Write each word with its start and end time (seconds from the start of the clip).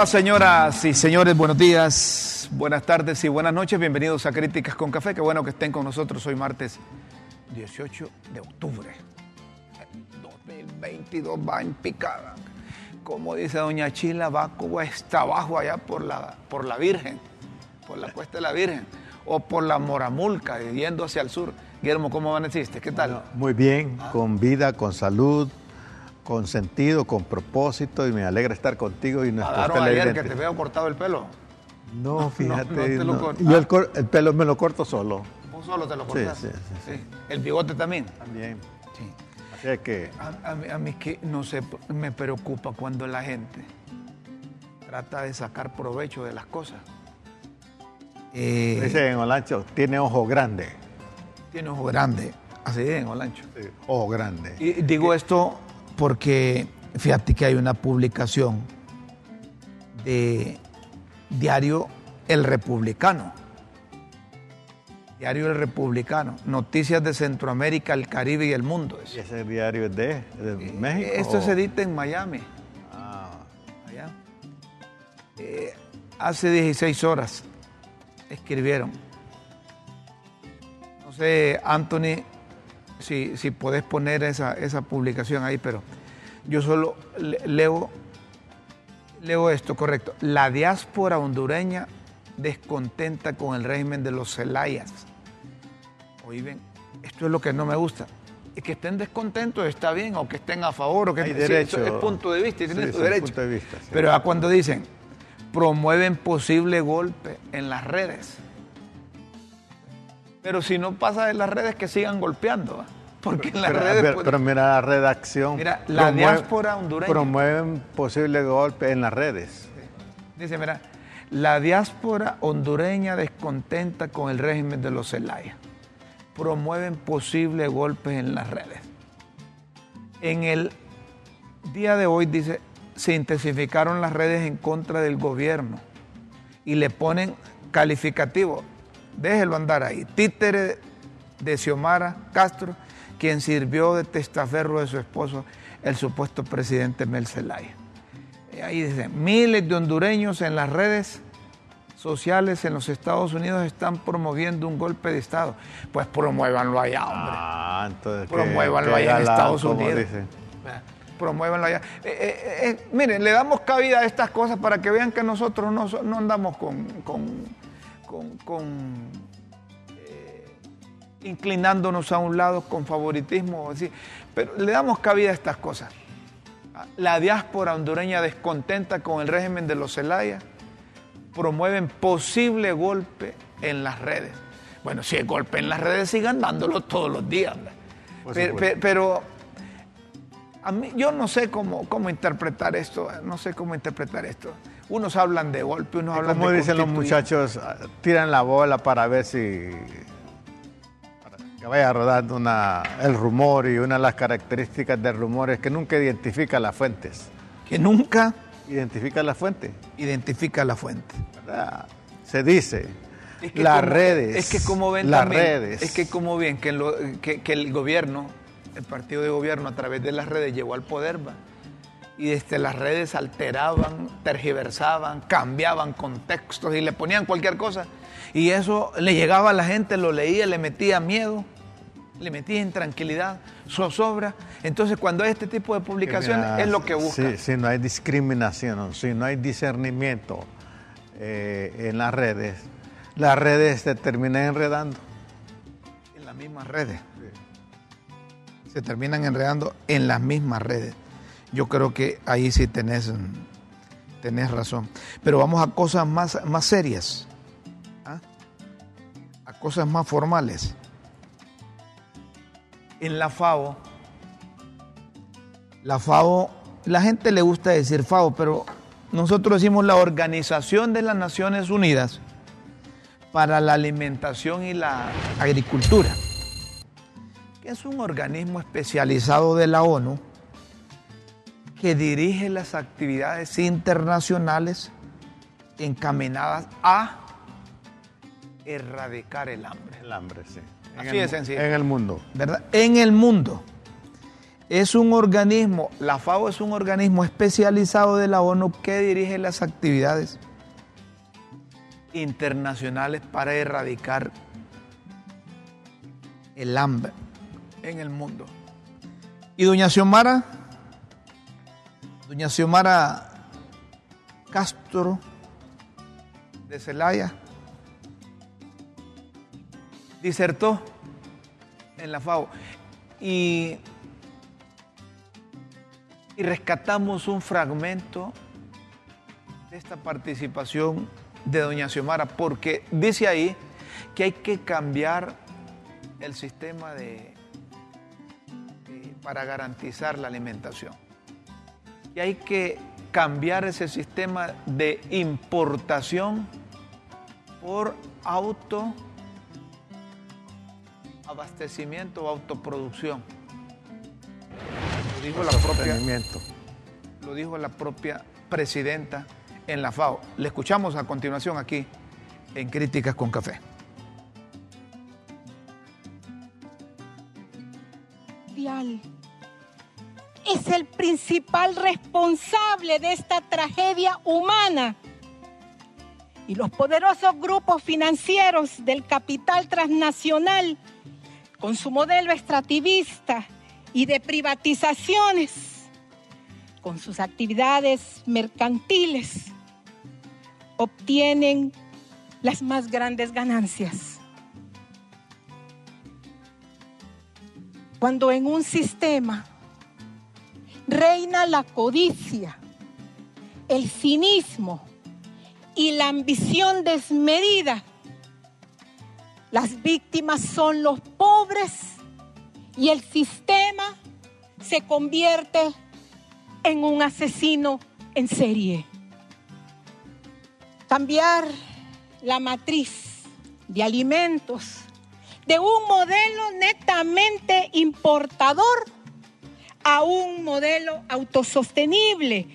Hola 0.00 0.06
señoras 0.06 0.82
y 0.86 0.94
señores, 0.94 1.36
buenos 1.36 1.58
días, 1.58 2.48
buenas 2.52 2.84
tardes 2.84 3.22
y 3.22 3.28
buenas 3.28 3.52
noches. 3.52 3.78
Bienvenidos 3.78 4.24
a 4.24 4.32
Críticas 4.32 4.74
con 4.74 4.90
Café. 4.90 5.14
Qué 5.14 5.20
bueno 5.20 5.44
que 5.44 5.50
estén 5.50 5.70
con 5.70 5.84
nosotros 5.84 6.26
hoy 6.26 6.34
martes 6.34 6.78
18 7.54 8.08
de 8.32 8.40
octubre. 8.40 8.88
2022 10.22 11.38
va 11.46 11.60
en 11.60 11.74
picada. 11.74 12.34
Como 13.04 13.34
dice 13.34 13.58
doña 13.58 13.92
Chila, 13.92 14.30
va 14.30 14.56
como 14.56 14.80
está 14.80 15.20
abajo 15.20 15.58
allá 15.58 15.76
por 15.76 16.02
la, 16.02 16.34
por 16.48 16.64
la 16.64 16.78
Virgen, 16.78 17.20
por 17.86 17.98
la 17.98 18.10
Cuesta 18.10 18.38
de 18.38 18.40
la 18.40 18.52
Virgen, 18.52 18.86
o 19.26 19.40
por 19.40 19.64
la 19.64 19.78
Moramulca, 19.78 20.60
yendo 20.62 21.04
hacia 21.04 21.20
el 21.20 21.28
sur. 21.28 21.52
Guillermo, 21.82 22.08
¿cómo 22.08 22.30
amaneciste? 22.30 22.80
¿Qué 22.80 22.92
tal? 22.92 23.22
Muy 23.34 23.52
bien, 23.52 23.98
con 24.12 24.40
vida, 24.40 24.72
con 24.72 24.94
salud, 24.94 25.50
con 26.30 26.46
sentido, 26.46 27.06
con 27.06 27.24
propósito 27.24 28.06
y 28.06 28.12
me 28.12 28.22
alegra 28.22 28.54
estar 28.54 28.76
contigo 28.76 29.24
y 29.24 29.32
nuestros 29.32 29.56
Padaron 29.66 29.82
ayer 29.82 30.14
que 30.14 30.22
te 30.22 30.36
veo 30.36 30.54
cortado 30.54 30.86
el 30.86 30.94
pelo. 30.94 31.26
No, 31.92 32.30
fíjate, 32.36 32.72
no 32.72 32.84
te 32.84 33.04
lo 33.04 33.34
yo 33.50 33.56
el, 33.58 33.66
cor- 33.66 33.90
el 33.96 34.04
pelo 34.06 34.32
me 34.32 34.44
lo 34.44 34.56
corto 34.56 34.84
solo. 34.84 35.22
¿Vos 35.50 35.66
solo 35.66 35.88
te 35.88 35.96
lo 35.96 36.06
cortas? 36.06 36.38
sí, 36.38 36.46
sí, 36.46 36.74
sí. 36.94 37.04
¿El 37.28 37.40
bigote 37.40 37.74
también? 37.74 38.06
También. 38.16 38.58
Sí. 38.96 39.10
Así 39.58 39.68
es 39.70 39.80
que 39.80 40.08
A, 40.20 40.52
a 40.52 40.54
mí, 40.54 40.68
a 40.68 40.78
mí 40.78 40.92
que 40.92 41.18
no 41.22 41.42
sé, 41.42 41.62
me 41.88 42.12
preocupa 42.12 42.70
cuando 42.74 43.08
la 43.08 43.24
gente 43.24 43.64
trata 44.86 45.22
de 45.22 45.34
sacar 45.34 45.74
provecho 45.74 46.22
de 46.22 46.32
las 46.32 46.46
cosas. 46.46 46.78
Eh, 48.34 48.78
dice 48.84 49.08
en 49.10 49.16
Olancho, 49.16 49.64
tiene 49.74 49.98
ojo 49.98 50.24
grande. 50.28 50.68
tiene 51.50 51.70
ojo 51.70 51.82
grande, 51.86 52.32
así 52.64 52.88
en 52.88 53.08
Olancho. 53.08 53.42
Sí, 53.60 53.66
Ojo 53.88 54.06
grande. 54.06 54.54
Y 54.60 54.74
digo 54.82 55.12
esto 55.12 55.58
porque 56.00 56.66
fíjate 56.96 57.34
que 57.34 57.44
hay 57.44 57.54
una 57.56 57.74
publicación 57.74 58.62
de 60.02 60.56
Diario 61.28 61.88
El 62.26 62.42
Republicano. 62.44 63.34
Diario 65.18 65.48
El 65.48 65.56
Republicano. 65.58 66.36
Noticias 66.46 67.04
de 67.04 67.12
Centroamérica, 67.12 67.92
el 67.92 68.08
Caribe 68.08 68.46
y 68.46 68.52
el 68.54 68.62
mundo. 68.62 68.98
¿Y 69.14 69.18
ese 69.18 69.44
diario 69.44 69.84
es 69.84 69.94
de, 69.94 70.22
de 70.42 70.72
México? 70.72 71.10
Esto 71.12 71.36
o- 71.36 71.42
se 71.42 71.52
edita 71.52 71.82
en 71.82 71.94
Miami. 71.94 72.40
Ah, 72.94 73.32
allá. 73.86 74.06
Eh, 75.36 75.74
hace 76.18 76.50
16 76.50 77.04
horas 77.04 77.44
escribieron. 78.30 78.90
No 81.04 81.12
sé, 81.12 81.60
Anthony, 81.62 82.24
si, 83.00 83.36
si 83.36 83.50
podés 83.50 83.82
poner 83.82 84.22
esa, 84.22 84.52
esa 84.54 84.82
publicación 84.82 85.42
ahí, 85.44 85.58
pero 85.58 85.82
yo 86.46 86.62
solo 86.62 86.96
le- 87.18 87.40
leo, 87.46 87.90
leo 89.22 89.50
esto, 89.50 89.74
correcto. 89.74 90.14
La 90.20 90.50
diáspora 90.50 91.18
hondureña 91.18 91.86
descontenta 92.36 93.34
con 93.34 93.54
el 93.56 93.64
régimen 93.64 94.02
de 94.02 94.10
los 94.12 94.34
Celayas. 94.34 94.92
Oigan, 96.26 96.58
esto 97.02 97.26
es 97.26 97.30
lo 97.32 97.40
que 97.40 97.52
no 97.52 97.66
me 97.66 97.76
gusta. 97.76 98.06
Y 98.56 98.62
que 98.62 98.72
estén 98.72 98.98
descontentos 98.98 99.66
está 99.66 99.92
bien, 99.92 100.16
o 100.16 100.28
que 100.28 100.36
estén 100.36 100.64
a 100.64 100.72
favor, 100.72 101.08
o 101.10 101.14
que 101.14 101.22
Hay 101.22 101.28
sí, 101.32 101.34
derecho. 101.34 101.76
eso 101.82 101.86
es 101.96 102.00
punto 102.00 102.32
de 102.32 102.42
vista, 102.42 102.64
y 102.64 102.66
tienen 102.68 102.86
Sí, 102.86 102.92
su 102.92 102.98
sí, 102.98 103.04
derecho. 103.04 103.24
punto 103.26 103.40
de 103.42 103.48
vista, 103.48 103.76
sí. 103.80 103.88
Pero 103.92 104.12
a 104.12 104.22
cuando 104.22 104.48
dicen 104.48 104.82
promueven 105.52 106.16
posible 106.16 106.80
golpe 106.80 107.36
en 107.52 107.68
las 107.70 107.84
redes. 107.84 108.36
Pero 110.42 110.62
si 110.62 110.78
no 110.78 110.92
pasa 110.92 111.26
de 111.26 111.34
las 111.34 111.48
redes, 111.50 111.74
que 111.74 111.88
sigan 111.88 112.20
golpeando. 112.20 112.78
¿va? 112.78 112.86
Porque 113.20 113.48
en 113.48 113.60
las 113.60 113.70
pero, 113.72 113.82
redes. 113.82 114.02
pero- 114.02 114.14
pues, 114.14 114.24
pero 114.24 114.38
mira 114.38 114.68
la 114.68 114.80
redacción. 114.80 115.56
Mira, 115.56 115.84
la 115.88 116.10
diáspora 116.12 116.76
hondureña. 116.76 117.10
Promueven 117.10 117.82
posible 117.94 118.42
golpe 118.42 118.90
en 118.90 119.00
las 119.02 119.12
redes. 119.12 119.68
Dice, 120.38 120.56
mira, 120.56 120.80
la 121.30 121.60
diáspora 121.60 122.36
hondureña 122.40 123.16
descontenta 123.16 124.08
con 124.08 124.30
el 124.30 124.38
régimen 124.38 124.80
de 124.80 124.90
los 124.90 125.10
Zelaya. 125.10 125.56
Promueven 126.34 126.96
posibles 126.96 127.68
golpes 127.68 128.14
en 128.18 128.34
las 128.34 128.48
redes. 128.48 128.78
En 130.22 130.44
el 130.44 130.72
día 131.74 131.96
de 131.96 132.06
hoy, 132.06 132.24
dice, 132.24 132.60
se 132.96 133.14
intensificaron 133.14 134.00
las 134.00 134.14
redes 134.14 134.46
en 134.46 134.56
contra 134.56 135.02
del 135.02 135.16
gobierno 135.18 135.78
y 136.64 136.76
le 136.76 136.88
ponen 136.88 137.34
calificativo. 137.70 138.64
Déjelo 139.20 139.54
andar 139.56 139.82
ahí. 139.82 140.04
Títere 140.14 140.78
de 141.40 141.56
Xiomara 141.56 142.16
Castro, 142.32 142.74
quien 143.18 143.40
sirvió 143.40 143.94
de 143.94 144.04
testaferro 144.04 144.80
de 144.80 144.86
su 144.86 144.98
esposo, 144.98 145.44
el 145.82 145.94
supuesto 145.96 146.42
presidente 146.42 147.06
Mel 147.06 147.26
Zelaya. 147.26 147.70
Eh, 148.52 148.62
Ahí 148.62 148.82
dice, 148.82 149.08
miles 149.08 149.68
de 149.68 149.74
hondureños 149.74 150.40
en 150.42 150.56
las 150.56 150.70
redes 150.70 151.20
sociales 151.96 152.64
en 152.64 152.72
los 152.74 152.88
Estados 152.88 153.34
Unidos 153.34 153.64
están 153.66 153.98
promoviendo 153.98 154.66
un 154.66 154.78
golpe 154.78 155.12
de 155.12 155.18
Estado. 155.18 155.54
Pues 155.92 156.06
promuévanlo 156.06 156.80
allá, 156.80 157.04
hombre. 157.04 157.32
Ah, 157.34 157.88
entonces. 157.90 158.28
qué- 158.28 158.34
promuévanlo 158.34 158.96
allá 158.96 159.16
en 159.16 159.22
Estados 159.22 159.64
Unidos. 159.64 159.98
Eh, 160.00 160.24
Promuévanlo 161.18 161.66
allá. 161.66 161.82
Eh, 162.02 162.08
eh, 162.18 162.58
eh, 162.70 162.88
miren, 162.92 163.22
le 163.22 163.30
damos 163.32 163.60
cabida 163.60 163.98
a 164.00 164.04
estas 164.06 164.30
cosas 164.30 164.58
para 164.58 164.80
que 164.80 164.90
vean 164.90 165.12
que 165.12 165.22
nosotros 165.22 165.70
no, 165.70 165.86
no 166.02 166.16
andamos 166.16 166.56
con, 166.56 166.84
con, 167.04 167.44
con- 168.10 168.36
con, 168.38 169.08
eh, 170.08 170.44
inclinándonos 171.22 172.10
a 172.10 172.18
un 172.18 172.36
lado 172.36 172.62
con 172.62 172.84
favoritismo, 172.84 173.70
así. 173.70 173.88
pero 174.34 174.56
le 174.58 174.72
damos 174.72 174.98
cabida 174.98 175.30
a 175.30 175.32
estas 175.32 175.56
cosas. 175.58 175.92
La 176.96 177.20
diáspora 177.20 177.74
hondureña 177.74 178.20
descontenta 178.20 178.98
con 179.00 179.20
el 179.22 179.28
régimen 179.28 179.66
de 179.68 179.76
los 179.76 179.94
Zelaya 179.94 180.40
promueven 181.34 181.86
posible 181.86 182.72
golpe 182.72 183.34
en 183.62 183.84
las 183.84 184.00
redes. 184.00 184.32
Bueno, 184.82 185.02
si 185.04 185.16
es 185.16 185.26
golpe 185.26 185.58
en 185.58 185.68
las 185.68 185.78
redes, 185.78 186.10
sigan 186.10 186.40
dándolo 186.40 186.80
todos 186.80 187.10
los 187.10 187.28
días. 187.28 187.54
Pero, 188.80 189.22
a 190.64 190.72
mí, 190.72 190.92
yo 190.96 191.12
no 191.12 191.28
sé 191.28 191.48
cómo, 191.50 191.88
cómo 191.88 192.10
interpretar 192.10 192.74
esto, 192.74 193.08
no 193.22 193.38
sé 193.38 193.54
cómo 193.54 193.74
interpretar 193.74 194.24
esto. 194.26 194.52
Unos 194.90 195.16
hablan 195.16 195.52
de 195.52 195.62
golpe, 195.62 195.98
unos 195.98 196.18
hablan 196.18 196.36
Como 196.36 196.50
de 196.50 196.58
dicen 196.58 196.76
los 196.76 196.88
muchachos, 196.88 197.56
ah, 197.62 197.76
tiran 198.02 198.30
la 198.30 198.42
bola 198.42 198.76
para 198.78 199.06
ver 199.06 199.24
si 199.24 199.70
para 201.22 201.36
que 201.58 201.66
vaya 201.66 201.92
rodando 201.92 202.36
una, 202.36 202.82
el 203.00 203.14
rumor 203.14 203.68
y 203.68 203.78
una 203.78 203.94
de 203.96 204.02
las 204.02 204.14
características 204.14 205.00
del 205.02 205.16
rumor 205.16 205.50
es 205.50 205.60
que 205.60 205.70
nunca 205.70 205.96
identifica 205.96 206.58
las 206.60 206.74
fuentes. 206.76 207.28
Que 207.68 207.78
nunca 207.78 208.34
Identifica 208.68 209.24
la 209.24 209.34
fuente, 209.34 209.72
identifica 209.98 210.64
la 210.64 210.76
fuente. 210.76 211.12
¿verdad? 211.44 211.86
Se 212.24 212.44
dice. 212.44 212.86
Es 213.42 213.50
que 213.50 213.64
las 213.64 213.80
como- 213.80 213.92
redes. 213.92 214.36
Es 214.36 214.48
que 214.48 214.64
como 214.64 214.92
ven 214.92 215.10
las 215.10 215.22
también, 215.22 215.42
redes. 215.42 215.82
Es 215.82 215.90
que 215.92 216.06
como 216.08 216.36
ven 216.36 216.56
que- 216.58 217.40
que 217.42 217.52
el 217.52 217.72
gobierno, 217.72 218.28
el 218.76 218.84
partido 218.84 219.22
de 219.22 219.28
gobierno 219.28 219.68
a 219.68 219.74
través 219.74 220.04
de 220.04 220.12
las 220.12 220.28
redes 220.28 220.54
llegó 220.54 220.74
al 220.74 220.82
poder, 220.82 221.16
va, 221.26 221.32
y 222.20 222.26
desde 222.26 222.58
las 222.58 222.74
redes 222.74 223.14
alteraban, 223.14 224.10
tergiversaban, 224.22 225.22
cambiaban 225.22 225.94
contextos 225.94 226.74
y 226.74 226.82
le 226.82 226.92
ponían 226.92 227.24
cualquier 227.24 227.56
cosa. 227.56 227.86
Y 228.34 228.50
eso 228.50 228.92
le 228.98 229.14
llegaba 229.14 229.50
a 229.50 229.52
la 229.54 229.64
gente, 229.64 229.96
lo 229.96 230.12
leía, 230.12 230.44
le 230.44 230.58
metía 230.58 231.00
miedo, 231.00 231.46
le 232.20 232.30
metía 232.30 232.60
intranquilidad, 232.60 233.40
zozobra. 233.66 234.34
Entonces 234.62 234.98
cuando 234.98 235.24
hay 235.24 235.30
este 235.30 235.46
tipo 235.46 235.74
de 235.74 235.80
publicaciones 235.80 236.44
Mira, 236.44 236.62
es 236.62 236.68
lo 236.68 236.84
que 236.84 236.94
busca. 236.94 237.30
Si, 237.30 237.38
si 237.38 237.56
no 237.56 237.68
hay 237.68 237.78
discriminación, 237.78 238.92
si 238.92 239.14
no 239.14 239.24
hay 239.24 239.36
discernimiento 239.36 240.44
eh, 241.18 241.88
en 241.88 241.96
las 241.96 242.12
redes, 242.12 242.58
las 243.16 243.38
redes 243.38 243.80
se 243.80 243.94
terminan 243.94 244.42
enredando. 244.42 244.98
En 246.18 246.26
las 246.26 246.34
mismas 246.34 246.66
redes. 246.66 247.00
Se 248.70 248.82
terminan 248.82 249.24
enredando 249.24 249.74
en 249.88 250.06
las 250.06 250.20
mismas 250.20 250.60
redes. 250.60 250.94
Yo 251.52 251.68
creo 251.68 251.92
que 251.92 252.20
ahí 252.26 252.52
sí 252.52 252.66
tenés, 252.66 253.12
tenés 254.22 254.50
razón. 254.50 254.88
Pero 255.22 255.38
vamos 255.38 255.62
a 255.62 255.72
cosas 255.72 256.06
más, 256.06 256.38
más 256.44 256.64
serias. 256.64 257.26
¿ah? 258.04 258.20
A 259.44 259.52
cosas 259.54 259.86
más 259.86 260.06
formales. 260.06 260.74
En 263.00 263.18
la 263.18 263.30
FAO, 263.30 263.76
la 265.82 265.98
FAO, 265.98 266.50
la 266.84 267.00
gente 267.00 267.32
le 267.32 267.40
gusta 267.40 267.70
decir 267.70 268.04
FAO, 268.04 268.34
pero 268.34 268.66
nosotros 269.10 269.60
decimos 269.60 269.84
la 269.84 269.96
Organización 269.96 270.92
de 270.92 271.02
las 271.02 271.16
Naciones 271.16 271.70
Unidas 271.70 272.20
para 273.32 273.60
la 273.60 273.74
Alimentación 273.74 274.64
y 274.64 274.74
la 274.74 275.10
Agricultura, 275.40 276.14
que 277.62 277.70
es 277.70 277.84
un 277.86 278.00
organismo 278.00 278.60
especializado 278.60 279.56
de 279.56 279.66
la 279.66 279.82
ONU 279.82 280.18
que 281.80 281.94
dirige 281.94 282.48
las 282.50 282.74
actividades 282.74 283.58
internacionales 283.58 284.90
encaminadas 285.78 286.66
a 286.82 287.18
erradicar 288.64 289.48
el 289.48 289.64
hambre. 289.64 289.98
El 290.02 290.12
hambre, 290.12 290.42
sí. 290.46 290.60
En 290.94 291.00
Así 291.00 291.08
el 291.08 291.14
de 291.16 291.22
mu- 291.22 291.28
sencillo. 291.30 291.60
En 291.60 291.72
el 291.72 291.84
mundo. 291.84 292.20
¿verdad? 292.34 292.64
En 292.72 292.96
el 292.96 293.12
mundo. 293.12 293.62
es 294.68 294.94
un 294.94 295.12
organismo, 295.12 295.90
la 295.98 296.18
FAO 296.18 296.48
es 296.48 296.60
un 296.60 296.72
organismo 296.72 297.24
especializado 297.24 298.16
de 298.18 298.28
la 298.28 298.40
ONU 298.40 298.70
que 298.82 298.98
dirige 299.00 299.36
las 299.38 299.62
actividades 299.62 300.38
internacionales 302.12 303.20
para 303.32 303.54
erradicar 303.54 304.30
el 306.56 306.76
hambre 306.76 307.12
en 307.82 307.98
el 308.00 308.10
mundo. 308.10 308.46
Y 309.56 309.64
doña 309.64 309.88
Xiomara, 309.88 310.44
doña 312.30 312.48
Xiomara 312.48 313.26
Castro 314.52 315.18
de 316.68 316.78
Celaya, 316.78 317.34
disertó 320.22 320.80
en 321.98 322.12
la 322.12 322.20
FAO 322.20 322.48
y, 323.20 323.78
y 326.36 326.42
rescatamos 326.44 327.26
un 327.26 327.42
fragmento 327.42 328.32
de 329.68 329.76
esta 329.78 329.96
participación 329.96 331.10
de 331.44 331.58
doña 331.58 331.88
Xiomara, 331.88 332.26
porque 332.26 332.84
dice 332.92 333.26
ahí 333.26 333.56
que 334.14 334.22
hay 334.22 334.32
que 334.32 334.60
cambiar 334.60 335.34
el 336.20 336.36
sistema 336.36 336.94
de, 336.94 337.34
de, 338.84 339.16
para 339.20 339.44
garantizar 339.44 340.16
la 340.16 340.28
alimentación. 340.28 341.09
Y 342.14 342.20
hay 342.20 342.34
que 342.34 342.78
cambiar 343.12 343.64
ese 343.64 343.88
sistema 343.88 344.52
de 344.66 345.00
importación 345.10 346.46
por 347.60 347.94
auto 348.24 348.94
abastecimiento 351.26 352.24
o 352.24 352.28
autoproducción. 352.28 353.22
Lo 355.16 355.26
dijo, 355.26 355.44
la 355.44 355.50
propia, 355.50 355.98
lo 357.24 357.34
dijo 357.34 357.58
la 357.58 357.68
propia 357.68 358.24
presidenta 358.48 359.26
en 359.66 359.82
la 359.82 359.92
FAO. 359.92 360.20
Le 360.38 360.48
escuchamos 360.48 360.96
a 360.96 361.04
continuación 361.04 361.56
aquí 361.56 361.86
en 362.54 362.68
Críticas 362.68 363.14
con 363.14 363.30
Café. 363.30 363.60
Es 370.54 370.66
el 370.66 370.84
principal 370.84 371.76
responsable 371.76 372.98
de 372.98 373.12
esta 373.12 373.40
tragedia 373.40 374.18
humana. 374.24 374.96
Y 376.48 376.56
los 376.56 376.70
poderosos 376.70 377.38
grupos 377.38 377.82
financieros 377.82 378.84
del 378.84 379.06
capital 379.06 379.68
transnacional 379.68 380.76
con 381.60 381.76
su 381.76 381.92
modelo 381.92 382.32
extractivista 382.32 383.46
y 383.92 384.06
de 384.06 384.18
privatizaciones, 384.18 385.52
con 386.80 386.98
sus 386.98 387.20
actividades 387.20 388.22
mercantiles, 388.26 389.52
obtienen 390.78 391.72
las 392.42 392.62
más 392.62 392.90
grandes 392.90 393.30
ganancias. 393.30 394.18
Cuando 398.00 398.32
en 398.32 398.46
un 398.46 398.64
sistema 398.64 399.44
reina 400.90 401.46
la 401.46 401.62
codicia, 401.62 402.58
el 403.68 403.88
cinismo 403.88 404.84
y 405.74 405.92
la 405.92 406.08
ambición 406.08 406.84
desmedida, 406.84 407.82
las 409.52 409.82
víctimas 409.82 410.40
son 410.40 410.82
los 410.82 411.00
pobres 411.00 411.72
y 412.76 412.88
el 412.88 413.02
sistema 413.02 413.96
se 414.60 414.82
convierte 414.82 415.60
en 416.62 416.84
un 416.84 417.02
asesino 417.02 417.80
en 418.14 418.28
serie. 418.28 418.84
Cambiar 420.88 421.46
la 422.22 422.40
matriz 422.40 423.22
de 423.68 423.82
alimentos 423.82 424.78
de 425.46 425.58
un 425.58 425.86
modelo 425.88 426.50
netamente 426.58 427.70
importador 427.72 428.99
a 429.84 430.02
un 430.02 430.44
modelo 430.44 431.02
autosostenible 431.08 432.48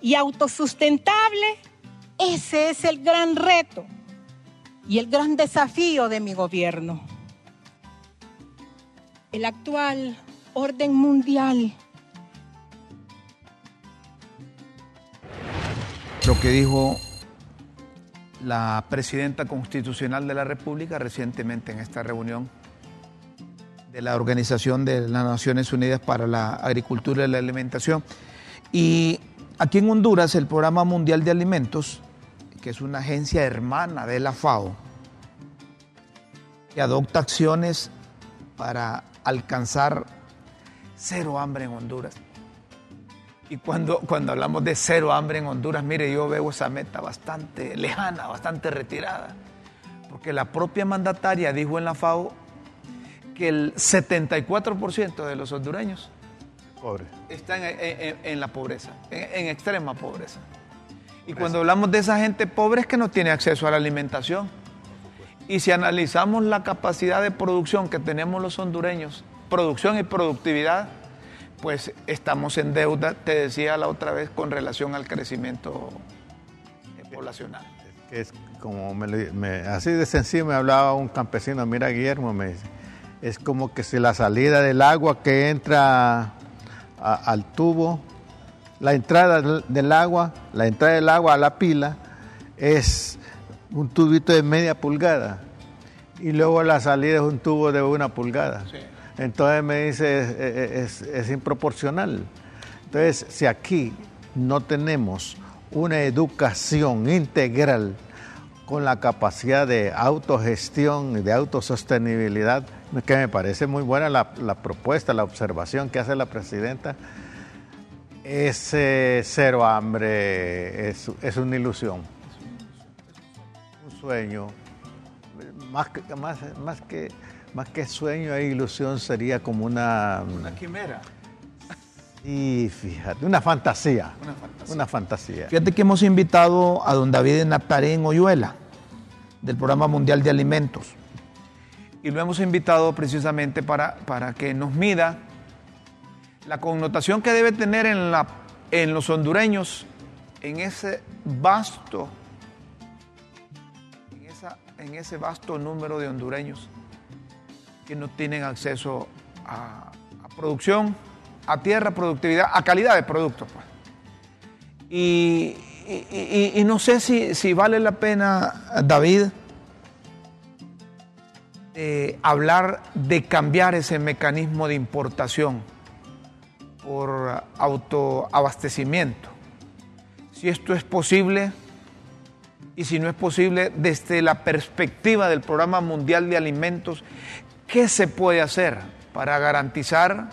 y 0.00 0.14
autosustentable, 0.14 1.58
ese 2.18 2.70
es 2.70 2.84
el 2.84 3.02
gran 3.02 3.36
reto 3.36 3.86
y 4.88 4.98
el 4.98 5.10
gran 5.10 5.36
desafío 5.36 6.08
de 6.08 6.20
mi 6.20 6.34
gobierno. 6.34 7.04
El 9.32 9.44
actual 9.44 10.16
orden 10.54 10.94
mundial. 10.94 11.74
Lo 16.26 16.40
que 16.40 16.48
dijo 16.48 16.98
la 18.42 18.84
presidenta 18.88 19.44
constitucional 19.44 20.26
de 20.26 20.34
la 20.34 20.44
República 20.44 20.98
recientemente 20.98 21.72
en 21.72 21.80
esta 21.80 22.02
reunión 22.02 22.48
de 23.96 24.02
la 24.02 24.14
Organización 24.14 24.84
de 24.84 25.08
las 25.08 25.24
Naciones 25.24 25.72
Unidas 25.72 26.00
para 26.00 26.26
la 26.26 26.56
Agricultura 26.56 27.24
y 27.24 27.28
la 27.28 27.38
Alimentación. 27.38 28.04
Y 28.70 29.18
aquí 29.58 29.78
en 29.78 29.88
Honduras 29.88 30.34
el 30.34 30.46
Programa 30.46 30.84
Mundial 30.84 31.24
de 31.24 31.30
Alimentos 31.30 32.02
que 32.60 32.68
es 32.68 32.82
una 32.82 32.98
agencia 32.98 33.44
hermana 33.44 34.04
de 34.04 34.20
la 34.20 34.32
FAO, 34.32 34.76
que 36.74 36.82
adopta 36.82 37.20
acciones 37.20 37.90
para 38.58 39.04
alcanzar 39.24 40.04
cero 40.94 41.38
hambre 41.38 41.64
en 41.64 41.70
Honduras. 41.70 42.16
Y 43.48 43.56
cuando, 43.56 44.00
cuando 44.00 44.32
hablamos 44.32 44.62
de 44.62 44.74
cero 44.74 45.10
hambre 45.12 45.38
en 45.38 45.46
Honduras, 45.46 45.82
mire, 45.82 46.12
yo 46.12 46.28
veo 46.28 46.50
esa 46.50 46.68
meta 46.68 47.00
bastante 47.00 47.76
lejana, 47.78 48.26
bastante 48.26 48.70
retirada, 48.70 49.28
porque 50.10 50.34
la 50.34 50.44
propia 50.44 50.84
mandataria 50.84 51.54
dijo 51.54 51.78
en 51.78 51.86
la 51.86 51.94
FAO 51.94 52.45
que 53.36 53.48
el 53.48 53.74
74% 53.74 55.26
de 55.26 55.36
los 55.36 55.52
hondureños 55.52 56.10
Pobre. 56.80 57.04
están 57.28 57.62
en, 57.62 57.76
en, 57.80 58.16
en 58.22 58.40
la 58.40 58.48
pobreza, 58.48 58.90
en, 59.10 59.28
en 59.32 59.46
extrema 59.48 59.94
pobreza. 59.94 60.40
Y 61.26 61.34
cuando 61.34 61.58
hablamos 61.58 61.90
de 61.90 61.98
esa 61.98 62.18
gente 62.18 62.46
pobre 62.46 62.82
es 62.82 62.86
que 62.86 62.96
no 62.96 63.10
tiene 63.10 63.30
acceso 63.30 63.66
a 63.66 63.70
la 63.72 63.76
alimentación. 63.76 64.48
Y 65.48 65.60
si 65.60 65.72
analizamos 65.72 66.44
la 66.44 66.62
capacidad 66.62 67.22
de 67.22 67.30
producción 67.30 67.88
que 67.88 67.98
tenemos 67.98 68.40
los 68.40 68.58
hondureños, 68.58 69.24
producción 69.48 69.98
y 69.98 70.02
productividad, 70.02 70.88
pues 71.60 71.92
estamos 72.06 72.58
en 72.58 72.74
deuda, 72.74 73.14
te 73.14 73.34
decía 73.34 73.76
la 73.76 73.88
otra 73.88 74.12
vez, 74.12 74.30
con 74.30 74.50
relación 74.50 74.94
al 74.94 75.06
crecimiento 75.06 75.90
poblacional. 77.12 77.64
Es 78.10 78.32
como 78.60 78.94
me, 78.94 79.06
me, 79.06 79.48
así 79.60 79.90
de 79.90 80.06
sencillo 80.06 80.46
me 80.46 80.54
hablaba 80.54 80.94
un 80.94 81.08
campesino, 81.08 81.64
mira 81.66 81.88
Guillermo, 81.88 82.32
me 82.32 82.48
dice, 82.48 82.66
es 83.22 83.38
como 83.38 83.72
que 83.74 83.82
si 83.82 83.98
la 83.98 84.14
salida 84.14 84.62
del 84.62 84.82
agua 84.82 85.22
que 85.22 85.50
entra 85.50 86.34
a, 87.00 87.14
al 87.14 87.44
tubo 87.52 88.00
la 88.78 88.92
entrada 88.92 89.62
del 89.68 89.92
agua, 89.92 90.34
la 90.52 90.66
entrada 90.66 90.94
del 90.94 91.08
agua 91.08 91.34
a 91.34 91.36
la 91.38 91.58
pila 91.58 91.96
es 92.58 93.18
un 93.70 93.88
tubito 93.88 94.32
de 94.32 94.42
media 94.42 94.78
pulgada 94.78 95.40
y 96.20 96.32
luego 96.32 96.62
la 96.62 96.80
salida 96.80 97.16
es 97.16 97.22
un 97.22 97.38
tubo 97.38 97.72
de 97.72 97.82
una 97.82 98.08
pulgada. 98.08 98.64
Sí. 98.70 98.78
Entonces 99.18 99.62
me 99.62 99.86
dice, 99.86 100.20
es, 100.20 101.00
es, 101.00 101.08
es, 101.08 101.30
improporcional. 101.30 102.22
Entonces, 102.84 103.24
si 103.30 103.46
aquí 103.46 103.94
no 104.34 104.60
tenemos 104.60 105.38
una 105.70 106.02
educación 106.02 107.08
integral 107.08 107.94
con 108.66 108.84
la 108.84 109.00
capacidad 109.00 109.66
de 109.66 109.92
autogestión 109.94 111.16
y 111.16 111.22
de 111.22 111.32
autosostenibilidad, 111.32 112.64
que 113.04 113.16
me 113.16 113.28
parece 113.28 113.66
muy 113.66 113.82
buena 113.82 114.08
la, 114.08 114.32
la 114.38 114.56
propuesta, 114.56 115.12
la 115.12 115.24
observación 115.24 115.90
que 115.90 115.98
hace 115.98 116.14
la 116.14 116.26
presidenta, 116.26 116.96
ese 118.26 119.22
cero 119.24 119.64
hambre 119.64 120.88
es, 120.88 121.10
es, 121.22 121.36
una 121.36 121.56
ilusión, 121.56 122.02
un 123.84 124.00
sueño. 124.00 124.48
Más 125.70 125.88
que, 125.90 126.02
más, 126.16 126.38
más, 126.58 126.80
que, 126.80 127.08
más 127.54 127.68
que 127.68 127.86
sueño 127.86 128.34
e 128.34 128.46
ilusión 128.46 128.98
sería 128.98 129.40
como 129.40 129.64
una... 129.64 130.24
Una 130.26 130.54
quimera. 130.54 131.00
Y 132.24 132.68
fíjate, 132.68 133.24
una 133.24 133.40
fantasía, 133.40 134.12
una 134.20 134.34
fantasía. 134.34 134.74
Una 134.74 134.86
fantasía. 134.86 135.48
Fíjate 135.48 135.70
que 135.70 135.82
hemos 135.82 136.02
invitado 136.02 136.82
a 136.84 136.94
don 136.94 137.12
David 137.12 137.44
Nataré 137.44 137.94
en 137.94 138.04
Oyuela, 138.04 138.56
del 139.42 139.56
Programa 139.56 139.86
Mundial 139.86 140.24
de 140.24 140.30
Alimentos. 140.30 140.96
Y 142.06 142.12
lo 142.12 142.20
hemos 142.20 142.38
invitado 142.38 142.94
precisamente 142.94 143.64
para, 143.64 143.96
para 143.96 144.32
que 144.32 144.54
nos 144.54 144.72
mida 144.72 145.18
la 146.46 146.60
connotación 146.60 147.20
que 147.20 147.32
debe 147.32 147.50
tener 147.50 147.84
en, 147.84 148.12
la, 148.12 148.28
en 148.70 148.94
los 148.94 149.10
hondureños, 149.10 149.86
en 150.40 150.60
ese 150.60 151.02
vasto, 151.24 152.08
en, 154.78 154.94
ese 154.94 155.16
vasto 155.16 155.58
número 155.58 155.98
de 155.98 156.06
hondureños 156.06 156.68
que 157.88 157.96
no 157.96 158.06
tienen 158.06 158.44
acceso 158.44 159.08
a, 159.44 159.90
producción 160.36 160.94
a 161.48 161.60
tierra, 161.60 161.90
productividad, 161.90 162.50
a 162.52 162.62
calidad 162.62 162.94
de 162.94 163.02
producto. 163.02 163.46
Pues. 163.46 163.64
Y, 164.90 165.56
y, 166.54 166.62
no 166.64 166.78
sé 166.78 167.00
si, 167.00 167.34
si, 167.34 167.52
vale 167.52 167.80
la 167.80 167.90
pena, 167.90 168.62
David, 168.84 169.24
hablar 172.22 172.82
de 172.94 173.24
cambiar 173.24 173.74
ese 173.74 173.98
mecanismo 173.98 174.66
de 174.66 174.74
importación 174.74 175.62
por 176.86 177.44
autoabastecimiento. 177.58 179.28
Si 180.32 180.48
esto 180.48 180.74
es 180.74 180.84
posible 180.84 181.52
y 182.76 182.84
si 182.84 182.98
no 182.98 183.08
es 183.08 183.14
posible, 183.14 183.72
desde 183.74 184.22
la 184.22 184.44
perspectiva 184.44 185.28
del 185.28 185.40
Programa 185.40 185.80
Mundial 185.80 186.30
de 186.30 186.36
Alimentos, 186.36 187.02
¿qué 187.66 187.88
se 187.88 188.06
puede 188.06 188.40
hacer 188.40 188.78
para 189.12 189.38
garantizar 189.38 190.28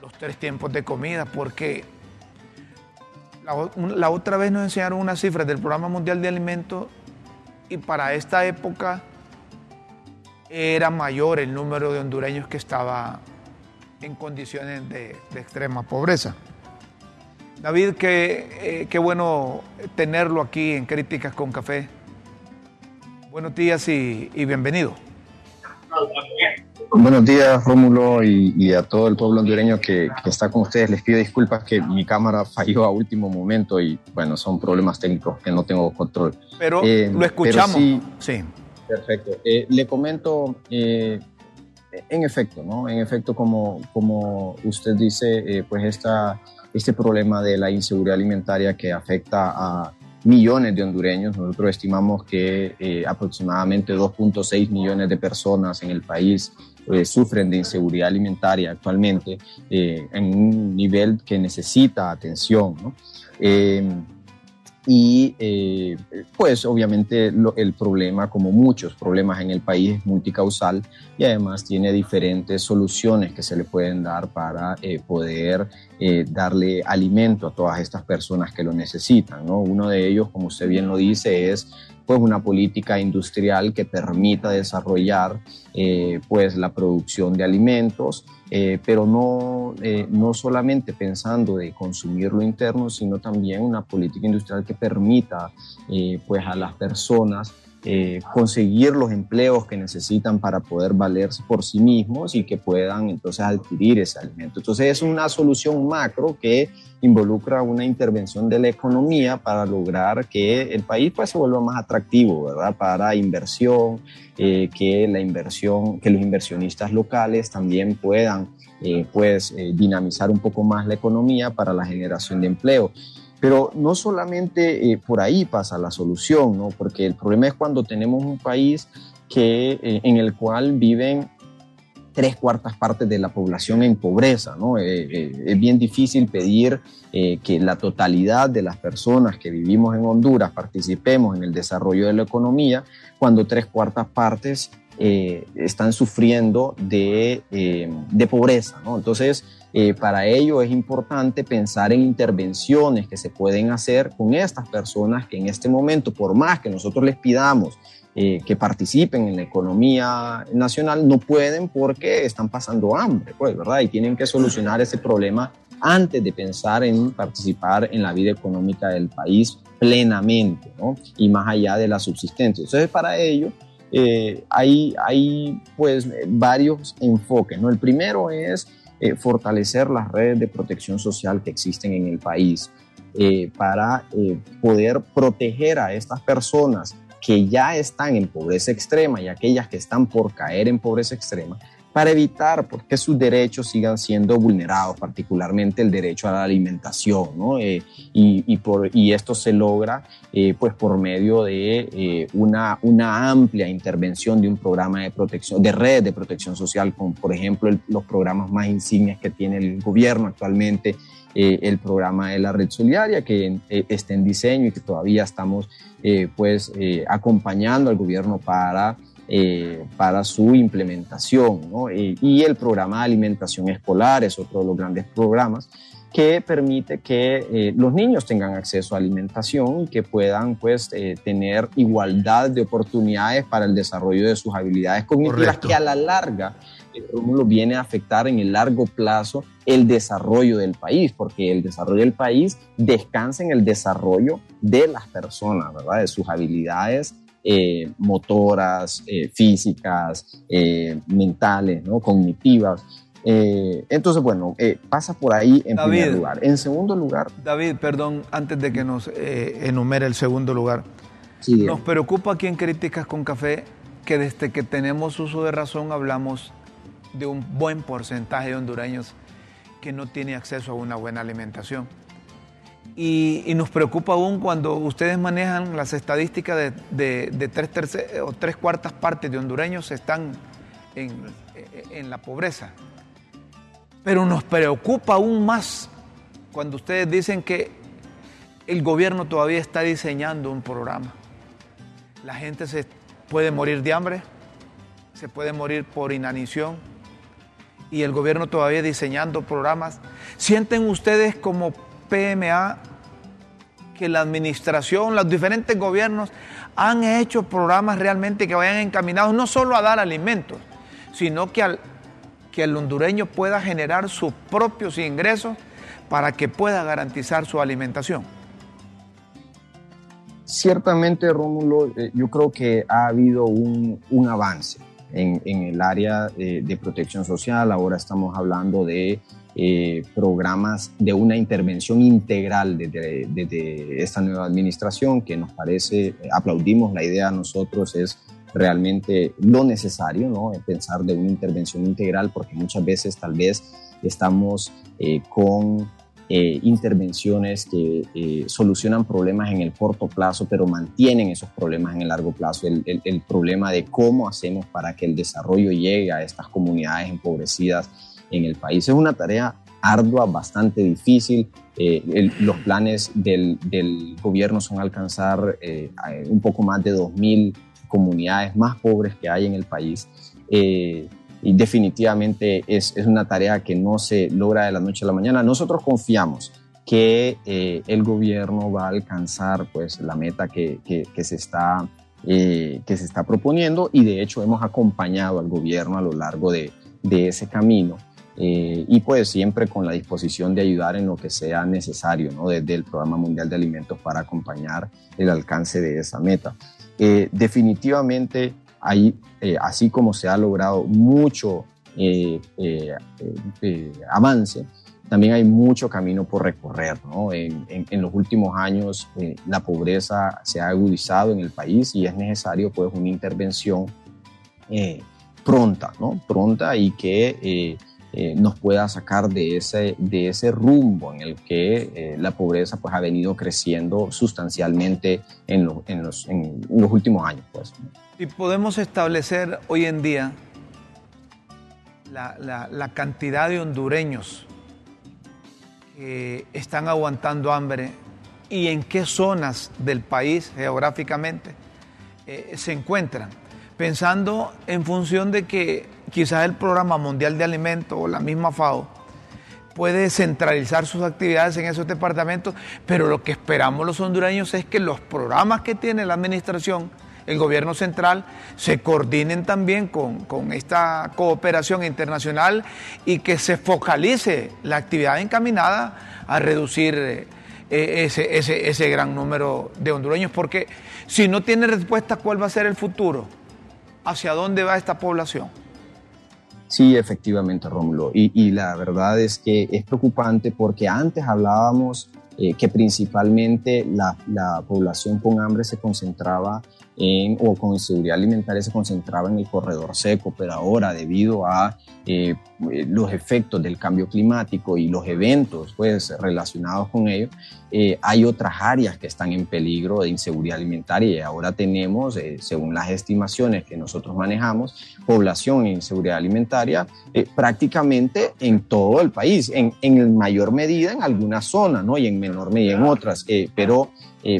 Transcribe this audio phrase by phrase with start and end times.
[0.00, 1.26] los tres tiempos de comida?
[1.26, 1.84] Porque
[3.44, 6.86] la, otra vez nos enseñaron unas cifras del Programa Mundial de Alimentos
[7.68, 9.02] y para esta época
[10.52, 13.20] era mayor el número de hondureños que estaba
[14.02, 16.34] en condiciones de, extrema pobreza.
[17.60, 19.62] David, qué, eh, bueno
[19.94, 21.88] tenerlo aquí en Críticas con Café.
[23.30, 24.94] Buenos días y, bienvenido.
[26.90, 30.90] Buenos días, Rómulo, y, a todo el pueblo hondureño que, está con ustedes.
[30.90, 35.38] Les pido disculpas que mi cámara falló a último momento y, bueno, son problemas técnicos
[35.38, 36.34] que no tengo control.
[36.58, 37.76] Pero eh, lo escuchamos.
[38.18, 38.44] sí,
[38.96, 39.38] Perfecto.
[39.44, 40.56] Eh, le comento
[42.08, 42.88] en efecto, ¿no?
[42.88, 46.40] En efecto, como, como usted dice, eh, pues esta,
[46.72, 49.92] este problema de la inseguridad alimentaria que afecta a
[50.24, 56.52] millones de hondureños, nosotros estimamos que eh, aproximadamente 2.6 millones de personas en el país
[56.90, 62.94] eh, sufren de inseguridad alimentaria actualmente en un nivel que necesita atención, ¿no?
[64.86, 65.96] Y eh,
[66.36, 70.82] pues obviamente el problema, como muchos problemas en el país, es multicausal
[71.16, 75.68] y además tiene diferentes soluciones que se le pueden dar para eh, poder
[76.00, 79.46] eh, darle alimento a todas estas personas que lo necesitan.
[79.46, 79.60] ¿no?
[79.60, 81.68] Uno de ellos, como usted bien lo dice, es
[82.04, 85.40] pues una política industrial que permita desarrollar
[86.28, 92.42] pues la producción de alimentos eh, pero no, eh, no solamente pensando de consumir lo
[92.42, 95.50] interno, sino también una política industrial que permita
[95.88, 97.54] eh, pues a las personas
[98.32, 103.44] conseguir los empleos que necesitan para poder valerse por sí mismos y que puedan entonces
[103.44, 104.60] adquirir ese alimento.
[104.60, 106.70] Entonces es una solución macro que
[107.02, 111.76] involucra una intervención de la economía para lograr que el país pues, se vuelva más
[111.76, 112.76] atractivo, ¿verdad?
[112.76, 114.00] Para inversión,
[114.38, 118.48] eh, que la inversión, que los inversionistas locales también puedan
[118.80, 122.92] eh, pues, eh, dinamizar un poco más la economía para la generación de empleo.
[123.42, 126.68] Pero no solamente por ahí pasa la solución, ¿no?
[126.70, 128.88] Porque el problema es cuando tenemos un país
[129.28, 131.28] que, en el cual viven
[132.12, 134.54] tres cuartas partes de la población en pobreza.
[134.56, 134.78] ¿no?
[134.78, 136.80] Eh, eh, es bien difícil pedir
[137.12, 142.06] eh, que la totalidad de las personas que vivimos en Honduras participemos en el desarrollo
[142.06, 142.84] de la economía
[143.18, 144.70] cuando tres cuartas partes
[145.54, 148.80] están sufriendo de, de pobreza.
[148.84, 148.96] ¿no?
[148.96, 149.42] Entonces,
[149.98, 155.38] para ello es importante pensar en intervenciones que se pueden hacer con estas personas que
[155.38, 157.78] en este momento, por más que nosotros les pidamos
[158.14, 163.80] eh, que participen en la economía nacional no pueden porque están pasando hambre, pues, ¿verdad?
[163.80, 165.50] Y tienen que solucionar ese problema
[165.80, 170.94] antes de pensar en participar en la vida económica del país plenamente, ¿no?
[171.16, 172.64] Y más allá de la subsistencia.
[172.64, 173.50] Entonces, para ello,
[173.90, 177.70] eh, hay, hay, pues, varios enfoques, ¿no?
[177.70, 178.68] El primero es
[179.02, 182.70] eh, fortalecer las redes de protección social que existen en el país.
[183.58, 184.04] para
[184.62, 190.06] poder proteger a estas personas que ya están en pobreza extrema y aquellas que están
[190.06, 191.58] por caer en pobreza extrema,
[191.92, 197.58] para evitar que sus derechos sigan siendo vulnerados, particularmente el derecho a la alimentación, ¿no?
[197.58, 197.82] Eh,
[198.14, 203.68] y, por, y esto se logra eh, pues por medio de eh, una, una amplia
[203.68, 208.04] intervención de un programa de protección, de red de protección social, como por ejemplo los
[208.04, 210.96] programas más insignes que tiene el gobierno actualmente,
[211.34, 215.66] el programa de la red solidaria que está en diseño y que todavía estamos
[216.04, 218.96] eh, pues eh, acompañando al gobierno para,
[219.28, 221.60] eh, para su implementación.
[221.92, 225.68] y el programa de alimentación escolar es otro de los grandes programas
[226.12, 230.90] que permite que los niños tengan acceso a alimentación y que puedan pues
[231.24, 236.54] tener igualdad de oportunidades para el desarrollo de sus habilidades cognitivas que a la larga
[237.12, 242.00] Rómulo viene a afectar en el largo plazo el desarrollo del país, porque el desarrollo
[242.00, 246.00] del país descansa en el desarrollo de las personas, ¿verdad?
[246.00, 251.98] De sus habilidades eh, motoras, eh, físicas, eh, mentales, ¿no?
[251.98, 252.84] cognitivas.
[253.24, 254.56] entonces, bueno,
[254.88, 256.38] pasa por ahí en primer lugar.
[256.42, 257.28] En segundo lugar.
[257.44, 260.82] David, perdón, antes de que nos enumere el segundo lugar.
[261.46, 263.64] nos preocupa aquí en Críticas con Café
[264.04, 266.52] que desde que tenemos uso de razón hablamos
[267.12, 269.14] de un buen porcentaje de hondureños
[269.80, 271.86] que no tiene acceso a una buena alimentación.
[272.94, 279.30] Y, nos preocupa aún cuando ustedes manejan las estadísticas de, tres, o tres cuartas partes
[279.30, 280.32] de hondureños están
[280.94, 281.24] en,
[281.90, 282.72] en la pobreza.
[284.04, 285.88] Pero nos preocupa aún más
[286.52, 287.70] cuando ustedes dicen que
[288.66, 291.14] el gobierno todavía está diseñando un programa.
[292.24, 292.84] La gente se
[293.28, 294.22] puede morir de hambre,
[295.14, 296.76] se puede morir por inanición
[297.90, 300.00] y el gobierno todavía diseñando programas.
[300.36, 301.72] ¿Sienten ustedes como
[302.12, 302.76] PMA
[303.98, 306.30] que la administración, los diferentes gobiernos
[306.76, 310.58] han hecho programas realmente que vayan encaminados no solo a dar alimentos,
[311.14, 311.80] sino que, al,
[312.50, 315.56] que el hondureño pueda generar sus propios ingresos
[316.10, 318.24] para que pueda garantizar su alimentación?
[320.44, 326.78] Ciertamente, Rómulo, eh, yo creo que ha habido un, un avance en, el área de,
[326.80, 327.72] protección social.
[327.72, 329.20] Ahora estamos hablando de
[329.54, 337.04] eh, programas de una intervención integral desde, esta nueva administración que nos parece, aplaudimos la
[337.04, 338.18] idea nosotros, es
[338.54, 340.52] realmente lo necesario, ¿no?
[340.66, 343.62] Pensar de una intervención integral porque muchas veces tal vez
[344.02, 345.88] estamos eh, con
[346.28, 352.02] eh, intervenciones que eh, solucionan problemas en el corto plazo, pero mantienen esos problemas en
[352.02, 352.66] el largo plazo.
[352.66, 357.90] El, el, problema de cómo hacemos para que el desarrollo llegue a estas comunidades empobrecidas
[358.30, 358.88] en el país.
[358.88, 361.50] Es una tarea ardua, bastante difícil.
[361.76, 365.58] Eh, los planes del, del, gobierno son alcanzar
[366.28, 367.54] un poco más de 2.000
[367.88, 370.08] comunidades más pobres que hay en el país
[371.42, 375.12] y definitivamente es, es, una tarea que no se logra de la noche a la
[375.12, 375.42] mañana.
[375.42, 376.52] Nosotros confiamos
[376.86, 381.86] que eh, el gobierno va a alcanzar pues, la meta que, que, se está,
[382.26, 386.52] eh, que se está proponiendo y de hecho hemos acompañado al gobierno a lo largo
[386.52, 386.70] de,
[387.02, 387.96] de ese camino.
[388.36, 392.48] Eh, y pues siempre con la disposición de ayudar en lo que sea necesario, ¿no?
[392.48, 394.88] desde el Programa Mundial de Alimentos para acompañar
[395.18, 396.54] el alcance de esa meta.
[396.98, 401.64] definitivamente Ahí, eh, así como se ha logrado mucho
[401.96, 404.64] eh, eh, avance,
[405.08, 406.96] también hay mucho camino por recorrer.
[407.32, 409.08] En, los últimos años
[409.48, 413.86] la pobreza se ha agudizado en el país y es necesario pues una intervención
[415.44, 416.20] pronta, ¿no?
[416.26, 417.76] pronta y que
[418.36, 423.00] nos pueda sacar de ese, de ese rumbo en el que la pobreza pues, ha
[423.00, 427.44] venido creciendo sustancialmente en, en, los, en los últimos años.
[427.52, 427.74] Pues.
[428.22, 430.30] Y podemos establecer hoy en día
[432.12, 434.46] la, cantidad de hondureños
[435.96, 437.90] que están aguantando hambre
[438.48, 441.56] y en qué zonas del país geográficamente
[442.28, 443.28] eh, se encuentran,
[443.76, 448.86] pensando en función de que quizás el Programa Mundial de Alimentos o la misma FAO
[449.74, 452.54] puede centralizar sus actividades en esos departamentos,
[452.86, 456.88] pero lo que esperamos los hondureños es que los programas que tiene la administración
[457.26, 458.24] el gobierno central
[458.56, 462.64] se coordinen también con, esta cooperación internacional
[463.04, 467.26] y que se focalice la actividad encaminada a reducir eh,
[467.70, 470.66] ese, ese, gran número de hondureños, porque
[471.06, 473.26] si no tiene respuesta, ¿cuál va a ser el futuro?
[474.04, 475.48] ¿Hacia dónde va esta población?
[476.72, 478.12] Sí, efectivamente, Rómulo.
[478.14, 482.08] Y, la verdad es que es preocupante porque antes hablábamos
[482.38, 486.62] eh, que principalmente la, la, población con hambre se concentraba
[486.96, 492.34] o con inseguridad alimentaria se concentraba en el corredor seco, pero ahora debido a eh,
[492.58, 497.28] los efectos del cambio climático y los eventos pues, relacionados con ello,
[497.70, 502.36] eh, hay otras áreas que están en peligro de inseguridad alimentaria y ahora tenemos, eh,
[502.40, 506.86] según las estimaciones que nosotros manejamos, población en inseguridad alimentaria
[507.34, 511.96] prácticamente en todo el país, en, en mayor medida en algunas zonas ¿no?
[511.98, 513.24] y en menor medida en otras,
[513.54, 513.90] pero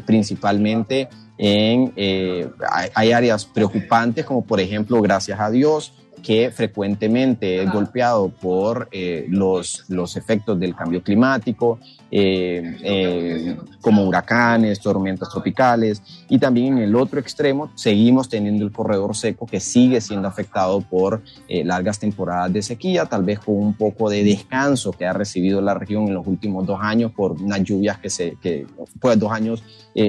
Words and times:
principalmente 0.07 1.09
en, 1.39 1.93
eh, 1.97 2.49
hay, 2.95 3.13
áreas 3.13 3.45
preocupantes 3.45 4.25
como 4.25 4.45
por 4.45 4.61
ejemplo, 4.61 5.01
gracias 5.01 5.41
a 5.41 5.51
Dios, 5.51 5.95
que 6.23 6.51
frecuentemente 6.51 7.63
es 7.63 7.73
golpeado 7.73 8.29
por 8.29 8.89
eh, 8.93 9.27
los, 9.29 9.85
los 9.89 10.17
efectos 10.17 10.59
del 10.59 10.75
cambio 10.75 11.03
climático, 11.03 11.79
eh, 12.15 12.77
eh, 12.83 13.57
como 13.81 14.05
huracanes, 14.05 14.81
tormentas 14.81 15.31
tropicales, 15.31 16.03
y 16.29 16.39
también 16.39 16.77
en 16.77 16.85
el 16.85 16.95
otro 16.95 17.19
extremo 17.19 17.71
seguimos 17.75 18.29
teniendo 18.29 18.67
el 18.67 18.71
corredor 18.71 19.17
seco 19.17 19.47
que 19.47 19.61
sigue 19.61 19.99
siendo 20.03 20.29
afectado 20.29 20.83
por 20.83 21.23
eh, 21.49 21.65
largas 21.65 21.99
temporadas 21.99 22.53
de 22.53 22.61
sequía, 22.61 23.07
tal 23.07 23.25
vez 23.25 23.39
con 23.39 23.57
un 23.57 23.73
poco 23.73 24.11
de 24.11 24.25
descanso 24.25 24.93
que 24.93 25.07
ha 25.07 25.15
recibido 25.15 25.63
la 25.63 25.73
región 25.73 26.07
en 26.07 26.13
los 26.13 26.27
últimos 26.27 26.67
dos 26.67 26.81
años 26.83 27.13
por 27.13 27.33
unas 27.33 27.65
lluvias 27.65 27.97
que 27.97 28.11
se, 28.11 28.37
que, 28.43 28.67
pues 29.01 29.19
dos 29.19 29.33
años 29.33 29.65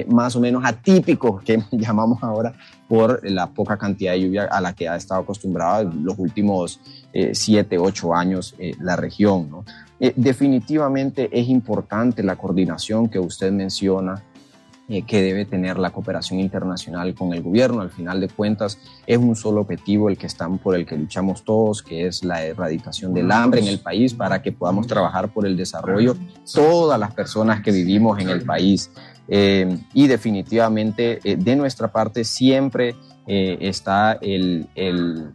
más 0.08 0.36
o 0.36 0.40
menos 0.40 0.62
atípicos 0.64 1.42
que 1.42 1.62
llamamos 1.72 2.22
ahora 2.22 2.54
por 2.86 3.20
la 3.22 3.46
poca 3.48 3.78
cantidad 3.78 4.12
de 4.12 4.20
lluvia 4.20 4.44
a 4.44 4.60
la 4.60 4.74
que 4.74 4.88
ha 4.88 4.96
estado 4.96 5.22
acostumbrada 5.22 5.84
los 6.04 6.18
últimos 6.18 6.80
siete, 7.32 7.78
ocho 7.78 8.14
años 8.14 8.54
la 8.80 8.96
región. 8.96 9.48
¿no? 9.50 9.64
Eh, 10.00 10.12
definitivamente 10.16 11.30
es 11.32 11.48
importante 11.48 12.22
la 12.22 12.36
coordinación 12.36 13.08
que 13.08 13.18
usted 13.18 13.52
menciona 13.52 14.22
eh, 14.86 15.02
que 15.02 15.22
debe 15.22 15.46
tener 15.46 15.78
la 15.78 15.90
cooperación 15.90 16.40
internacional 16.40 17.14
con 17.14 17.32
el 17.32 17.40
gobierno. 17.40 17.80
Al 17.80 17.90
final 17.90 18.20
de 18.20 18.28
cuentas, 18.28 18.78
es 19.06 19.16
un 19.16 19.34
solo 19.34 19.62
objetivo 19.62 20.10
el 20.10 20.18
que 20.18 20.26
están 20.26 20.58
por 20.58 20.74
el 20.74 20.84
que 20.84 20.96
luchamos 20.96 21.42
todos, 21.42 21.82
que 21.82 22.06
es 22.06 22.22
la 22.22 22.44
erradicación 22.44 23.14
del 23.14 23.30
hambre 23.32 23.60
en 23.60 23.68
el 23.68 23.78
país 23.78 24.12
para 24.12 24.42
que 24.42 24.52
podamos 24.52 24.86
trabajar 24.86 25.32
por 25.32 25.46
el 25.46 25.56
desarrollo 25.56 26.16
todas 26.52 27.00
las 27.00 27.14
personas 27.14 27.62
que 27.62 27.70
vivimos 27.70 28.20
en 28.20 28.28
el 28.28 28.42
país. 28.42 28.90
Eh, 29.26 29.78
y 29.94 30.06
definitivamente 30.06 31.18
eh, 31.24 31.36
de 31.36 31.56
nuestra 31.56 31.90
parte 31.90 32.24
siempre 32.24 32.94
está 33.26 34.18
el, 34.20 34.66
el 34.74 35.32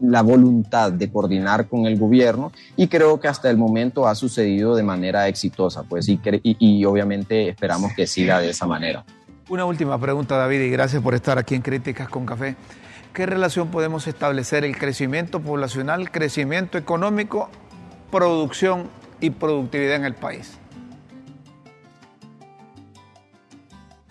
la 0.00 0.22
voluntad 0.22 0.92
de 0.92 1.10
coordinar 1.10 1.68
con 1.68 1.86
el 1.86 1.98
gobierno 1.98 2.52
y 2.76 2.88
creo 2.88 3.20
que 3.20 3.28
hasta 3.28 3.50
el 3.50 3.56
momento 3.56 4.06
ha 4.06 4.14
sucedido 4.14 4.74
de 4.74 4.82
manera 4.82 5.28
exitosa, 5.28 5.82
pues 5.84 6.08
y, 6.08 6.20
y, 6.42 6.84
obviamente 6.84 7.48
esperamos 7.48 7.92
que 7.94 8.06
siga 8.06 8.40
de 8.40 8.50
esa 8.50 8.66
manera. 8.66 9.04
Una 9.48 9.64
última 9.64 9.98
pregunta, 9.98 10.36
David, 10.36 10.60
y 10.60 10.70
gracias 10.70 11.02
por 11.02 11.14
estar 11.14 11.38
aquí 11.38 11.54
en 11.54 11.62
Críticas 11.62 12.08
con 12.08 12.26
Café. 12.26 12.56
¿Qué 13.12 13.26
relación 13.26 13.68
podemos 13.68 14.06
establecer 14.06 14.64
el 14.64 14.76
crecimiento 14.76 15.40
poblacional, 15.40 16.10
crecimiento 16.10 16.78
económico, 16.78 17.48
producción 18.10 18.88
y 19.20 19.30
productividad 19.30 19.96
en 19.96 20.04
el 20.04 20.14
país? 20.14 20.58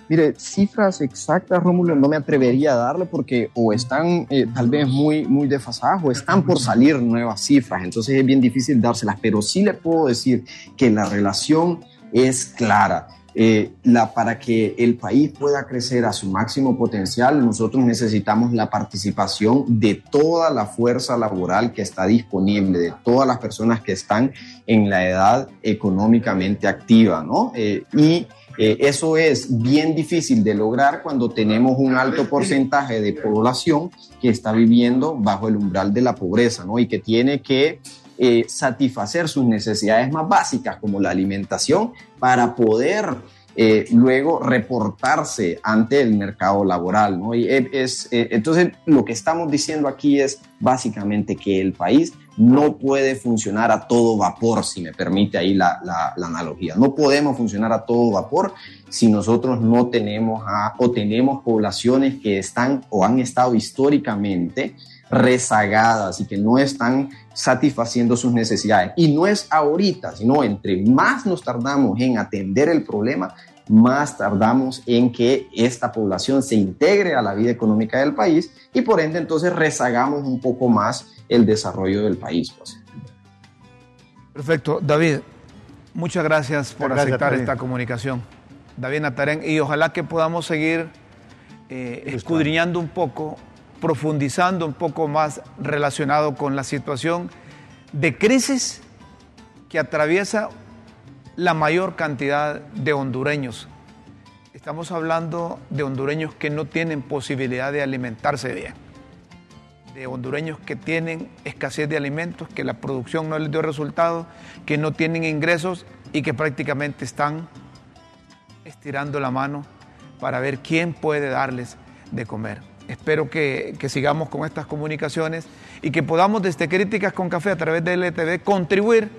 Mire, 0.10 0.34
cifras 0.38 1.02
exactas, 1.02 1.64
Rómulo, 1.64 1.96
no 1.96 2.08
me 2.08 2.18
atrevería 2.18 2.74
a 2.74 2.76
darle 2.76 3.06
porque 3.06 3.50
o 3.54 3.72
están 3.72 4.28
eh, 4.30 4.46
tal 4.54 4.70
vez 4.70 4.88
muy, 4.88 5.26
muy 5.26 5.48
desfasadas 5.48 6.02
o 6.04 6.12
están 6.12 6.44
por 6.44 6.60
salir 6.60 7.02
nuevas 7.02 7.42
cifras, 7.42 7.84
entonces 7.84 8.16
es 8.16 8.26
bien 8.26 8.42
difícil 8.42 8.82
dárselas, 8.82 9.18
pero 9.22 9.42
sí 9.42 9.64
le 9.64 9.74
puedo 9.74 10.08
decir 10.08 10.44
que 10.76 10.90
la 10.90 11.06
relación 11.06 11.80
es 12.12 12.46
clara. 12.46 13.08
Eh, 13.36 13.72
la, 13.82 14.14
para 14.14 14.38
que 14.38 14.76
el 14.78 14.96
país 14.96 15.32
pueda 15.32 15.66
crecer 15.66 16.06
a 16.06 16.14
su 16.14 16.30
máximo 16.30 16.78
potencial, 16.78 17.44
nosotros 17.44 17.84
necesitamos 17.84 18.54
la 18.54 18.70
participación 18.70 19.66
de 19.68 19.96
toda 19.96 20.52
la 20.52 20.68
fuerza 20.68 21.18
laboral 21.18 21.74
que 21.74 21.82
está 21.82 22.06
disponible, 22.06 22.78
de 22.78 22.94
todas 23.04 23.28
las 23.28 23.40
personas 23.40 23.82
que 23.82 23.94
están 23.94 24.32
en 24.68 24.88
la 24.88 25.10
edad 25.10 25.50
económicamente 25.64 26.68
activa, 26.68 27.24
¿no? 27.24 27.52
Eh, 27.56 27.84
y 27.98 28.28
eh, 28.58 28.78
eso 28.82 29.18
es 29.18 29.60
bien 29.62 29.96
difícil 29.96 30.44
de 30.44 30.54
lograr 30.54 31.02
cuando 31.02 31.30
tenemos 31.30 31.76
un 31.78 31.96
alto 31.96 32.30
porcentaje 32.30 33.02
de 33.02 33.14
población 33.14 33.90
que 34.22 34.30
está 34.30 34.52
viviendo 34.52 35.16
bajo 35.16 35.48
el 35.48 35.58
umbral 35.58 35.94
de 35.94 36.02
la 36.02 36.14
pobreza 36.14 36.64
¿no? 36.64 36.78
y 36.78 36.88
que 36.88 37.00
tiene 37.00 37.42
que 37.42 37.80
eh, 38.18 38.46
satisfacer 38.48 39.28
sus 39.28 39.46
necesidades 39.46 40.12
más 40.12 40.28
básicas 40.28 40.78
como 40.78 41.00
la 41.00 41.10
alimentación 41.10 41.94
para 42.20 42.56
poder 42.56 43.16
eh, 43.56 43.86
luego 43.92 44.40
reportarse 44.40 45.60
ante 45.64 46.02
el 46.02 46.16
mercado 46.16 46.64
laboral. 46.64 47.20
¿no? 47.20 47.34
Y 47.34 47.50
es, 47.50 48.08
entonces, 48.12 48.72
lo 48.86 49.04
que 49.04 49.14
estamos 49.14 49.50
diciendo 49.52 49.88
aquí 49.88 50.20
es 50.20 50.40
básicamente 50.60 51.36
que 51.36 51.60
el 51.60 51.74
país 51.74 52.14
no 52.38 52.78
puede 52.78 53.16
funcionar 53.16 53.72
a 53.72 53.88
todo 53.88 54.18
vapor, 54.18 54.64
si 54.66 54.82
me 54.82 54.92
permite 54.92 55.38
ahí 55.38 55.54
la, 55.54 55.80
analogía. 56.16 56.76
No 56.76 56.96
podemos 56.96 57.38
funcionar 57.38 57.72
a 57.72 57.86
todo 57.86 58.12
vapor 58.12 58.54
si 58.90 59.08
nosotros 59.08 59.62
no 59.62 59.88
tenemos 59.88 60.44
o 60.78 60.92
tenemos 60.92 61.44
poblaciones 61.44 62.20
que 62.22 62.40
están 62.40 62.84
o 62.90 63.06
han 63.06 63.20
estado 63.20 63.54
históricamente 63.56 64.76
rezagadas 65.10 66.20
y 66.22 66.26
que 66.26 66.38
no 66.38 66.58
están 66.58 67.10
satisfaciendo 67.34 68.18
sus 68.18 68.34
necesidades. 68.34 68.94
Y 68.96 69.10
no 69.14 69.28
es 69.28 69.48
ahorita, 69.50 70.16
sino 70.16 70.44
entre 70.44 70.84
más 70.84 71.26
nos 71.26 71.44
tardamos 71.44 72.00
en 72.00 72.18
atender 72.18 72.70
el 72.70 72.84
problema, 72.84 73.36
más 73.70 74.18
tardamos 74.18 74.84
en 74.86 75.12
que 75.12 75.48
esta 75.56 75.92
población 75.92 76.44
se 76.44 76.56
integre 76.56 77.16
a 77.16 77.22
la 77.22 77.34
vida 77.34 77.52
económica 77.52 78.00
del 78.00 78.14
país 78.14 78.52
y 78.74 78.82
por 78.82 79.00
ende 79.00 79.20
entonces 79.20 79.54
rezagamos 79.54 80.24
un 80.28 80.42
poco 80.42 80.68
más 80.68 81.06
el 81.30 81.46
desarrollo 81.46 82.04
del 82.04 82.18
país. 82.18 82.52
Pues. 82.52 82.80
Perfecto. 84.34 84.80
David, 84.82 85.20
muchas 85.94 86.24
gracias 86.24 86.74
por 86.74 86.92
aceptar 86.92 87.34
esta 87.34 87.56
comunicación. 87.56 88.22
David 88.78 89.02
Natarén, 89.02 89.42
y 89.46 89.60
ojalá 89.60 89.94
que 89.94 90.04
podamos 90.04 90.46
seguir 90.46 90.88
eh, 91.70 92.04
escudriñando 92.08 92.80
un 92.80 92.88
poco, 92.88 93.38
profundizando 93.80 94.66
un 94.66 94.74
poco 94.74 95.08
más 95.08 95.42
relacionado 95.60 96.36
con 96.36 96.56
la 96.56 96.64
situación 96.64 97.30
de 97.92 98.18
crisis 98.18 98.82
que 99.70 99.78
atraviesa 99.78 100.50
la 101.36 101.54
mayor 101.54 101.96
cantidad 101.96 102.62
de 102.62 102.94
hondureños. 102.94 103.68
Estamos 104.54 104.92
hablando 104.92 105.60
de 105.70 105.84
hondureños 105.84 106.34
que 106.34 106.50
no 106.50 106.66
tienen 106.66 107.02
posibilidad 107.02 107.72
de 107.72 107.84
alimentarse 107.84 108.54
bien 108.54 108.74
de 109.94 110.08
hondureños 110.08 110.60
que 110.60 110.76
tienen 110.76 111.30
escasez 111.46 111.88
de 111.88 111.98
alimentos, 111.98 112.48
que 112.50 112.64
la 112.64 112.76
producción 112.76 113.30
no 113.30 113.38
les 113.38 113.52
dio 113.52 113.62
resultados, 113.62 114.26
que 114.66 114.78
no 114.78 114.92
tienen 114.92 115.24
ingresos 115.24 115.86
y 116.14 116.24
que 116.24 116.34
prácticamente 116.34 117.06
están 117.06 117.48
estirando 118.66 119.20
la 119.20 119.30
mano 119.30 119.66
para 120.20 120.40
ver 120.40 120.60
quién 120.60 120.94
puede 120.94 121.30
darles 121.30 121.78
de 122.12 122.26
comer. 122.26 122.62
Espero 122.88 123.30
que, 123.30 123.78
sigamos 123.88 124.30
con 124.30 124.46
estas 124.46 124.66
comunicaciones 124.66 125.46
y 125.82 125.92
que 125.92 126.04
podamos 126.04 126.42
desde 126.42 126.68
Críticas 126.68 127.14
con 127.14 127.30
Café 127.30 127.52
a 127.52 127.56
través 127.56 127.84
de 127.84 127.94
LTV 127.94 128.44
contribuir 128.44 129.10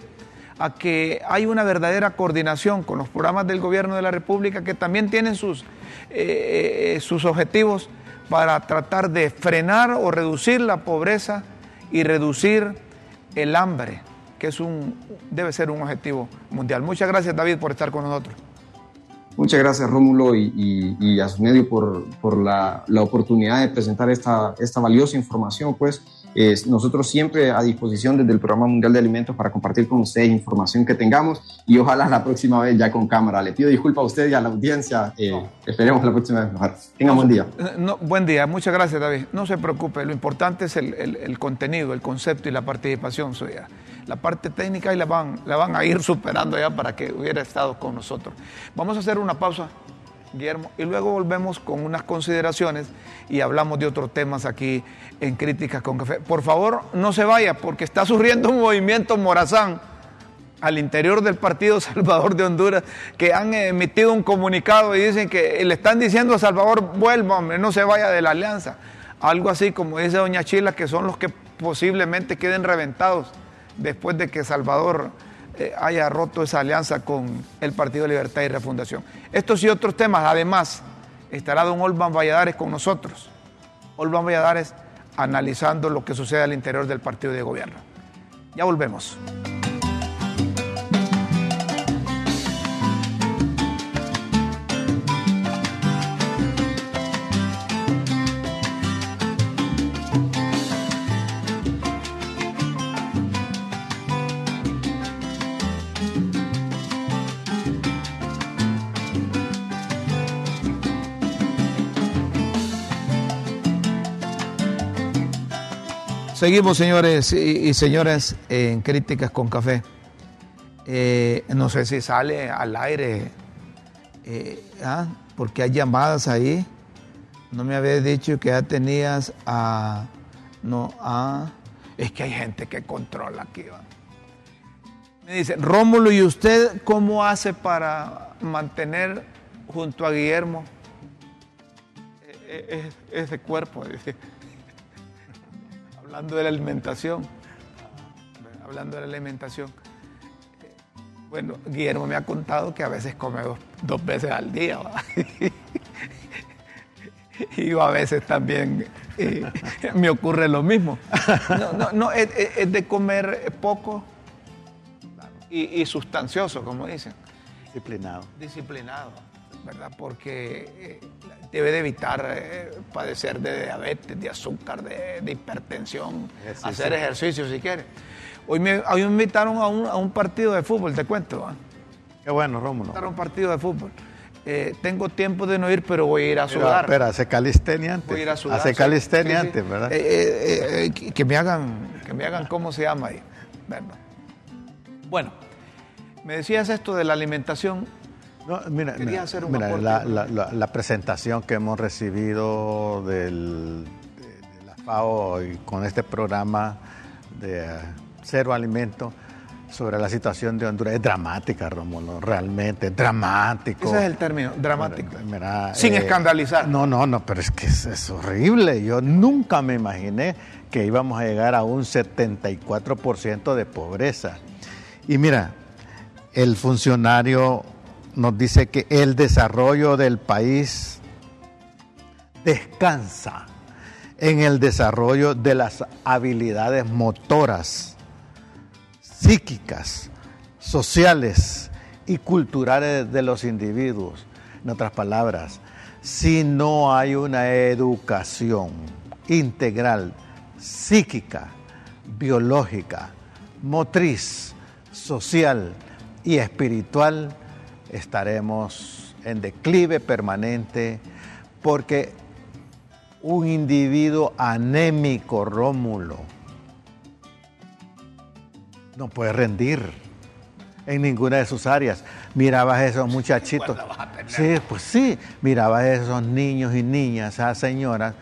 a 0.59 0.75
que 0.75 1.21
hay 1.29 1.47
una 1.47 1.65
verdadera 1.65 2.11
coordinación 2.11 2.83
con 2.83 2.99
los 2.99 3.09
programas 3.09 3.47
del 3.47 3.61
gobierno 3.61 3.97
de 3.97 4.03
la 4.03 4.11
República 4.11 4.63
que 4.63 4.75
también 4.75 5.09
tienen 5.09 5.35
sus, 5.35 5.63
eh, 6.11 6.95
eh, 6.97 7.01
sus 7.01 7.25
objetivos 7.25 7.89
para 8.29 8.59
tratar 8.61 9.11
de 9.11 9.31
frenar 9.31 9.91
o 9.91 10.11
reducir 10.11 10.61
la 10.61 10.79
pobreza 10.85 11.45
y 11.91 12.03
reducir 12.03 12.77
el 13.35 13.57
hambre, 13.57 14.03
que 14.39 14.49
es 14.49 14.61
un, 14.61 14.95
debe 15.31 15.53
ser 15.53 15.71
un 15.71 15.83
objetivo 15.83 16.29
mundial. 16.51 16.83
Muchas 16.83 17.09
gracias 17.09 17.35
David 17.35 17.59
por 17.59 17.71
estar 17.71 17.91
con 17.91 18.05
nosotros. 18.05 18.35
Muchas 19.37 19.59
gracias 19.59 19.91
Rómulo 19.91 20.35
y, 20.35 21.21
a 21.21 21.29
su 21.29 21.43
medio 21.43 21.69
por, 21.69 22.05
por 22.21 22.39
la, 22.39 22.85
la, 22.87 23.03
oportunidad 23.03 23.61
de 23.61 23.69
presentar 23.69 24.09
esta, 24.09 24.55
esta 24.61 24.81
valiosa 24.81 25.17
información, 25.17 25.75
pues 25.75 26.03
nosotros 26.67 27.09
siempre 27.09 27.51
a 27.51 27.63
disposición 27.63 28.17
desde 28.17 28.33
el 28.33 28.39
Programa 28.39 28.67
Mundial 28.67 28.93
de 28.93 28.99
Alimentos 28.99 29.37
para 29.37 29.51
compartir 29.51 29.89
con 29.89 30.01
ustedes 30.01 30.29
información 30.29 30.85
que 30.85 30.95
tengamos 30.95 31.41
y 31.67 31.79
ojalá 31.79 32.09
la 32.09 32.23
próxima 32.25 32.61
vez 32.61 32.77
ya 32.77 32.91
con 32.91 33.07
cámara. 33.07 33.43
Le 33.43 33.53
pido 33.53 33.71
disculpas 33.71 34.03
a 34.03 34.07
usted 34.07 34.29
y 34.29 34.35
a 34.35 34.41
la 34.41 34.49
audiencia. 34.49 35.13
Eh, 35.17 35.33
esperemos 35.67 36.05
la 36.05 36.13
próxima 36.13 36.45
vez 36.45 36.53
mejor. 36.53 36.75
Tenga 36.99 37.13
buen 37.13 37.29
día. 37.29 37.47
Eh, 37.59 37.95
buen 38.01 38.27
día. 38.27 38.47
Muchas 38.47 38.75
gracias, 38.75 39.01
David. 39.01 39.27
No 39.33 39.47
se 39.47 39.59
preocupe. 39.59 40.05
Lo 40.05 40.13
importante 40.13 40.67
es 40.67 40.77
el, 40.77 40.95
el, 40.95 41.39
contenido, 41.39 41.93
el 41.93 42.01
concepto 42.01 42.49
y 42.49 42.53
la 42.53 42.63
participación 42.63 43.35
suya. 43.35 43.69
La 44.07 44.17
parte 44.17 44.51
técnica 44.51 44.93
y 44.93 44.97
la 44.97 45.07
van, 45.07 45.41
la 45.47 45.57
van 45.57 45.77
a 45.77 45.85
ir 45.85 46.03
superando 46.03 46.59
ya 46.59 46.71
para 46.71 46.97
que 46.97 47.13
hubiera 47.13 47.43
estado 47.43 47.79
con 47.79 47.95
nosotros. 47.95 48.35
Vamos 48.75 48.97
a 48.97 49.01
hacer 49.01 49.19
una 49.19 49.39
pausa. 49.39 49.69
Guillermo, 50.35 50.71
y 50.77 50.85
luego 50.85 51.13
volvemos 51.13 51.61
con 51.61 51.85
unas 51.85 52.03
consideraciones 52.03 52.87
y 53.29 53.41
hablamos 53.41 53.79
de 53.79 53.87
otros 53.87 54.13
temas 54.13 54.45
aquí 54.45 54.83
en 55.21 55.37
Críticas 55.37 55.81
con 55.81 55.97
Café. 55.97 56.21
Por 56.21 56.43
favor, 56.43 56.83
no 56.93 57.13
se 57.13 57.25
vaya 57.25 57.55
porque 57.55 57.85
está 57.85 58.05
surgiendo 58.05 58.51
un 58.51 58.61
movimiento 58.61 59.17
morazán 59.17 59.81
al 60.61 60.79
interior 60.79 61.23
del 61.23 61.37
Partido 61.37 61.81
Salvador 61.81 62.35
de 62.35 62.45
Honduras 62.45 62.83
que 63.17 63.33
han 63.33 63.55
emitido 63.55 64.13
un 64.13 64.23
comunicado 64.23 64.97
y 64.97 65.01
dicen 65.01 65.29
que 65.29 65.65
le 65.65 65.75
están 65.75 66.01
diciendo 66.01 66.35
a 66.35 66.39
Salvador, 66.39 66.93
vuelva, 66.97 67.39
hombre, 67.39 67.59
no 67.59 67.71
se 67.71 67.85
vaya 67.85 68.11
de 68.11 68.23
la 68.23 68.31
alianza. 68.31 68.77
Algo 69.21 69.51
así 69.51 69.73
como 69.73 69.99
dice 69.99 70.17
Doña 70.17 70.43
Chila, 70.43 70.73
que 70.73 70.89
son 70.89 71.07
los 71.07 71.17
que 71.17 71.29
posiblemente 71.29 72.37
queden 72.37 72.65
reventados 72.65 73.29
después 73.77 74.19
de 74.19 74.29
que 74.29 74.43
Salvador 74.43 75.11
haya 75.79 76.09
roto 76.09 76.43
esa 76.43 76.61
alianza 76.61 77.05
con 77.05 77.45
el 77.61 77.73
Partido 77.73 78.07
Libertad 78.07 78.43
y 78.43 78.49
Refundación. 78.49 79.05
Estos 79.33 79.63
y 79.63 79.69
otros 79.69 79.97
temas, 79.97 80.25
además, 80.25 80.83
estará 81.31 81.65
don 81.65 81.81
Olvan 81.81 82.13
Valladares 82.13 82.57
con 82.57 82.71
nosotros. 82.71 83.31
Olvan 83.97 84.25
Valladares 84.25 84.75
analizando 85.17 85.91
lo 85.91 86.05
que 86.05 86.15
sucede 86.15 86.43
al 86.43 86.53
interior 86.53 86.87
del 86.87 87.01
partido 87.01 87.33
de 87.33 87.43
gobierno. 87.43 87.77
Ya 88.57 88.65
volvemos. 88.65 89.17
Seguimos, 116.45 116.77
señores 116.77 117.33
y, 117.33 117.73
señoras, 117.73 118.37
en 118.51 118.83
Críticas 118.83 119.31
con 119.31 119.49
Café. 119.49 119.83
Eh, 120.85 121.43
no 121.49 121.71
sé 121.71 121.87
si 121.87 122.03
sale 122.03 122.51
al 122.51 122.77
aire. 122.77 123.31
Eh, 124.27 124.63
¿ah? 124.85 125.07
porque 125.39 125.63
hay 125.63 125.71
llamadas 125.71 126.29
ahí. 126.29 126.67
No 127.51 127.65
me 127.65 127.75
habías 127.75 128.05
dicho 128.05 128.39
que 128.39 128.51
ya 128.51 128.61
tenías 128.61 129.33
a... 129.47 130.05
No, 130.63 130.93
a... 131.01 131.51
Es 131.97 132.13
que 132.13 132.25
hay 132.25 132.33
gente 132.33 132.67
que 132.67 132.83
controla 132.83 133.45
aquí. 133.45 133.63
¿va? 133.63 133.81
Me 135.25 135.37
dice, 135.37 135.57
Rómulo, 135.57 136.13
¿y 136.13 136.21
usted 136.21 136.83
cómo 136.85 137.25
hace 137.25 137.55
para 137.55 138.35
mantener 138.43 139.25
junto 139.67 140.05
a 140.05 140.11
Guillermo 140.11 140.63
e- 142.47 142.91
e- 143.13 143.19
ese 143.23 143.39
cuerpo? 143.39 143.87
Dice. 143.87 144.15
Hablando 146.15 146.37
de 146.37 146.43
la 146.45 146.49
alimentación. 146.49 147.27
Hablando 148.65 149.01
de 149.01 149.07
la 149.09 149.17
alimentación. 149.17 149.69
Bueno, 151.29 151.55
Guillermo 151.67 152.07
me 152.07 152.15
ha 152.15 152.25
contado 152.25 152.73
que 152.73 152.85
a 152.85 152.89
veces 152.89 153.17
come 153.17 153.43
dos, 153.43 153.59
dos 153.83 154.05
veces 154.05 154.31
al 154.31 154.53
día. 154.53 154.79
y 157.57 157.67
yo 157.67 157.83
a 157.83 157.91
veces 157.91 158.25
también 158.25 158.87
eh, 159.19 159.45
me 159.95 160.09
ocurre 160.09 160.47
lo 160.47 160.63
mismo. 160.63 160.99
No, 161.49 161.73
no, 161.73 161.91
no 161.93 162.13
es, 162.13 162.29
es- 162.37 162.59
es 162.59 162.71
de 162.71 162.87
comer 162.87 163.53
poco 163.61 164.05
y, 165.51 165.63
y 165.83 165.87
sustancioso, 165.87 166.63
como 166.65 166.87
dicen. 166.87 167.13
Disciplinado. 167.65 168.23
Disciplinado, 168.39 169.11
¿verdad? 169.65 169.91
Porque 169.97 170.69
eh, 170.79 171.01
debe 171.51 171.73
de 171.73 171.79
evitar 171.79 172.25
eh, 172.37 172.71
padecer 172.93 173.41
de 173.41 173.65
diabetes, 173.65 174.21
de 174.21 174.29
azúcar, 174.31 174.83
de, 174.83 175.21
de 175.23 175.33
hipertensión, 175.33 176.29
hacer 176.63 176.93
ejercicio 176.93 177.49
si 177.49 177.61
quiere. 177.61 177.85
Hoy 178.47 178.61
me, 178.61 178.79
hoy 178.81 179.01
me 179.03 179.09
invitaron 179.09 179.57
a 179.57 179.67
un, 179.69 179.87
a 179.87 179.97
un 179.97 180.11
partido 180.11 180.53
de 180.53 180.63
fútbol, 180.63 180.95
te 180.95 181.05
cuento. 181.05 181.41
¿va? 181.41 181.55
Qué 182.23 182.31
bueno, 182.31 182.61
Rómulo. 182.61 182.97
a 182.97 183.09
un 183.09 183.15
partido 183.15 183.51
de 183.51 183.59
fútbol. 183.59 183.91
Eh, 184.47 184.75
tengo 184.83 185.09
tiempo 185.09 185.47
de 185.47 185.59
no 185.59 185.71
ir, 185.71 185.83
pero 185.83 186.05
voy 186.05 186.25
a 186.25 186.33
ir 186.33 186.39
a 186.41 186.47
Pero, 186.47 186.61
sudar. 186.61 186.85
Espera, 186.85 187.07
hace 187.07 187.27
calistenia 187.27 187.95
antes. 187.95 188.11
Voy 188.11 188.21
a 188.21 188.23
ir 188.25 188.29
a 188.29 188.37
sudar. 188.37 188.61
Hace 188.61 188.71
sí. 188.71 188.75
calistenia 188.75 189.37
Sí, 189.37 189.41
sí. 189.41 189.47
antes, 189.47 189.69
¿verdad? 189.71 189.91
Eh, 189.93 189.99
eh, 190.03 190.85
eh, 190.85 190.91
que, 190.93 191.13
que 191.13 191.25
me 191.25 191.37
hagan, 191.39 191.89
que 192.05 192.13
me 192.13 192.27
hagan 192.27 192.47
cómo 192.47 192.71
se 192.71 192.83
llama 192.83 193.07
ahí. 193.07 193.23
¿verdad? 193.67 193.95
Bueno, 195.09 195.33
me 196.25 196.37
decías 196.37 196.69
esto 196.69 196.95
de 196.95 197.05
la 197.05 197.15
alimentación. 197.15 197.87
No, 198.47 198.61
mira, 198.69 198.95
Quería 198.95 199.23
hacer 199.23 199.45
un 199.45 199.53
mira, 199.53 199.71
la, 199.79 200.05
la- 200.05 200.27
la- 200.27 200.53
la 200.53 200.67
presentación 200.69 201.43
que 201.43 201.55
hemos 201.55 201.79
recibido 201.81 203.03
del, 203.07 203.85
de, 204.19 204.59
de 204.59 204.67
la 204.67 204.75
FAO 204.77 205.43
y 205.43 205.57
con 205.65 205.85
este 205.85 206.03
programa 206.03 206.77
de 207.41 207.65
eh, 207.65 207.69
Cero 208.23 208.53
Alimento 208.53 209.13
sobre 209.71 209.99
la 209.99 210.09
situación 210.09 210.57
de 210.59 210.67
Honduras 210.67 210.95
es 210.95 211.03
dramática, 211.03 211.69
Rómulo, 211.71 212.21
realmente, 212.21 212.89
es 212.89 212.97
dramático. 212.97 213.89
Ese 213.89 213.99
es 213.99 214.05
el 214.05 214.17
término, 214.19 214.53
dramático. 214.57 215.17
Mira, 215.25 215.71
eh, 215.71 215.75
Sin 215.75 215.95
escandalizar. 215.95 216.69
No, 216.69 216.87
no, 216.87 217.07
no, 217.07 217.25
pero 217.27 217.41
es 217.41 217.51
que 217.51 217.67
es, 217.67 217.87
es 217.87 218.09
horrible. 218.11 218.85
Yo 218.85 219.01
nunca 219.01 219.63
me 219.63 219.75
imaginé 219.75 220.37
que 220.71 220.85
íbamos 220.85 221.19
a 221.21 221.25
llegar 221.25 221.55
a 221.57 221.63
un 221.65 221.83
74% 221.83 223.55
de 223.55 223.67
pobreza. 223.67 224.37
Y 225.09 225.19
mira, 225.19 225.51
el 226.35 226.57
funcionario 226.57 227.65
nos 228.17 228.37
dice 228.39 228.69
que 228.69 228.87
el 228.91 229.17
desarrollo 229.17 229.97
del 229.97 230.19
país 230.19 231.01
descansa 232.45 233.47
en 234.19 234.41
el 234.41 234.61
desarrollo 234.61 235.35
de 235.35 235.55
las 235.55 235.85
habilidades 236.05 236.89
motoras, 236.89 237.97
psíquicas, 239.01 240.11
sociales 240.59 241.71
y 242.07 242.19
culturales 242.19 243.11
de 243.13 243.23
los 243.23 243.45
individuos. 243.45 244.27
En 244.63 244.71
otras 244.71 244.93
palabras, 244.93 245.61
si 246.01 246.45
no 246.45 246.95
hay 246.95 247.15
una 247.15 247.53
educación 247.53 248.71
integral, 249.29 250.13
psíquica, 250.59 251.49
biológica, 252.19 253.11
motriz, 253.63 254.55
social 254.93 255.75
y 256.23 256.37
espiritual, 256.37 257.35
estaremos 257.91 259.15
en 259.25 259.41
declive 259.41 260.01
permanente 260.01 261.01
porque 261.63 262.13
un 263.23 263.49
individuo 263.49 264.35
anémico, 264.37 265.45
Rómulo, 265.45 266.19
no 268.97 269.09
puede 269.09 269.33
rendir 269.33 269.93
en 270.87 271.03
ninguna 271.03 271.39
de 271.39 271.47
sus 271.47 271.67
áreas. 271.67 272.05
Mirabas 272.35 272.83
esos 272.83 273.09
muchachitos. 273.09 273.79
Sí, 274.27 274.57
pues 274.69 274.83
sí, 274.83 275.19
mirabas 275.41 275.85
esos 275.85 276.23
niños 276.23 276.75
y 276.75 276.83
niñas, 276.83 277.41
a 277.41 277.55
señoras, 277.55 278.15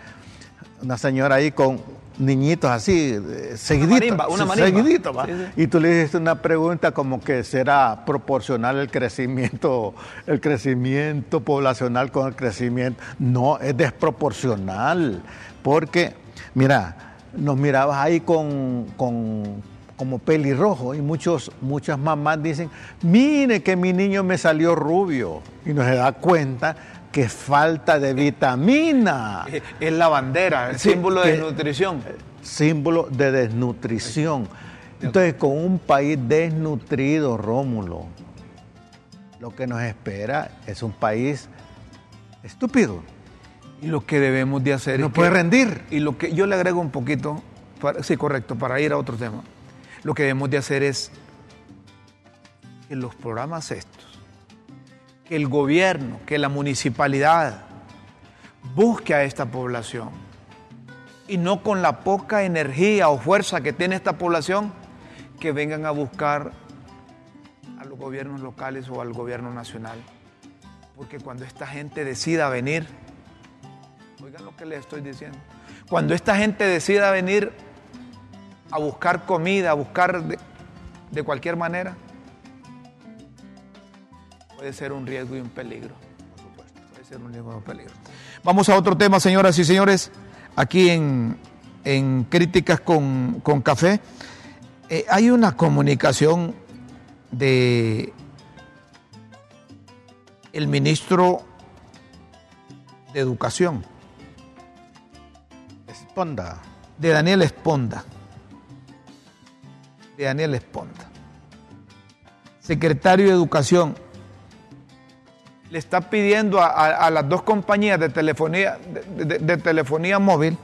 una 0.81 0.97
señora 0.97 1.37
ahí 1.37 1.51
con 1.53 1.81
niñitos 2.19 2.71
así, 2.71 3.15
eh, 3.15 3.53
seguiditos, 3.57 3.91
marimba, 4.01 4.29
una 4.29 4.45
marimba. 4.45 5.25
Sí, 5.27 5.33
sí. 5.33 5.63
Y 5.63 5.67
tú 5.67 5.81
le 5.81 5.99
hiciste 6.01 6.19
una 6.19 6.37
pregunta 6.43 6.93
como 6.93 7.21
que 7.21 7.43
será 7.45 8.05
proporcional 8.05 8.77
el 8.79 8.91
crecimiento, 8.91 9.95
el 10.27 10.41
crecimiento 10.41 11.41
poblacional 11.41 12.13
con 12.13 12.29
el 12.29 12.37
crecimiento. 12.37 13.03
No, 13.19 13.59
es 13.59 13.77
desproporcional. 13.77 15.23
Porque, 15.63 16.15
mira, 16.55 17.15
nos 17.37 17.57
mirabas 17.57 17.97
ahí 17.99 18.21
con, 18.21 18.87
con- 18.97 19.63
como 19.97 20.19
pelirrojo 20.19 20.95
y 20.97 21.01
muchos, 21.01 21.53
muchas 21.61 21.97
mamás 21.97 22.43
dicen, 22.43 22.69
mire 23.03 23.63
que 23.63 23.77
mi 23.77 23.93
niño 23.93 24.25
me 24.25 24.37
salió 24.37 24.75
rubio. 24.75 25.41
Y 25.65 25.73
no 25.73 25.85
se 25.85 25.95
da 25.95 26.11
cuenta 26.13 26.75
que 27.13 27.29
falta 27.29 27.99
de 28.01 28.15
vitamina 28.15 29.45
Eh, 29.49 29.63
Es 29.79 29.93
la 29.93 30.09
bandera, 30.09 30.71
el 30.71 30.79
Sí, 30.79 30.91
símbolo 30.91 31.21
de 31.21 31.33
que- 31.33 31.39
nutrición. 31.39 32.03
símbolo 32.43 33.09
de 33.11 33.31
desnutrición. 33.31 34.49
Entonces, 35.01 35.35
con 35.35 35.51
un 35.51 35.79
país 35.79 36.19
desnutrido, 36.27 37.37
Rómulo, 37.37 38.07
lo 39.41 39.55
que 39.55 39.67
nos 39.67 39.83
espera 39.83 40.53
es 40.67 40.83
un 40.83 40.93
país 40.93 41.49
estúpido. 42.43 43.03
Y 43.83 43.89
lo 43.89 44.07
que 44.07 44.21
debemos 44.21 44.63
de 44.63 44.73
hacer 44.73 45.01
No 45.01 45.07
es 45.09 45.13
puede 45.13 45.31
que- 45.31 45.37
rendir. 45.37 45.83
Y 45.91 45.99
lo 45.99 46.17
que 46.17 46.33
yo 46.33 46.47
le 46.47 46.55
agrego 46.55 46.81
un 46.81 46.91
poquito, 46.91 47.43
para- 47.81 48.03
sí, 48.05 48.17
correcto, 48.17 48.55
para 48.57 48.81
ir 48.81 48.93
a 48.93 48.97
otro 48.97 49.17
tema. 49.17 49.43
Lo 50.05 50.15
que 50.15 50.23
debemos 50.23 50.49
de 50.51 50.59
hacer 50.59 50.83
es 50.85 51.11
que 52.89 52.95
los 52.97 53.15
programas 53.17 53.71
estos, 53.73 54.12
el 55.37 55.49
gobierno, 55.49 56.21
que 56.27 56.39
la 56.39 56.49
municipalidad 56.49 57.63
busque 58.75 59.15
a 59.15 59.25
esta 59.25 59.47
población 59.47 60.11
y 61.27 61.39
no 61.39 61.63
con 61.63 61.81
la 61.83 62.01
poca 62.01 62.45
energía 62.45 63.09
o 63.09 63.19
fuerza 63.19 63.61
que 63.63 63.73
tiene 63.73 63.97
esta 63.97 64.19
población, 64.19 64.73
que 65.41 65.53
vengan 65.53 65.87
a 65.87 65.91
buscar 65.91 66.53
a 67.79 67.85
los 67.85 67.99
gobiernos 67.99 68.41
locales 68.41 68.89
o 68.89 69.01
al 69.01 69.13
gobierno 69.13 69.53
nacional. 69.53 69.99
Porque 70.97 71.19
cuando 71.19 71.45
esta 71.45 71.67
gente 71.67 72.05
decida 72.05 72.49
venir, 72.49 72.87
Oigan 74.23 74.45
lo 74.45 74.55
que 74.57 74.65
les 74.65 74.81
estoy 74.81 75.01
diciendo. 75.01 75.39
Cuando 75.89 76.15
esta 76.15 76.37
gente 76.37 76.65
decida 76.65 77.11
venir 77.11 77.53
a 78.71 78.79
buscar 78.79 79.27
comida, 79.27 79.73
a 79.73 79.75
buscar 79.75 80.23
de, 80.23 80.39
de 81.11 81.23
cualquier 81.25 81.57
manera, 81.57 81.97
puede 84.63 84.75
ser 84.75 84.93
un 84.93 85.05
riesgo 85.05 85.37
y 85.37 85.41
un 85.41 85.49
peligro. 85.49 85.93
Por 86.37 86.45
supuesto, 86.45 86.81
puede 86.93 87.05
ser 87.05 87.19
un 87.19 87.33
riesgo 87.33 87.51
y 87.51 87.55
un 87.57 87.63
peligro. 87.63 87.93
Vamos 88.45 88.69
a 88.69 88.77
otro 88.77 88.97
tema, 88.97 89.19
señoras 89.19 89.59
y 89.59 89.65
señores, 89.65 90.13
aquí 90.55 90.89
en, 90.89 91.37
en 91.83 92.23
Críticas 92.23 92.79
con, 92.81 93.41
con 93.43 93.61
Café. 93.61 94.01
Eh, 94.89 95.05
hay 95.11 95.31
una 95.31 95.57
comunicación 95.57 96.55
de 97.33 98.13
el 100.53 100.69
ministro 100.69 101.43
de 103.13 103.19
Educación, 103.19 103.85
Esponda. 105.89 106.63
de 106.99 107.09
Daniel 107.09 107.43
Esponda. 107.43 108.05
De 110.17 110.23
Daniel 110.23 110.55
Esponda. 110.55 111.11
Secretario 112.61 113.27
de 113.27 113.33
Educación. 113.33 113.97
Le 115.73 115.79
está 115.79 116.03
pidiendo 116.03 116.61
a, 116.61 117.09
las 117.09 117.27
dos 117.27 117.41
compañías 117.45 117.99
de 117.99 118.11
telefonía, 118.11 118.77
de, 119.17 119.57
telefonía 119.57 120.19
móvil, 120.19 120.59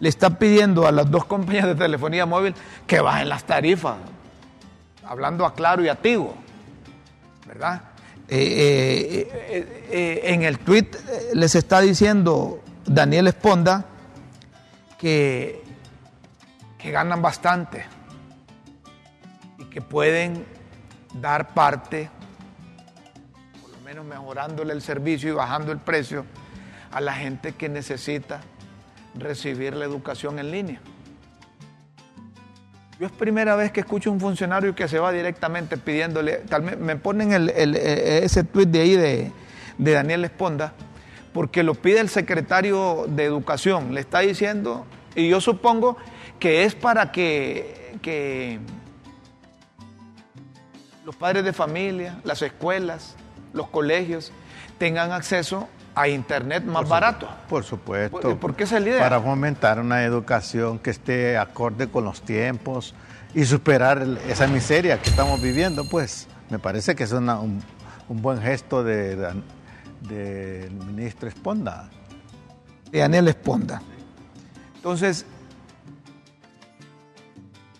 le 0.00 0.08
está 0.08 0.40
pidiendo 0.40 0.88
a 0.88 0.90
las 0.90 1.08
dos 1.08 1.24
compañías 1.24 1.66
de 1.66 1.76
telefonía 1.76 2.26
móvil 2.26 2.52
que 2.84 2.98
bajen 2.98 3.28
las 3.28 3.44
tarifas. 3.44 3.94
Hablando 5.04 5.46
a 5.46 5.54
Claro 5.54 5.84
y 5.84 5.88
a 5.88 5.94
Tigo. 5.94 6.34
¿Verdad? 7.46 7.80
Eh, 8.28 9.28
eh, 9.30 9.86
eh, 9.88 10.20
en 10.24 10.42
el 10.42 10.58
tweet 10.58 10.90
les 11.34 11.54
está 11.54 11.80
diciendo 11.80 12.60
Daniel 12.86 13.28
Esponda 13.28 13.84
que, 14.98 15.62
que 16.76 16.90
ganan 16.90 17.22
bastante 17.22 17.84
y 19.58 19.66
que 19.66 19.80
pueden 19.80 20.44
dar 21.14 21.54
parte, 21.54 22.10
mejorándole 24.08 24.72
el 24.72 24.82
servicio 24.82 25.30
y 25.30 25.32
bajando 25.32 25.70
el 25.72 25.78
precio 25.78 26.24
a 26.90 27.00
la 27.00 27.14
gente 27.14 27.52
que 27.52 27.68
necesita 27.68 28.40
recibir 29.14 29.74
la 29.74 29.84
educación 29.84 30.38
en 30.38 30.50
línea. 30.50 30.80
Yo 32.98 33.06
es 33.06 33.12
primera 33.12 33.54
vez 33.54 33.70
que 33.70 33.80
escucho 33.80 34.10
un 34.10 34.18
funcionario 34.18 34.74
que 34.74 34.88
se 34.88 34.98
va 34.98 35.12
directamente 35.12 35.76
pidiéndole, 35.76 36.42
me 36.78 36.96
ponen 36.96 37.32
el, 37.32 37.48
eh, 37.50 38.24
ese 38.24 38.42
tuit 38.42 38.68
de 38.70 38.80
ahí 38.80 38.96
de, 38.96 39.32
de 39.76 39.92
Daniel 39.92 40.24
Esponda, 40.24 40.72
porque 41.32 41.62
lo 41.62 41.74
pide 41.74 42.00
el 42.00 42.08
secretario 42.08 43.06
de 43.08 43.24
Educación, 43.24 43.94
le 43.94 44.00
está 44.00 44.20
diciendo, 44.20 44.84
y 45.14 45.28
yo 45.28 45.40
supongo 45.40 45.96
que 46.40 46.64
es 46.64 46.74
para 46.74 47.12
que, 47.12 47.96
que 48.02 48.58
los 51.04 51.14
padres 51.14 51.44
de 51.44 51.52
familia, 51.52 52.18
las 52.24 52.42
escuelas, 52.42 53.14
los 53.52 53.68
colegios 53.68 54.32
tengan 54.78 55.12
acceso 55.12 55.68
a 55.94 56.06
Internet 56.08 56.64
más 56.64 56.82
Por 56.82 56.88
barato. 56.90 57.28
Por 57.48 57.64
supuesto. 57.64 58.36
¿Por 58.38 58.54
qué 58.54 58.64
esa 58.64 58.76
es 58.78 58.82
la 58.84 58.88
idea? 58.90 59.00
Para 59.00 59.20
fomentar 59.20 59.80
una 59.80 60.04
educación 60.04 60.78
que 60.78 60.90
esté 60.90 61.36
acorde 61.36 61.88
con 61.88 62.04
los 62.04 62.22
tiempos 62.22 62.94
y 63.34 63.44
superar 63.44 63.98
el- 63.98 64.18
esa 64.28 64.46
miseria 64.46 65.00
que 65.02 65.10
estamos 65.10 65.42
viviendo, 65.42 65.88
pues 65.90 66.28
me 66.50 66.58
parece 66.58 66.94
que 66.94 67.02
es 67.04 67.12
una- 67.12 67.40
un, 67.40 67.60
un 68.08 68.22
buen 68.22 68.40
gesto 68.40 68.84
de- 68.84 69.16
de- 69.16 69.42
del 70.02 70.70
ministro 70.72 71.28
Esponda. 71.28 71.88
de 72.92 73.00
Daniel 73.00 73.28
Esponda. 73.28 73.82
Entonces, 74.76 75.26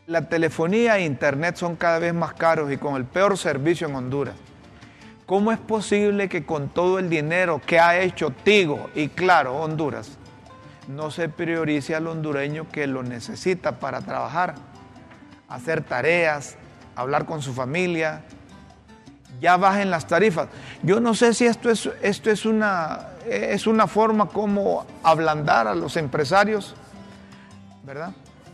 la 0.06 0.28
telefonía 0.28 0.98
e 0.98 1.04
internet 1.04 1.56
son 1.56 1.76
cada 1.76 1.98
vez 1.98 2.12
más 2.14 2.32
caros 2.34 2.72
y 2.72 2.76
con 2.78 2.96
el 2.96 3.04
peor 3.04 3.36
servicio 3.38 3.86
en 3.88 3.94
Honduras. 3.94 4.34
¿Cómo 5.28 5.52
es 5.52 5.58
posible 5.58 6.28
que 6.28 6.44
con 6.46 6.70
todo 6.70 6.98
el 6.98 7.08
dinero 7.10 7.60
que 7.64 7.78
ha 7.78 7.98
hecho 8.00 8.30
Tigo 8.30 8.88
y 8.94 9.08
claro, 9.08 9.56
Honduras, 9.58 10.12
no 10.88 11.10
se 11.10 11.28
priorice 11.28 11.94
al 11.94 12.06
hondureño 12.06 12.66
que 12.72 12.86
lo 12.86 13.02
necesita 13.02 13.72
para 13.78 14.00
trabajar, 14.00 14.54
hacer 15.50 15.82
tareas, 15.84 16.56
hablar 16.96 17.26
con 17.26 17.42
su 17.42 17.52
familia, 17.52 18.22
ya 19.38 19.58
bajen 19.58 19.90
las 19.90 20.06
tarifas. 20.06 20.48
Yo 20.82 20.98
no 20.98 21.12
sé 21.14 21.34
si 21.34 21.44
esto 21.44 21.68
es, 21.70 21.90
esto 22.00 22.30
es, 22.30 22.46
una, 22.46 23.08
es 23.26 23.66
una 23.66 23.86
forma 23.86 24.30
como 24.30 24.86
ablandar 25.02 25.68
a 25.68 25.74
los 25.74 25.98
empresarios, 25.98 26.74
¿verdad? 27.84 28.12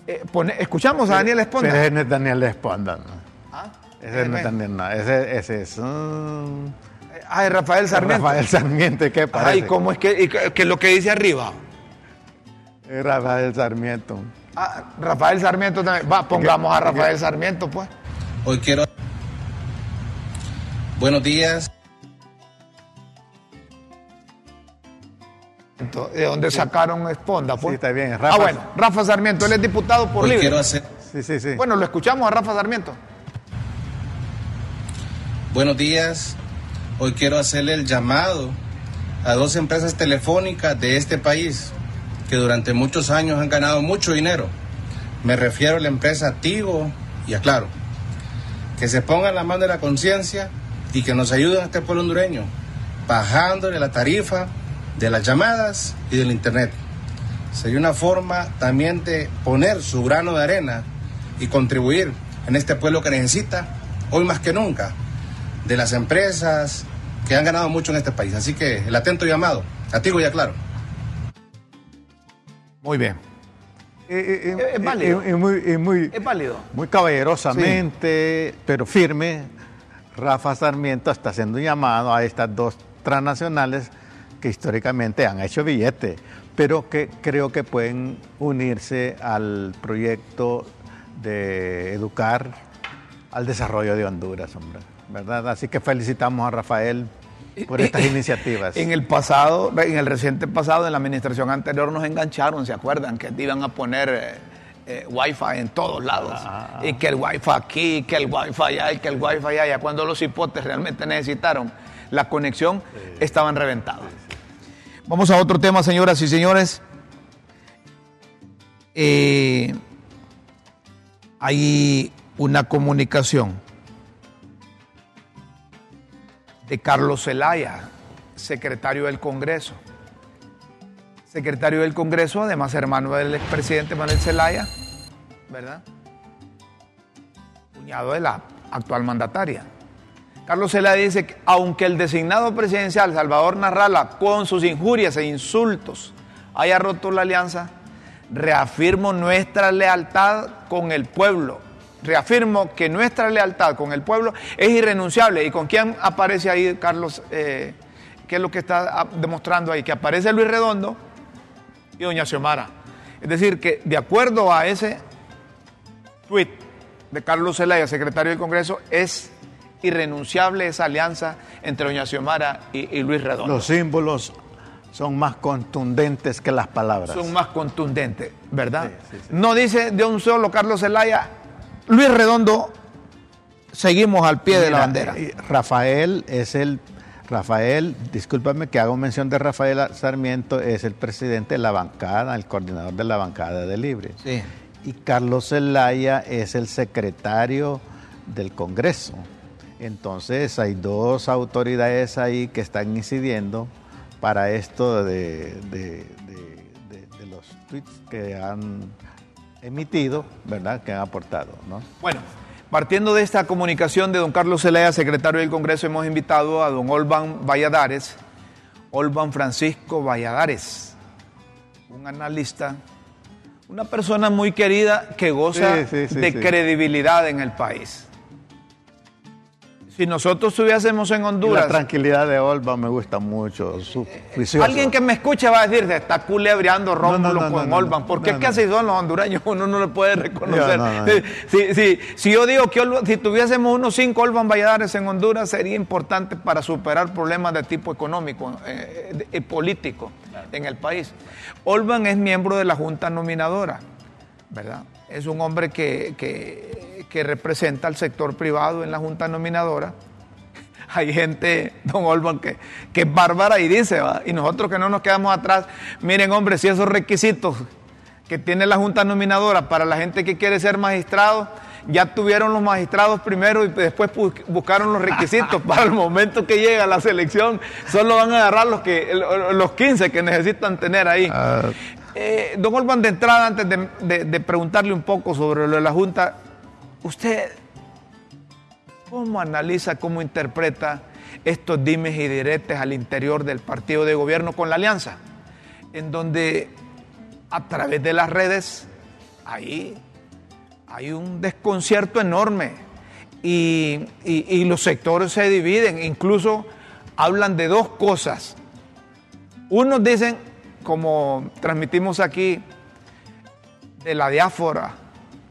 Eh, 0.09 0.25
pone- 0.33 0.57
escuchamos 0.59 1.09
a 1.09 1.15
Daniel 1.15 1.39
Esponda. 1.39 1.71
Pero 1.71 2.01
es 2.01 2.09
Daniel 2.09 2.43
Esponda, 2.43 2.97
¿no? 2.97 3.05
Ah, 3.53 3.71
Ese 4.05 4.29
no 4.29 4.37
eh, 4.39 4.43
Daniel, 4.43 4.77
no. 4.77 4.91
Ese, 4.91 5.37
ese 5.39 5.63
es 5.63 5.79
un... 5.79 6.75
Ay, 7.29 7.49
Rafael 7.49 7.89
Sarmiento. 7.89 8.23
Rafael 8.25 8.47
Sarmiento, 8.47 9.11
¿qué 9.13 9.27
parece? 9.29 9.51
Ay, 9.51 9.63
¿cómo 9.63 9.91
es 9.93 9.99
que, 9.99 10.23
y 10.25 10.29
que- 10.29 10.53
que 10.53 10.65
lo 10.67 10.79
que 10.79 10.89
dice 10.89 11.11
arriba? 11.11 11.53
Es 12.89 13.03
Rafael 13.03 13.55
Sarmiento. 13.55 14.21
Ah, 14.57 14.85
Rafael 15.01 15.41
Sarmiento 15.41 15.83
también. 15.83 16.11
Va, 16.13 16.29
pongamos 16.29 16.75
a 16.77 16.81
Rafael 16.81 17.19
Sarmiento, 17.19 17.71
pues. 17.71 17.89
Hoy 18.45 18.59
quiero... 18.59 18.85
Buenos 21.01 21.23
días. 21.23 21.71
¿De 26.15 26.25
dónde 26.25 26.51
sacaron 26.51 27.09
Esponda? 27.11 27.57
Pues? 27.57 27.73
Sí, 27.73 27.75
está 27.75 27.91
bien, 27.93 28.17
Ah, 28.21 28.37
bueno, 28.37 28.61
Rafa 28.77 29.05
Sarmiento, 29.05 29.47
él 29.47 29.53
es 29.55 29.63
diputado 29.63 30.09
por 30.09 30.25
Hoy 30.25 30.31
libre. 30.31 30.41
quiero 30.43 30.59
hacer... 30.59 30.83
Sí, 31.13 31.23
sí, 31.23 31.39
sí. 31.41 31.55
Bueno, 31.57 31.77
lo 31.77 31.85
escuchamos 31.85 32.27
a 32.27 32.31
Rafa 32.31 32.55
Sarmiento. 32.55 32.93
Buenos 35.55 35.77
días. 35.77 36.35
Hoy 36.99 37.13
quiero 37.13 37.39
hacerle 37.39 37.75
el 37.75 37.87
llamado 37.87 38.51
a 39.25 39.35
dos 39.35 39.55
empresas 39.55 39.95
telefónicas 39.95 40.81
de 40.81 40.97
este 40.97 41.17
país 41.17 41.71
que 42.29 42.35
durante 42.35 42.73
muchos 42.73 43.09
años 43.09 43.39
han 43.39 43.51
ganado 43.51 43.81
mucho 43.81 44.15
dinero. 44.15 44.49
Me 45.23 45.37
refiero 45.37 45.77
a 45.77 45.79
la 45.81 45.87
empresa 45.87 46.35
Tigo 46.41 46.91
y 47.29 47.35
a 47.35 47.41
Claro. 47.41 47.69
Que 48.81 48.89
se 48.89 49.01
pongan 49.01 49.37
la 49.37 49.45
mano 49.45 49.61
de 49.61 49.69
la 49.69 49.79
conciencia 49.79 50.51
y 50.93 51.05
que 51.05 51.15
nos 51.15 51.31
ayuden 51.31 51.61
a 51.61 51.67
este 51.67 51.83
pueblo 51.83 52.03
hondureño, 52.03 52.43
bajándole 53.07 53.79
la 53.79 53.93
tarifa 53.93 54.49
de 54.99 55.09
las 55.09 55.23
llamadas 55.23 55.95
y 56.11 56.17
del 56.17 56.33
internet. 56.33 56.73
Sería 57.53 57.79
una 57.79 57.95
forma 57.95 58.49
también 58.59 59.05
de 59.05 59.31
poner 59.45 59.85
su 59.85 60.03
grano 60.03 60.33
de 60.33 60.43
arena 60.43 60.83
y 61.39 61.47
contribuir 61.47 62.13
en 62.49 62.57
este 62.57 62.75
pueblo 62.75 63.03
que 63.03 63.11
necesita, 63.11 63.69
hoy 64.11 64.25
más 64.25 64.41
que 64.41 64.53
nunca, 64.53 64.93
de 65.65 65.77
las 65.77 65.93
empresas 65.93 66.85
que 67.29 67.35
han 67.37 67.45
ganado 67.45 67.69
mucho 67.69 67.93
en 67.93 67.99
este 67.99 68.13
país. 68.13 68.35
Así 68.35 68.55
que 68.55 68.79
el 68.79 68.95
atento 68.95 69.25
llamado, 69.27 69.63
a 69.93 70.01
Tigo 70.01 70.21
y 70.21 70.25
a 70.25 70.31
Claro. 70.33 70.53
Muy 72.83 72.99
bien. 72.99 73.17
Eh, 74.09 74.19
eh, 74.19 74.41
eh, 74.51 74.57
Es- 74.69 74.79
es 74.79 74.85
válido. 74.85 75.23
eh, 75.23 75.31
eh, 75.31 75.35
muy, 75.37 75.63
eh, 75.65 75.79
muy, 75.79 76.11
Es 76.13 76.23
válido. 76.23 76.59
muy 76.75 76.89
caballerosamente, 76.89 78.55
pero 78.67 78.85
firme, 78.85 79.43
Rafa 80.17 80.55
Sarmiento 80.55 81.11
está 81.11 81.31
haciendo 81.31 81.57
un 81.59 81.65
llamado 81.65 82.15
a 82.15 82.23
estas 82.23 82.55
dos 82.55 82.77
transnacionales 83.03 83.91
que 84.41 84.49
históricamente 84.51 85.27
han 85.27 85.41
hecho 85.41 85.65
billete, 85.65 86.17
pero 86.55 86.89
que 86.91 87.09
creo 87.23 87.51
que 87.51 87.65
pueden 87.65 88.19
unirse 88.39 89.17
al 89.23 89.75
proyecto 89.81 90.67
de 91.23 91.95
educar 91.95 92.51
al 93.33 93.47
desarrollo 93.47 93.97
de 93.97 94.05
Honduras, 94.05 94.55
hombre, 94.55 94.81
¿verdad? 95.15 95.49
Así 95.49 95.69
que 95.69 95.79
felicitamos 95.79 96.47
a 96.47 96.51
Rafael 96.51 97.07
por 97.69 97.81
estas 97.81 98.05
iniciativas. 98.05 98.77
En 98.77 98.91
el 98.91 99.07
pasado, 99.07 99.73
en 99.81 99.97
el 99.97 100.07
reciente 100.07 100.49
pasado, 100.49 100.87
en 100.87 100.93
la 100.93 100.99
administración 100.99 101.51
anterior 101.51 101.93
nos 101.93 102.05
engancharon, 102.05 102.67
¿se 102.67 102.73
acuerdan? 102.73 103.17
Que 103.17 103.33
iban 103.39 103.63
a 103.63 103.69
poner 103.69 104.09
eh, 104.09 104.35
eh, 104.87 105.07
wifi 105.09 105.59
en 105.59 105.69
todos 105.69 106.05
lados. 106.05 106.41
Y 106.83 106.95
que 106.95 107.09
el 107.09 107.15
wifi 107.15 107.51
aquí, 107.51 108.03
que 108.03 108.17
el 108.17 108.27
wifi 108.27 108.61
allá, 108.61 108.93
y 108.93 108.99
que 108.99 109.09
el 109.09 109.23
wifi 109.23 109.47
allá. 109.47 109.67
Ya 109.69 109.79
cuando 109.79 110.05
los 110.05 110.21
hipotes 110.21 110.65
realmente 110.65 111.07
necesitaron 111.07 111.71
la 112.11 112.29
conexión, 112.29 112.83
estaban 113.21 113.55
reventados. 113.55 114.07
Vamos 115.07 115.31
a 115.31 115.37
otro 115.37 115.61
tema, 115.61 115.85
señoras 115.85 116.21
y 116.23 116.29
señores. 116.29 116.83
Eh, 118.97 119.73
hay 121.39 122.13
una 122.37 122.65
comunicación 122.65 123.64
de 126.69 126.79
Carlos 126.79 127.25
Zelaya, 127.25 127.89
secretario 128.35 129.05
del 129.05 129.21
Congreso. 129.21 129.75
Secretario 131.27 131.81
del 131.83 131.95
Congreso, 131.95 132.43
además 132.43 132.75
hermano 132.75 133.13
del 133.15 133.35
expresidente 133.35 133.95
Manuel 133.95 134.19
Zelaya, 134.19 134.67
¿verdad? 135.51 135.83
Cuñado 137.75 138.13
de 138.13 138.21
la 138.21 138.41
actual 138.71 139.03
mandataria. 139.03 139.65
Carlos 140.47 140.73
Zelaya 140.73 141.03
dice 141.03 141.27
que 141.27 141.37
aunque 141.47 141.87
el 141.87 141.99
designado 141.99 142.55
presidencial 142.55 143.15
Salvador 143.15 143.57
Narrala 143.57 144.11
con 144.19 144.47
sus 144.47 144.63
injurias 144.63 145.17
e 145.17 145.25
insultos 145.25 146.13
haya 146.55 146.79
roto 146.79 147.11
la 147.11 147.23
alianza, 147.23 147.71
reafirmo 148.31 149.13
nuestra 149.13 149.73
lealtad 149.73 150.51
con 150.69 150.93
el 150.93 151.07
pueblo. 151.07 151.64
Reafirmo 152.05 152.75
que 152.75 152.89
nuestra 152.89 153.31
lealtad 153.31 153.75
con 153.75 153.93
el 153.93 154.03
pueblo 154.03 154.35
es 154.57 154.69
irrenunciable. 154.69 155.45
¿Y 155.45 155.51
con 155.51 155.67
quién 155.67 155.97
aparece 156.01 156.51
ahí, 156.51 156.77
Carlos? 156.77 157.23
Eh, 157.31 157.75
¿Qué 158.29 158.37
es 158.37 158.41
lo 158.43 158.51
que 158.51 158.59
está 158.61 159.07
demostrando 159.17 159.73
ahí? 159.73 159.83
Que 159.83 159.93
aparece 159.93 160.33
Luis 160.33 160.47
Redondo 160.47 160.97
y 161.99 162.05
doña 162.05 162.25
Xiomara. 162.25 162.69
Es 163.21 163.29
decir, 163.29 163.59
que 163.59 163.81
de 163.85 163.97
acuerdo 163.97 164.53
a 164.53 164.67
ese 164.67 164.99
tuit 166.29 166.51
de 167.11 167.23
Carlos 167.23 167.57
Zelaya, 167.57 167.87
secretario 167.87 168.31
del 168.31 168.39
Congreso, 168.39 168.81
es 168.91 169.31
irrenunciable 169.83 170.67
esa 170.67 170.85
alianza 170.87 171.37
entre 171.63 171.87
doña 171.87 172.07
Xiomara 172.07 172.61
y, 172.73 172.99
y 172.99 173.03
Luis 173.03 173.23
Redondo. 173.23 173.55
Los 173.55 173.67
símbolos 173.67 174.33
son 174.93 175.19
más 175.19 175.37
contundentes 175.37 176.41
que 176.41 176.53
las 176.53 176.69
palabras. 176.69 177.13
son 177.13 177.33
más 177.33 177.49
contundentes, 177.49 178.31
¿verdad? 178.51 178.91
Sí, 179.11 179.17
sí, 179.17 179.23
sí. 179.23 179.29
No 179.31 179.55
dice 179.55 179.91
de 179.91 180.05
un 180.05 180.21
solo 180.21 180.51
Carlos 180.51 180.81
Zelaya, 180.81 181.29
Luis 181.89 182.09
Redondo, 182.11 182.73
seguimos 183.73 184.27
al 184.27 184.43
pie 184.43 184.59
de 184.61 184.71
la 184.71 184.81
bandera. 184.81 185.15
Rafael 185.49 186.25
es 186.29 186.55
el 186.55 186.81
Rafael, 187.29 187.97
discúlpame 188.13 188.67
que 188.69 188.79
hago 188.79 188.97
mención 188.97 189.31
de 189.31 189.39
Rafael 189.39 189.79
Sarmiento, 189.95 190.61
es 190.61 190.85
el 190.85 190.93
presidente 190.93 191.55
de 191.55 191.59
la 191.59 191.71
bancada, 191.73 192.35
el 192.35 192.45
coordinador 192.47 192.93
de 192.95 193.05
la 193.05 193.17
bancada 193.17 193.65
de 193.67 193.77
Libre. 193.79 194.13
Sí. 194.23 194.43
Y 194.85 194.93
Carlos 194.93 195.49
Zelaya 195.49 196.19
es 196.21 196.55
el 196.55 196.69
secretario 196.69 197.81
del 198.27 198.53
Congreso. 198.53 199.15
Entonces 199.81 200.59
hay 200.59 200.75
dos 200.75 201.29
autoridades 201.31 202.19
ahí 202.19 202.49
que 202.49 202.61
están 202.61 202.95
incidiendo 202.97 203.67
para 204.21 204.51
esto 204.51 205.03
de, 205.05 205.55
de- 205.71 206.07
de- 206.27 206.65
de- 206.91 207.19
de 207.19 207.27
los 207.27 207.45
tweets 207.69 207.91
que 208.11 208.35
han 208.37 208.83
emitido, 209.65 210.25
¿verdad? 210.45 210.83
Que 210.83 210.93
han 210.93 211.01
aportado, 211.01 211.53
¿no? 211.69 211.83
Bueno, 212.01 212.21
Partiendo 212.75 213.15
de 213.15 213.23
esta 213.23 213.45
comunicación 213.45 214.11
de 214.11 214.19
don 214.19 214.33
Carlos 214.33 214.63
Zelaya, 214.63 214.91
secretario 214.91 215.39
del 215.39 215.49
Congreso, 215.49 215.87
hemos 215.87 216.07
invitado 216.07 216.65
a 216.65 216.71
don 216.71 216.91
Olban 216.91 217.47
Valladares, 217.47 218.17
Olban 218.91 219.33
Francisco 219.33 220.03
Valladares, 220.03 220.97
un 221.89 222.05
analista, 222.05 222.75
una 223.69 223.85
persona 223.85 224.29
muy 224.29 224.51
querida 224.51 225.11
que 225.17 225.31
goza 225.31 225.77
Sí, 225.77 225.87
sí, 225.89 226.15
sí, 226.15 226.21
de 226.21 226.35
credibilidad 226.41 227.29
en 227.29 227.39
el 227.39 227.53
país. 227.53 228.09
Si 229.97 230.07
nosotros 230.09 230.53
estuviésemos 230.53 231.09
en 231.13 231.21
Y 231.21 231.23
La 231.23 231.29
Honduras, 231.29 231.69
tranquilidad 231.69 232.27
de 232.27 232.41
Olva 232.41 232.77
me 232.77 232.89
gusta 232.89 233.21
mucho, 233.21 233.79
su 233.81 234.05
juicioso. 234.35 234.65
alguien 234.65 234.91
que 234.91 235.01
me 235.01 235.13
escuche 235.13 235.49
va 235.49 235.61
a 235.63 235.69
decir, 235.69 235.89
está 235.89 236.23
culebreando 236.23 236.97
Rómulo 236.97 237.33
no, 237.33 237.33
no, 237.49 237.53
con 237.53 237.71
no, 237.71 237.77
Olban, 237.77 238.01
no, 238.01 238.07
porque 238.09 238.33
no, 238.33 238.39
es 238.39 238.41
que 238.41 238.47
así 238.49 238.67
son 238.69 238.87
los 238.87 238.97
hondureños, 238.97 239.41
uno 239.47 239.69
no 239.69 239.79
le 239.79 239.87
puede 239.87 240.17
reconocer. 240.17 240.79
No, 240.79 240.93
no, 240.93 241.07
no. 241.07 241.13
Si, 241.47 241.75
si- 241.75 241.99
si 242.17 242.33
yo 242.33 242.45
digo 242.45 242.67
que 242.71 242.81
Olban- 242.83 243.07
si 243.07 243.19
tuviésemos 243.19 243.73
unos 243.73 243.95
cinco 243.95 244.23
Olban 244.23 244.49
Valladares 244.49 244.93
en 244.97 245.07
Honduras, 245.07 245.49
sería 245.51 245.77
importante 245.77 246.35
para 246.35 246.61
superar 246.61 247.15
problemas 247.15 247.55
de 247.55 247.63
tipo 247.63 247.93
económico 247.93 248.53
eh, 248.67 249.27
y 249.31 249.41
político 249.43 250.11
en 250.51 250.65
el 250.65 250.77
país. 250.77 251.13
Olban 251.63 252.07
es 252.07 252.17
miembro 252.17 252.57
de 252.57 252.65
la 252.65 252.75
Junta 252.75 253.11
Nominadora, 253.11 253.79
¿verdad? 254.51 254.83
Es 255.09 255.27
un 255.27 255.41
hombre 255.41 255.71
que, 255.71 256.15
que- 256.19 256.94
que 257.15 257.23
representa 257.23 257.87
al 257.87 257.95
sector 257.95 258.35
privado 258.37 258.83
en 258.83 258.91
la 258.91 258.99
Junta 258.99 259.29
Nominadora 259.29 259.93
hay 260.97 261.13
gente, 261.13 261.73
don 261.85 262.05
Olban, 262.05 262.41
que, 262.41 262.57
que 262.93 263.03
es 263.03 263.15
bárbara 263.15 263.61
y 263.61 263.69
dice, 263.69 264.01
¿va? 264.01 264.23
y 264.27 264.33
nosotros 264.33 264.69
que 264.69 264.81
no 264.81 264.89
nos 264.89 265.01
quedamos 265.01 265.33
atrás, 265.33 265.67
miren 266.01 266.33
hombre, 266.33 266.59
si 266.59 266.67
esos 266.67 266.89
requisitos 266.89 267.57
que 268.29 268.39
tiene 268.39 268.67
la 268.67 268.77
Junta 268.79 269.05
Nominadora 269.05 269.69
para 269.69 269.85
la 269.85 269.97
gente 269.97 270.25
que 270.25 270.37
quiere 270.37 270.59
ser 270.59 270.77
magistrado, 270.77 271.49
ya 271.87 272.15
tuvieron 272.17 272.53
los 272.53 272.63
magistrados 272.63 273.21
primero 273.21 273.65
y 273.65 273.69
después 273.69 274.11
bu- 274.13 274.33
buscaron 274.49 274.93
los 274.93 275.01
requisitos 275.01 275.63
para 275.69 275.85
el 275.85 275.93
momento 275.93 276.45
que 276.49 276.59
llega 276.59 276.85
la 276.89 277.01
selección, 277.01 277.61
solo 277.93 278.17
van 278.17 278.33
a 278.33 278.39
agarrar 278.39 278.67
los, 278.67 278.81
que, 278.81 279.15
los 279.53 279.71
15 279.73 280.11
que 280.11 280.21
necesitan 280.21 280.79
tener 280.79 281.07
ahí. 281.07 281.29
Ah. 281.33 281.63
Eh, 282.17 282.57
don 282.59 282.75
Olban, 282.75 283.03
de 283.03 283.11
entrada, 283.11 283.47
antes 283.47 283.69
de, 283.69 283.89
de- 284.01 284.25
de 284.25 284.41
preguntarle 284.41 284.93
un 284.93 285.03
poco 285.03 285.33
sobre 285.35 285.69
lo 285.69 285.77
de 285.77 285.81
la 285.83 285.93
Junta, 285.93 286.39
usted 287.05 287.53
¿Cómo 289.11 289.41
analiza, 289.41 289.95
cómo 289.95 290.23
interpreta 290.23 291.03
estos 291.45 291.85
dimes 291.85 292.17
y 292.17 292.27
diretes 292.27 292.81
al 292.81 292.93
interior 292.93 293.45
del 293.45 293.61
partido 293.61 294.05
de 294.05 294.15
gobierno 294.15 294.55
con 294.55 294.69
la 294.71 294.75
alianza? 294.75 295.19
En 295.93 296.11
donde 296.11 296.69
a 297.51 297.69
través 297.69 298.03
de 298.03 298.13
las 298.13 298.29
redes 298.29 298.89
ahí 299.45 299.95
hay 300.89 301.13
un 301.13 301.41
desconcierto 301.41 302.21
enorme 302.21 302.73
y, 303.43 304.07
y- 304.25 304.65
los 304.65 304.83
sectores 304.83 305.31
se 305.31 305.49
dividen, 305.49 306.03
incluso 306.03 306.67
hablan 307.15 307.57
de 307.57 307.69
dos 307.69 307.91
cosas. 307.91 308.57
Unos 309.71 310.03
dicen, 310.03 310.37
como 310.83 311.51
transmitimos 311.61 312.19
aquí, 312.19 312.61
de 314.03 314.15
la 314.17 314.29
diáspora, 314.29 314.95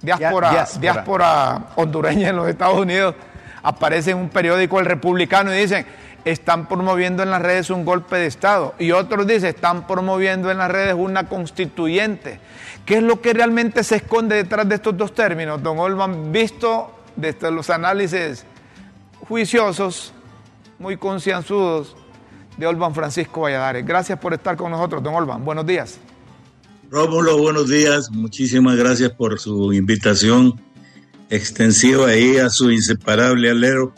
diáspora, 0.04 0.52
diáspora. 0.52 0.82
diáspora 0.82 1.62
hondureña 1.76 2.30
en 2.30 2.36
los 2.36 2.48
Estados 2.48 2.78
Unidos, 2.78 3.16
aparece 3.64 4.12
en 4.12 4.18
un 4.18 4.30
periódico 4.30 4.80
El 4.80 4.86
Republicano 4.86 5.54
y 5.54 5.58
dicen, 5.58 5.86
están 6.26 6.68
promoviendo 6.68 7.24
en 7.24 7.32
las 7.32 7.42
redes 7.42 7.70
un 7.70 7.86
golpe 7.86 8.18
de 8.18 8.28
Estado. 8.28 8.76
Y 8.80 8.92
otros 8.92 9.26
dicen, 9.26 9.50
están 9.50 9.88
promoviendo 9.88 10.52
en 10.52 10.58
las 10.58 10.70
redes 10.70 10.94
una 10.94 11.28
constituyente. 11.28 12.40
¿Qué 12.86 12.98
es 12.98 13.04
lo 13.04 13.22
que 13.22 13.34
realmente 13.34 13.84
se 13.84 13.98
esconde 13.98 14.36
detrás 14.36 14.68
de 14.68 14.76
estos 14.76 14.96
dos 14.98 15.14
términos, 15.14 15.64
don 15.64 15.80
Olman, 15.80 16.32
visto 16.32 17.00
desde 17.16 17.50
los 17.50 17.70
análisis 17.70 18.46
juiciosos, 19.28 20.14
muy 20.80 20.98
concienzudos 20.98 21.96
de 22.58 22.68
Olvan 22.68 22.94
Francisco 22.94 23.42
Valladares? 23.42 23.86
Gracias 23.86 24.20
por 24.20 24.34
estar 24.34 24.58
con 24.58 24.72
nosotros, 24.72 25.02
don 25.02 25.16
Olvan. 25.16 25.46
Buenos 25.46 25.66
días. 25.66 26.00
Rómulo, 26.94 27.40
buenos 27.40 27.70
días. 27.70 28.12
Muchísimas 28.12 28.78
gracias 28.78 29.10
por 29.14 29.40
su 29.40 29.74
invitación 29.74 30.62
extensiva 31.32 32.10
ahí 32.10 32.38
a 32.38 32.52
su 32.52 32.70
inseparable 32.70 33.50
alero, 33.50 33.96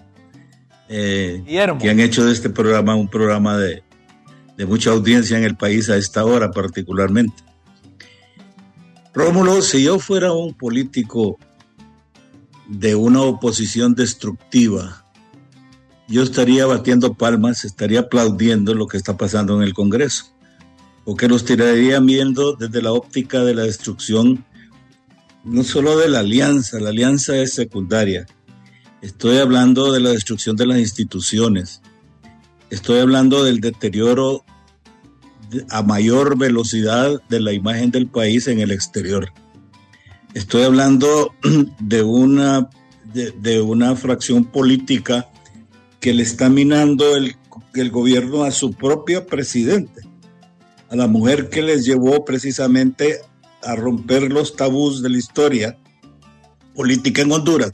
eh, 0.88 1.44
que 1.78 1.90
han 1.90 2.00
hecho 2.00 2.24
de 2.24 2.32
este 2.32 2.50
programa 2.50 2.96
un 2.96 3.10
programa 3.10 3.58
de, 3.58 3.84
de 4.56 4.66
mucha 4.66 4.92
audiencia 4.92 5.38
en 5.38 5.44
el 5.44 5.58
país 5.58 5.90
a 5.90 5.98
esta 5.98 6.24
hora 6.24 6.52
particularmente. 6.52 7.36
Rómulo, 9.14 9.62
si 9.62 9.84
yo 9.84 10.00
fuera 10.00 10.32
un 10.32 10.54
político 10.54 11.38
de 12.70 12.96
una 12.96 13.24
oposición 13.24 13.94
destructiva, 13.94 15.06
yo 16.08 16.24
estaría 16.24 16.66
batiendo 16.66 17.14
palmas, 17.14 17.66
estaría 17.66 18.00
aplaudiendo 18.00 18.74
lo 18.74 18.88
que 18.88 18.96
está 18.96 19.18
pasando 19.18 19.58
en 19.58 19.64
el 19.64 19.74
Congreso 19.74 20.35
porque 21.06 21.28
nos 21.28 21.46
tirarían 21.46 22.06
viendo 22.06 22.54
desde 22.54 22.82
la 22.82 22.92
óptica 22.92 23.44
de 23.44 23.54
la 23.54 23.64
destrucción, 23.64 24.44
no 25.44 25.64
solo 25.64 25.98
de 26.00 26.10
la 26.10 26.20
alianza, 26.20 26.80
la 26.80 26.90
alianza 26.90 27.38
es 27.38 27.54
secundaria. 27.54 28.26
Estoy 29.04 29.38
hablando 29.38 29.94
de 29.94 30.00
la 30.00 30.10
destrucción 30.10 30.56
de 30.56 30.66
las 30.66 30.80
instituciones. 30.80 31.82
Estoy 32.72 33.00
hablando 33.00 33.44
del 33.44 33.62
deterioro 33.62 34.44
de- 35.52 35.64
a 35.70 35.84
mayor 35.84 36.40
velocidad 36.40 37.22
de 37.30 37.40
la 37.40 37.54
imagen 37.54 37.92
del 37.92 38.08
país 38.08 38.48
en 38.48 38.60
el 38.60 38.72
exterior. 38.72 39.32
Estoy 40.34 40.64
hablando 40.64 41.36
de 41.80 42.02
una, 42.02 42.68
de, 43.14 43.62
una 43.62 43.96
fracción 43.96 44.44
política 44.44 45.30
que 46.00 46.16
le 46.16 46.24
está 46.24 46.50
minando 46.50 47.16
el, 47.16 47.36
el 47.76 47.92
gobierno 47.92 48.44
a 48.44 48.50
su 48.50 48.74
propia 48.74 49.28
presidente 49.28 50.05
a 50.90 50.96
la 50.96 51.08
mujer 51.08 51.50
que 51.50 51.62
les 51.62 51.86
llevó 51.86 52.26
precisamente 52.26 53.22
a 53.64 53.76
romper 53.76 54.32
los 54.32 54.56
tabús 54.56 55.02
de 55.02 55.10
la 55.10 55.18
historia 55.18 55.78
política 56.76 57.22
en 57.22 57.32
Honduras 57.32 57.72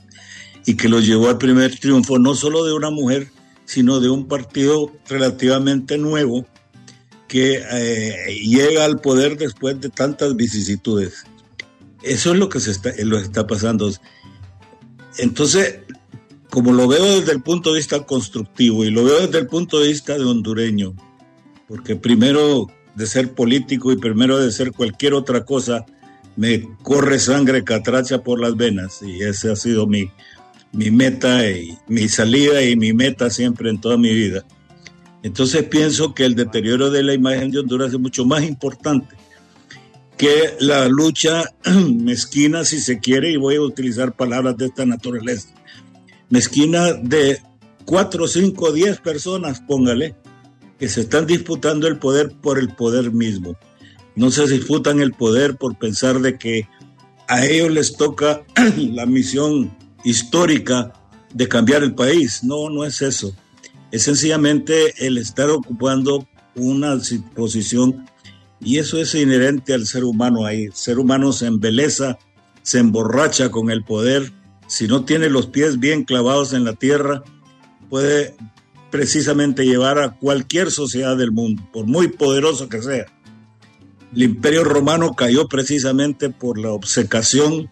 y 0.65 0.75
que 0.75 0.89
los 0.89 1.05
llevó 1.05 1.29
al 1.29 1.37
primer 1.37 1.77
triunfo 1.77 2.19
no 2.19 2.35
solo 2.35 2.63
de 2.63 2.73
una 2.73 2.91
mujer, 2.91 3.31
sino 3.65 3.99
de 3.99 4.09
un 4.09 4.27
partido 4.27 4.91
relativamente 5.07 5.97
nuevo 5.97 6.45
que 7.27 7.63
eh, 7.71 8.39
llega 8.43 8.85
al 8.85 8.99
poder 8.99 9.37
después 9.37 9.79
de 9.79 9.89
tantas 9.89 10.35
vicisitudes. 10.35 11.23
Eso 12.03 12.33
es 12.33 12.39
lo 12.39 12.49
que 12.49 12.59
se 12.59 12.71
está, 12.71 12.91
lo 12.99 13.17
que 13.17 13.23
está 13.23 13.47
pasando. 13.47 13.91
Entonces, 15.17 15.79
como 16.49 16.73
lo 16.73 16.87
veo 16.87 17.19
desde 17.19 17.31
el 17.31 17.41
punto 17.41 17.71
de 17.71 17.77
vista 17.77 18.05
constructivo 18.05 18.83
y 18.83 18.91
lo 18.91 19.05
veo 19.05 19.25
desde 19.25 19.39
el 19.39 19.47
punto 19.47 19.79
de 19.79 19.87
vista 19.87 20.17
de 20.17 20.25
hondureño, 20.25 20.93
porque 21.67 21.95
primero 21.95 22.67
de 22.95 23.07
ser 23.07 23.33
político 23.33 23.91
y 23.91 23.97
primero 23.97 24.37
de 24.37 24.51
ser 24.51 24.71
cualquier 24.71 25.13
otra 25.13 25.45
cosa, 25.45 25.85
me 26.35 26.67
corre 26.81 27.19
sangre 27.19 27.63
catracha 27.63 28.23
por 28.23 28.39
las 28.39 28.55
venas 28.55 29.01
y 29.01 29.21
esa 29.21 29.53
ha 29.53 29.55
sido 29.55 29.87
mi, 29.87 30.09
mi 30.71 30.91
meta 30.91 31.49
y 31.49 31.77
mi 31.87 32.07
salida 32.07 32.63
y 32.63 32.75
mi 32.75 32.93
meta 32.93 33.29
siempre 33.29 33.69
en 33.69 33.79
toda 33.79 33.97
mi 33.97 34.13
vida. 34.13 34.45
Entonces 35.23 35.63
pienso 35.63 36.13
que 36.13 36.25
el 36.25 36.35
deterioro 36.35 36.89
de 36.89 37.03
la 37.03 37.13
imagen 37.13 37.51
de 37.51 37.59
Honduras 37.59 37.93
es 37.93 37.99
mucho 37.99 38.25
más 38.25 38.43
importante 38.43 39.15
que 40.21 40.55
la 40.59 40.87
lucha 40.87 41.45
mezquina, 41.89 42.63
si 42.63 42.79
se 42.79 42.99
quiere, 42.99 43.31
y 43.31 43.37
voy 43.37 43.55
a 43.55 43.61
utilizar 43.61 44.13
palabras 44.13 44.55
de 44.55 44.67
esta 44.67 44.85
naturaleza, 44.85 45.49
mezquina 46.29 46.93
de 46.93 47.39
cuatro, 47.85 48.27
cinco, 48.27 48.71
diez 48.71 48.99
personas, 48.99 49.61
póngale, 49.61 50.15
que 50.81 50.89
se 50.89 51.01
están 51.01 51.27
disputando 51.27 51.87
el 51.87 51.99
poder 51.99 52.31
por 52.41 52.57
el 52.57 52.69
poder 52.73 53.11
mismo. 53.11 53.55
No 54.15 54.31
se 54.31 54.47
disputan 54.47 54.99
el 54.99 55.13
poder 55.13 55.55
por 55.55 55.77
pensar 55.77 56.19
de 56.21 56.39
que 56.39 56.67
a 57.27 57.45
ellos 57.45 57.69
les 57.69 57.93
toca 57.95 58.41
la 58.77 59.05
misión 59.05 59.77
histórica 60.03 60.91
de 61.35 61.47
cambiar 61.47 61.83
el 61.83 61.93
país. 61.93 62.43
No, 62.43 62.67
no 62.71 62.83
es 62.83 63.03
eso. 63.03 63.31
Es 63.91 64.01
sencillamente 64.01 65.05
el 65.05 65.19
estar 65.19 65.51
ocupando 65.51 66.27
una 66.55 66.99
si- 66.99 67.19
posición 67.19 68.07
y 68.59 68.79
eso 68.79 68.97
es 68.97 69.13
inherente 69.13 69.75
al 69.75 69.85
ser 69.85 70.03
humano 70.03 70.47
ahí. 70.47 70.63
El 70.63 70.73
ser 70.73 70.97
humano 70.97 71.31
se 71.31 71.45
embeleza, 71.45 72.17
se 72.63 72.79
emborracha 72.79 73.51
con 73.51 73.69
el 73.69 73.83
poder. 73.83 74.33
Si 74.65 74.87
no 74.87 75.05
tiene 75.05 75.29
los 75.29 75.45
pies 75.45 75.79
bien 75.79 76.05
clavados 76.05 76.53
en 76.53 76.63
la 76.65 76.73
tierra, 76.73 77.23
puede 77.87 78.33
precisamente 78.91 79.65
llevar 79.65 79.99
a 79.99 80.11
cualquier 80.11 80.69
sociedad 80.69 81.17
del 81.17 81.31
mundo, 81.31 81.67
por 81.71 81.85
muy 81.85 82.09
poderoso 82.09 82.69
que 82.69 82.81
sea. 82.81 83.05
El 84.13 84.23
imperio 84.23 84.63
romano 84.63 85.15
cayó 85.15 85.47
precisamente 85.47 86.29
por 86.29 86.59
la 86.59 86.71
obcecación, 86.71 87.69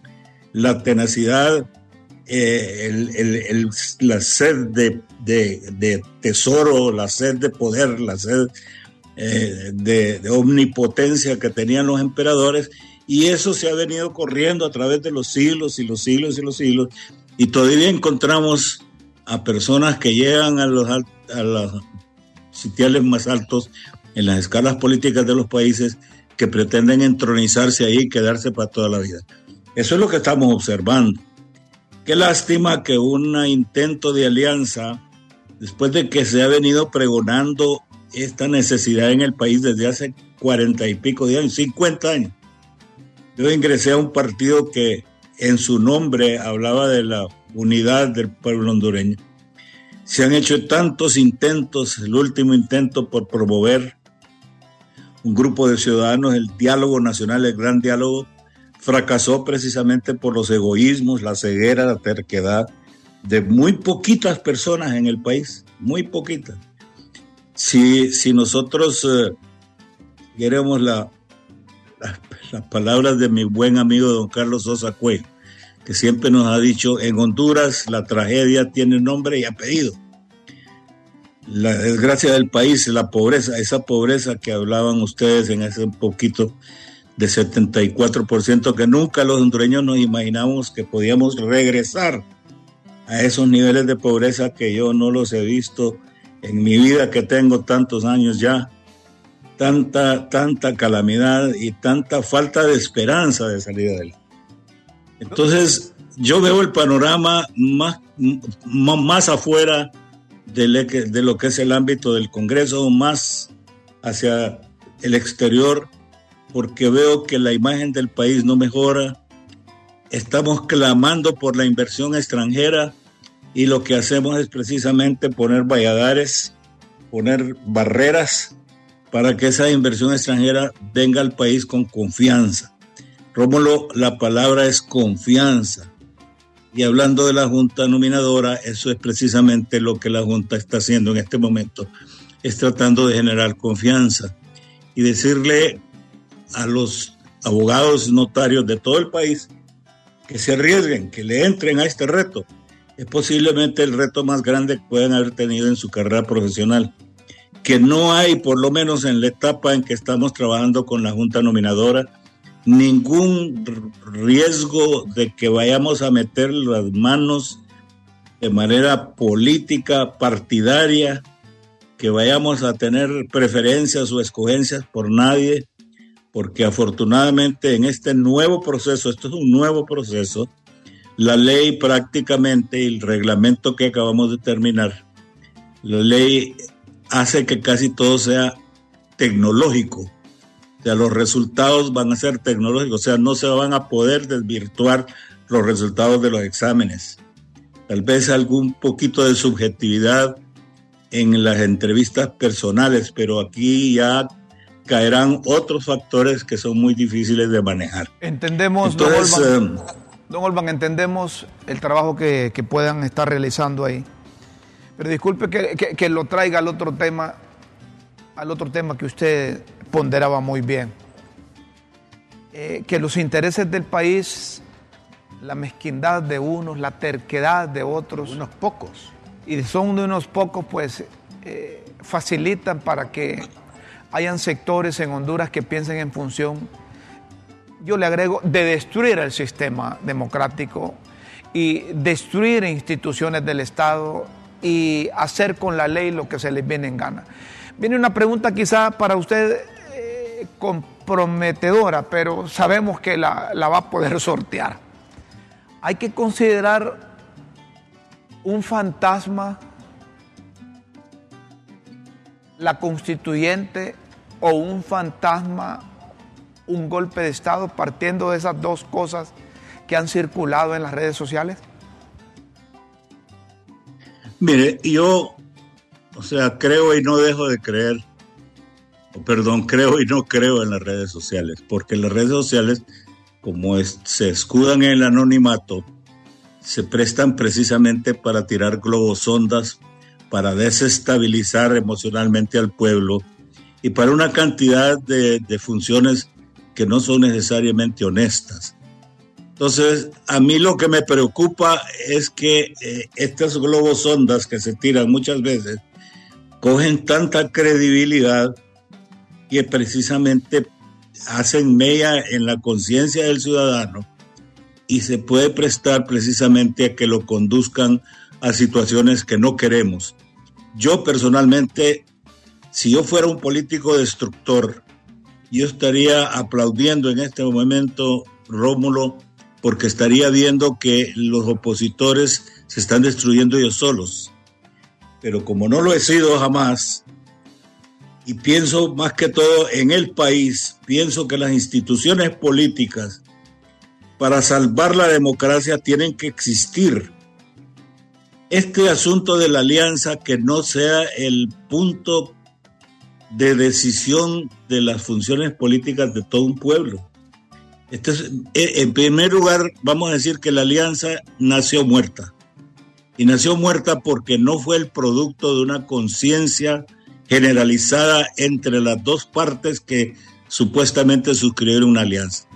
la 0.52 0.82
tenacidad, 0.82 1.66
eh, 2.26 3.66
la 4.00 4.20
sed 4.20 4.56
de, 4.68 6.02
tesoro, 6.20 6.92
la 6.92 7.08
sed 7.08 7.36
de 7.36 7.50
poder, 7.50 8.00
la 8.00 8.16
sed 8.16 8.48
eh, 9.16 9.70
de 9.74 10.30
omnipotencia 10.30 11.38
que 11.38 11.50
tenían 11.50 11.86
los 11.86 12.00
emperadores, 12.00 12.70
y 13.06 13.26
eso 13.26 13.52
se 13.52 13.68
ha 13.68 13.74
venido 13.74 14.12
corriendo 14.12 14.64
a 14.64 14.70
través 14.70 15.02
de 15.02 15.10
los 15.10 15.26
siglos 15.26 15.78
y 15.78 15.84
los 15.84 16.00
siglos 16.00 16.38
y 16.38 16.42
los 16.42 16.56
siglos, 16.56 16.88
Y 17.36 17.48
todavía 17.48 17.88
encontramos 17.88 18.84
a 19.30 19.44
personas 19.44 19.98
que 19.98 20.12
llegan 20.12 20.58
a 20.58 20.66
los, 20.66 20.90
a 20.90 21.42
los 21.44 21.72
sitiales 22.50 23.04
más 23.04 23.28
altos 23.28 23.70
en 24.16 24.26
las 24.26 24.40
escalas 24.40 24.74
políticas 24.76 25.24
de 25.24 25.36
los 25.36 25.46
países 25.46 25.98
que 26.36 26.48
pretenden 26.48 27.00
entronizarse 27.00 27.84
ahí 27.84 27.98
y 28.00 28.08
quedarse 28.08 28.50
para 28.50 28.68
toda 28.68 28.88
la 28.88 28.98
vida. 28.98 29.20
Eso 29.76 29.94
es 29.94 30.00
lo 30.00 30.08
que 30.08 30.16
estamos 30.16 30.52
observando. 30.52 31.20
Qué 32.04 32.16
lástima 32.16 32.82
que 32.82 32.98
un 32.98 33.36
intento 33.46 34.12
de 34.12 34.26
alianza, 34.26 35.00
después 35.60 35.92
de 35.92 36.08
que 36.08 36.24
se 36.24 36.42
ha 36.42 36.48
venido 36.48 36.90
pregonando 36.90 37.82
esta 38.12 38.48
necesidad 38.48 39.12
en 39.12 39.20
el 39.20 39.34
país 39.34 39.62
desde 39.62 39.86
hace 39.86 40.12
cuarenta 40.40 40.88
y 40.88 40.96
pico 40.96 41.28
de 41.28 41.38
años, 41.38 41.54
50 41.54 42.10
años. 42.10 42.32
Yo 43.36 43.48
ingresé 43.48 43.92
a 43.92 43.96
un 43.96 44.12
partido 44.12 44.72
que 44.72 45.04
en 45.40 45.58
su 45.58 45.78
nombre 45.78 46.38
hablaba 46.38 46.86
de 46.86 47.02
la 47.02 47.26
unidad 47.54 48.08
del 48.08 48.30
pueblo 48.30 48.70
hondureño. 48.70 49.16
Se 50.04 50.22
han 50.22 50.34
hecho 50.34 50.66
tantos 50.66 51.16
intentos, 51.16 51.98
el 51.98 52.14
último 52.14 52.52
intento 52.52 53.08
por 53.08 53.26
promover 53.26 53.96
un 55.22 55.34
grupo 55.34 55.68
de 55.68 55.78
ciudadanos, 55.78 56.34
el 56.34 56.46
diálogo 56.58 57.00
nacional, 57.00 57.44
el 57.46 57.56
gran 57.56 57.80
diálogo, 57.80 58.26
fracasó 58.78 59.44
precisamente 59.44 60.14
por 60.14 60.34
los 60.34 60.50
egoísmos, 60.50 61.22
la 61.22 61.34
ceguera, 61.34 61.84
la 61.86 61.96
terquedad 61.96 62.66
de 63.22 63.40
muy 63.40 63.74
poquitas 63.74 64.38
personas 64.38 64.94
en 64.94 65.06
el 65.06 65.20
país, 65.20 65.64
muy 65.78 66.02
poquitas. 66.02 66.56
Si, 67.54 68.10
si 68.12 68.32
nosotros 68.32 69.06
eh, 69.08 69.32
queremos 70.36 70.80
la, 70.80 71.10
las 72.52 72.62
palabras 72.70 73.18
de 73.18 73.28
mi 73.28 73.44
buen 73.44 73.78
amigo 73.78 74.08
don 74.08 74.28
Carlos 74.28 74.64
Sosa 74.64 74.92
Cue, 74.92 75.22
que 75.84 75.94
siempre 75.94 76.30
nos 76.30 76.46
ha 76.46 76.58
dicho, 76.58 77.00
en 77.00 77.18
Honduras 77.18 77.88
la 77.88 78.04
tragedia 78.04 78.70
tiene 78.70 79.00
nombre 79.00 79.38
y 79.38 79.44
apellido. 79.44 79.92
La 81.46 81.76
desgracia 81.76 82.32
del 82.32 82.48
país, 82.48 82.86
la 82.88 83.10
pobreza, 83.10 83.58
esa 83.58 83.80
pobreza 83.80 84.36
que 84.36 84.52
hablaban 84.52 85.02
ustedes 85.02 85.48
en 85.48 85.62
ese 85.62 85.88
poquito 85.88 86.54
de 87.16 87.26
74%, 87.26 88.74
que 88.74 88.86
nunca 88.86 89.24
los 89.24 89.40
hondureños 89.40 89.82
nos 89.82 89.98
imaginamos 89.98 90.70
que 90.70 90.84
podíamos 90.84 91.36
regresar 91.36 92.24
a 93.06 93.22
esos 93.22 93.48
niveles 93.48 93.86
de 93.86 93.96
pobreza 93.96 94.54
que 94.54 94.72
yo 94.72 94.94
no 94.94 95.10
los 95.10 95.32
he 95.32 95.44
visto 95.44 95.98
en 96.42 96.62
mi 96.62 96.78
vida 96.78 97.10
que 97.10 97.22
tengo 97.22 97.64
tantos 97.64 98.04
años 98.04 98.38
ya, 98.38 98.70
tanta, 99.56 100.28
tanta 100.28 100.74
calamidad 100.74 101.52
y 101.54 101.72
tanta 101.72 102.22
falta 102.22 102.64
de 102.64 102.74
esperanza 102.74 103.48
de 103.48 103.60
salir 103.60 103.90
adelante. 103.90 104.19
Entonces, 105.20 105.94
yo 106.16 106.40
veo 106.40 106.60
el 106.60 106.72
panorama 106.72 107.46
más, 107.56 108.00
más 108.16 109.28
afuera 109.28 109.92
de, 110.46 110.68
lo 111.22 111.36
que 111.36 111.46
es 111.46 111.58
el 111.58 111.72
ámbito 111.72 112.14
del 112.14 112.30
Congreso, 112.30 112.90
más 112.90 113.50
hacia 114.02 114.60
el 115.02 115.14
exterior, 115.14 115.88
porque 116.52 116.90
veo 116.90 117.24
que 117.24 117.38
la 117.38 117.52
imagen 117.52 117.92
del 117.92 118.08
país 118.08 118.44
no 118.44 118.56
mejora. 118.56 119.24
Estamos 120.10 120.66
clamando 120.66 121.34
por 121.34 121.56
la 121.56 121.64
inversión 121.64 122.16
extranjera 122.16 122.92
y 123.54 123.66
lo 123.66 123.84
que 123.84 123.94
hacemos 123.94 124.38
es 124.38 124.48
precisamente 124.48 125.30
poner 125.30 125.62
valladares, 125.64 126.54
poner 127.10 127.56
barreras 127.66 128.56
para 129.12 129.36
que 129.36 129.48
esa 129.48 129.70
inversión 129.70 130.12
extranjera 130.12 130.72
venga 130.92 131.20
al 131.20 131.32
país 131.32 131.66
con 131.66 131.84
confianza. 131.84 132.69
Rómulo, 133.40 133.88
la 133.94 134.18
palabra 134.18 134.66
es 134.66 134.82
confianza. 134.82 135.90
Y 136.74 136.82
hablando 136.82 137.26
de 137.26 137.32
la 137.32 137.48
Junta 137.48 137.88
Nominadora, 137.88 138.56
eso 138.56 138.90
es 138.90 138.96
precisamente 138.96 139.80
lo 139.80 139.98
que 139.98 140.10
la 140.10 140.20
Junta 140.20 140.56
está 140.56 140.76
haciendo 140.76 141.12
en 141.12 141.16
este 141.16 141.38
momento, 141.38 141.88
es 142.42 142.58
tratando 142.58 143.06
de 143.06 143.14
generar 143.14 143.56
confianza 143.56 144.36
y 144.94 145.00
decirle 145.00 145.80
a 146.52 146.66
los 146.66 147.16
abogados 147.42 148.12
notarios 148.12 148.66
de 148.66 148.76
todo 148.76 148.98
el 148.98 149.08
país 149.08 149.48
que 150.28 150.38
se 150.38 150.52
arriesguen, 150.52 151.10
que 151.10 151.24
le 151.24 151.46
entren 151.46 151.80
a 151.80 151.86
este 151.86 152.06
reto 152.06 152.44
es 152.98 153.06
posiblemente 153.06 153.82
el 153.82 153.96
reto 153.96 154.22
más 154.22 154.42
grande 154.42 154.76
que 154.76 154.84
pueden 154.86 155.14
haber 155.14 155.30
tenido 155.30 155.66
en 155.66 155.76
su 155.76 155.88
carrera 155.88 156.24
profesional, 156.24 156.94
que 157.62 157.80
no 157.80 158.12
hay, 158.12 158.36
por 158.36 158.60
lo 158.60 158.70
menos 158.70 159.06
en 159.06 159.22
la 159.22 159.28
etapa 159.28 159.72
en 159.72 159.82
que 159.82 159.94
estamos 159.94 160.34
trabajando 160.34 160.84
con 160.84 161.02
la 161.02 161.12
Junta 161.12 161.40
Nominadora, 161.40 162.19
ningún 162.64 163.64
riesgo 164.04 165.06
de 165.14 165.34
que 165.34 165.48
vayamos 165.48 166.02
a 166.02 166.10
meter 166.10 166.52
las 166.52 166.92
manos 166.92 167.60
de 168.40 168.50
manera 168.50 169.14
política, 169.14 170.18
partidaria, 170.18 171.22
que 171.98 172.10
vayamos 172.10 172.62
a 172.62 172.74
tener 172.74 173.26
preferencias 173.30 174.10
o 174.12 174.20
escogencias 174.20 174.84
por 174.90 175.10
nadie, 175.10 175.68
porque 176.32 176.64
afortunadamente 176.64 177.74
en 177.74 177.84
este 177.84 178.14
nuevo 178.14 178.60
proceso, 178.60 179.10
esto 179.10 179.28
es 179.28 179.34
un 179.34 179.50
nuevo 179.50 179.84
proceso, 179.84 180.48
la 181.18 181.36
ley 181.36 181.76
prácticamente, 181.76 182.86
el 182.86 183.02
reglamento 183.02 183.76
que 183.76 183.86
acabamos 183.86 184.30
de 184.30 184.38
terminar, 184.38 185.04
la 185.82 185.98
ley 185.98 186.56
hace 187.10 187.44
que 187.44 187.60
casi 187.60 187.90
todo 187.90 188.16
sea 188.16 188.54
tecnológico. 189.16 190.10
O 190.80 190.82
sea, 190.82 190.94
los 190.94 191.12
resultados 191.12 191.92
van 191.92 192.12
a 192.12 192.16
ser 192.16 192.38
tecnológicos, 192.38 193.02
o 193.02 193.04
sea, 193.04 193.18
no 193.18 193.34
se 193.34 193.46
van 193.46 193.74
a 193.74 193.88
poder 193.88 194.26
desvirtuar 194.26 195.06
los 195.48 195.64
resultados 195.64 196.22
de 196.22 196.30
los 196.30 196.42
exámenes. 196.42 197.18
Tal 197.86 198.02
vez 198.02 198.30
algún 198.30 198.72
poquito 198.72 199.24
de 199.24 199.34
subjetividad 199.34 200.36
en 201.10 201.44
las 201.44 201.58
entrevistas 201.58 202.28
personales, 202.28 203.12
pero 203.12 203.40
aquí 203.40 203.94
ya 203.94 204.28
caerán 204.86 205.42
otros 205.44 205.84
factores 205.84 206.44
que 206.44 206.56
son 206.56 206.80
muy 206.80 206.94
difíciles 206.94 207.50
de 207.50 207.62
manejar. 207.62 208.08
Entendemos, 208.20 208.92
Entonces, 208.92 209.36
Don 210.30 210.44
Olvan, 210.44 210.68
entendemos 210.68 211.46
el 211.66 211.80
trabajo 211.80 212.14
que, 212.14 212.52
puedan 212.68 213.02
estar 213.02 213.28
realizando 213.28 213.84
ahí. 213.84 214.04
Pero 214.96 215.10
disculpe 215.10 215.50
que, 215.50 216.08
lo 216.08 216.24
traiga 216.24 216.60
al 216.60 216.68
otro 216.68 216.92
tema, 216.92 217.34
al 218.36 218.50
otro 218.50 218.70
tema 218.70 218.96
que 218.96 219.06
usted 219.06 219.62
ponderaba 219.90 220.40
muy 220.40 220.60
bien. 220.60 220.92
Eh, 222.52 222.82
que 222.86 222.98
los 222.98 223.16
intereses 223.16 223.70
del 223.70 223.84
país, 223.84 224.62
la 225.42 225.54
mezquindad 225.54 226.22
de 226.22 226.38
unos, 226.38 226.78
la 226.78 226.92
terquedad 226.92 227.68
de 227.68 227.82
otros. 227.82 228.32
Unos 228.32 228.48
pocos. 228.48 229.12
Y 229.46 229.62
son 229.62 229.96
de 229.96 230.04
unos 230.04 230.26
pocos, 230.26 230.64
pues 230.64 231.04
eh, 231.44 231.84
facilitan 232.00 232.80
para 232.80 233.10
que 233.10 233.42
hayan 234.12 234.38
sectores 234.38 234.98
en 235.00 235.10
Honduras 235.10 235.50
que 235.50 235.62
piensen 235.62 235.98
en 235.98 236.12
función 236.12 236.68
yo 237.84 237.96
le 237.96 238.06
agrego, 238.06 238.40
de 238.42 238.64
destruir 238.64 239.18
el 239.18 239.32
sistema 239.32 239.98
democrático 240.02 240.94
y 241.52 241.80
destruir 241.94 242.64
instituciones 242.64 243.44
del 243.44 243.60
Estado 243.60 244.26
y 244.62 245.08
hacer 245.16 245.56
con 245.56 245.76
la 245.76 245.88
ley 245.88 246.10
lo 246.10 246.28
que 246.28 246.38
se 246.38 246.50
les 246.50 246.66
viene 246.66 246.88
en 246.88 246.96
gana. 246.96 247.24
Viene 247.78 247.96
una 247.96 248.12
pregunta 248.12 248.52
quizá 248.52 248.90
para 248.90 249.16
usted 249.16 249.60
comprometedora, 250.60 252.02
pero 252.02 252.46
sabemos 252.46 253.00
que 253.00 253.16
la, 253.16 253.52
va 253.54 253.78
a 253.78 253.90
poder 253.90 254.20
sortear. 254.20 254.78
Hay 255.82 255.96
que 255.96 256.12
considerar 256.12 257.10
un 258.44 258.62
fantasma 258.62 259.58
la 262.58 262.78
constituyente 262.78 263.96
o 264.38 264.50
un 264.50 264.84
fantasma 264.84 265.80
un 266.66 266.88
golpe 266.88 267.22
de 267.22 267.28
Estado 267.28 267.68
partiendo 267.68 268.30
de 268.30 268.38
esas 268.38 268.60
dos 268.60 268.84
cosas 268.84 269.32
que 269.86 269.96
han 269.96 270.08
circulado 270.08 270.76
en 270.76 270.82
las 270.82 270.92
redes 270.92 271.16
sociales? 271.16 271.58
Mire, 274.38 274.78
yo, 274.84 275.34
o 276.16 276.22
sea, 276.22 276.58
creo 276.58 276.96
y 276.96 277.02
no 277.02 277.16
dejo 277.16 277.48
de 277.48 277.58
creer, 277.58 277.96
perdón, 279.24 279.66
creo 279.66 280.00
y 280.00 280.06
no 280.06 280.24
creo 280.24 280.62
en 280.62 280.70
las 280.70 280.80
redes 280.80 281.10
sociales, 281.10 281.62
porque 281.68 281.96
las 281.96 282.12
redes 282.12 282.30
sociales, 282.30 282.82
como 283.40 283.82
se 283.82 284.28
escudan 284.28 284.82
en 284.82 284.90
el 284.90 285.02
anonimato, 285.02 285.84
se 286.60 286.84
prestan 286.84 287.36
precisamente 287.36 288.14
para 288.14 288.46
tirar 288.46 288.78
globosondas, 288.78 289.80
para 290.28 290.54
desestabilizar 290.54 291.76
emocionalmente 291.76 292.58
al 292.58 292.70
pueblo 292.70 293.22
y 293.82 293.90
para 293.90 294.12
una 294.12 294.30
cantidad 294.30 294.98
de, 294.98 295.40
de 295.40 295.58
funciones 295.58 296.28
que 296.74 296.86
no 296.86 297.00
son 297.00 297.22
necesariamente 297.22 298.04
honestas. 298.04 298.76
Entonces, 299.60 300.08
a 300.26 300.40
mí 300.40 300.58
lo 300.58 300.78
que 300.78 300.88
me 300.88 301.02
preocupa 301.02 301.82
es 302.08 302.30
que 302.30 302.72
eh, 302.80 303.10
estas 303.16 303.58
globos 303.58 304.06
ondas 304.06 304.46
que 304.46 304.58
se 304.58 304.74
tiran 304.74 305.10
muchas 305.10 305.42
veces 305.42 305.76
cogen 306.60 307.04
tanta 307.04 307.52
credibilidad 307.52 308.54
que 309.50 309.64
precisamente 309.64 310.66
hacen 311.26 311.76
mella 311.76 312.20
en 312.20 312.46
la 312.46 312.60
conciencia 312.60 313.24
del 313.24 313.40
ciudadano 313.40 314.06
y 314.86 315.02
se 315.02 315.18
puede 315.18 315.50
prestar 315.50 316.06
precisamente 316.06 316.84
a 316.84 316.96
que 316.96 317.06
lo 317.06 317.26
conduzcan 317.26 318.02
a 318.40 318.52
situaciones 318.52 319.24
que 319.24 319.38
no 319.38 319.56
queremos. 319.56 320.14
Yo 320.76 321.04
personalmente, 321.04 322.04
si 322.70 322.90
yo 322.90 323.04
fuera 323.04 323.26
un 323.26 323.38
político 323.38 323.96
destructor, 323.96 324.82
yo 325.50 325.66
estaría 325.66 326.26
aplaudiendo 326.26 327.10
en 327.10 327.18
este 327.18 327.42
momento, 327.44 328.24
Rómulo, 328.48 329.18
porque 329.60 329.86
estaría 329.86 330.30
viendo 330.30 330.78
que 330.78 331.12
los 331.16 331.46
opositores 331.46 332.46
se 332.66 332.80
están 332.80 333.02
destruyendo 333.02 333.58
ellos 333.58 333.76
solos. 333.76 334.32
Pero 335.20 335.44
como 335.44 335.68
no 335.68 335.82
lo 335.82 335.92
he 335.92 336.00
sido 336.00 336.38
jamás, 336.38 337.04
y 338.26 338.34
pienso 338.34 338.94
más 338.94 339.14
que 339.14 339.28
todo 339.28 339.68
en 339.72 339.90
el 339.90 340.10
país, 340.10 340.76
pienso 340.86 341.26
que 341.26 341.38
las 341.38 341.52
instituciones 341.52 342.30
políticas 342.36 343.22
para 344.18 344.42
salvar 344.42 344.94
la 344.94 345.08
democracia 345.08 345.78
tienen 345.78 346.14
que 346.14 346.26
existir. 346.26 347.12
Este 348.50 348.88
asunto 348.90 349.38
de 349.38 349.48
la 349.48 349.60
alianza 349.60 350.16
que 350.16 350.36
no 350.36 350.62
sea 350.62 351.04
el 351.16 351.48
punto 351.68 352.34
de 353.30 353.54
decisión 353.54 354.50
de 354.68 354.82
las 354.82 355.02
funciones 355.02 355.54
políticas 355.54 356.12
de 356.12 356.22
todo 356.22 356.42
un 356.42 356.56
pueblo. 356.56 357.08
Este 357.90 358.12
eh, 358.54 358.72
en 358.76 358.92
primer 358.92 359.32
lugar, 359.32 359.72
vamos 359.82 360.10
a 360.10 360.14
decir 360.14 360.38
que 360.38 360.52
la 360.52 360.62
alianza 360.62 361.08
nació 361.38 361.84
muerta. 361.84 362.34
Y 363.16 363.24
nació 363.24 363.56
muerta 363.56 364.00
porque 364.00 364.38
no 364.38 364.58
fue 364.58 364.76
el 364.76 364.88
producto 364.88 365.54
de 365.54 365.62
una 365.62 365.86
conciencia 365.86 366.86
generalizada 367.30 368.26
entre 368.36 368.80
las 368.80 369.02
dos 369.04 369.24
partes 369.24 369.80
que 369.80 370.14
supuestamente 370.48 371.32
suscribieron 371.34 371.90
una 371.90 372.00
alianza. 372.00 372.48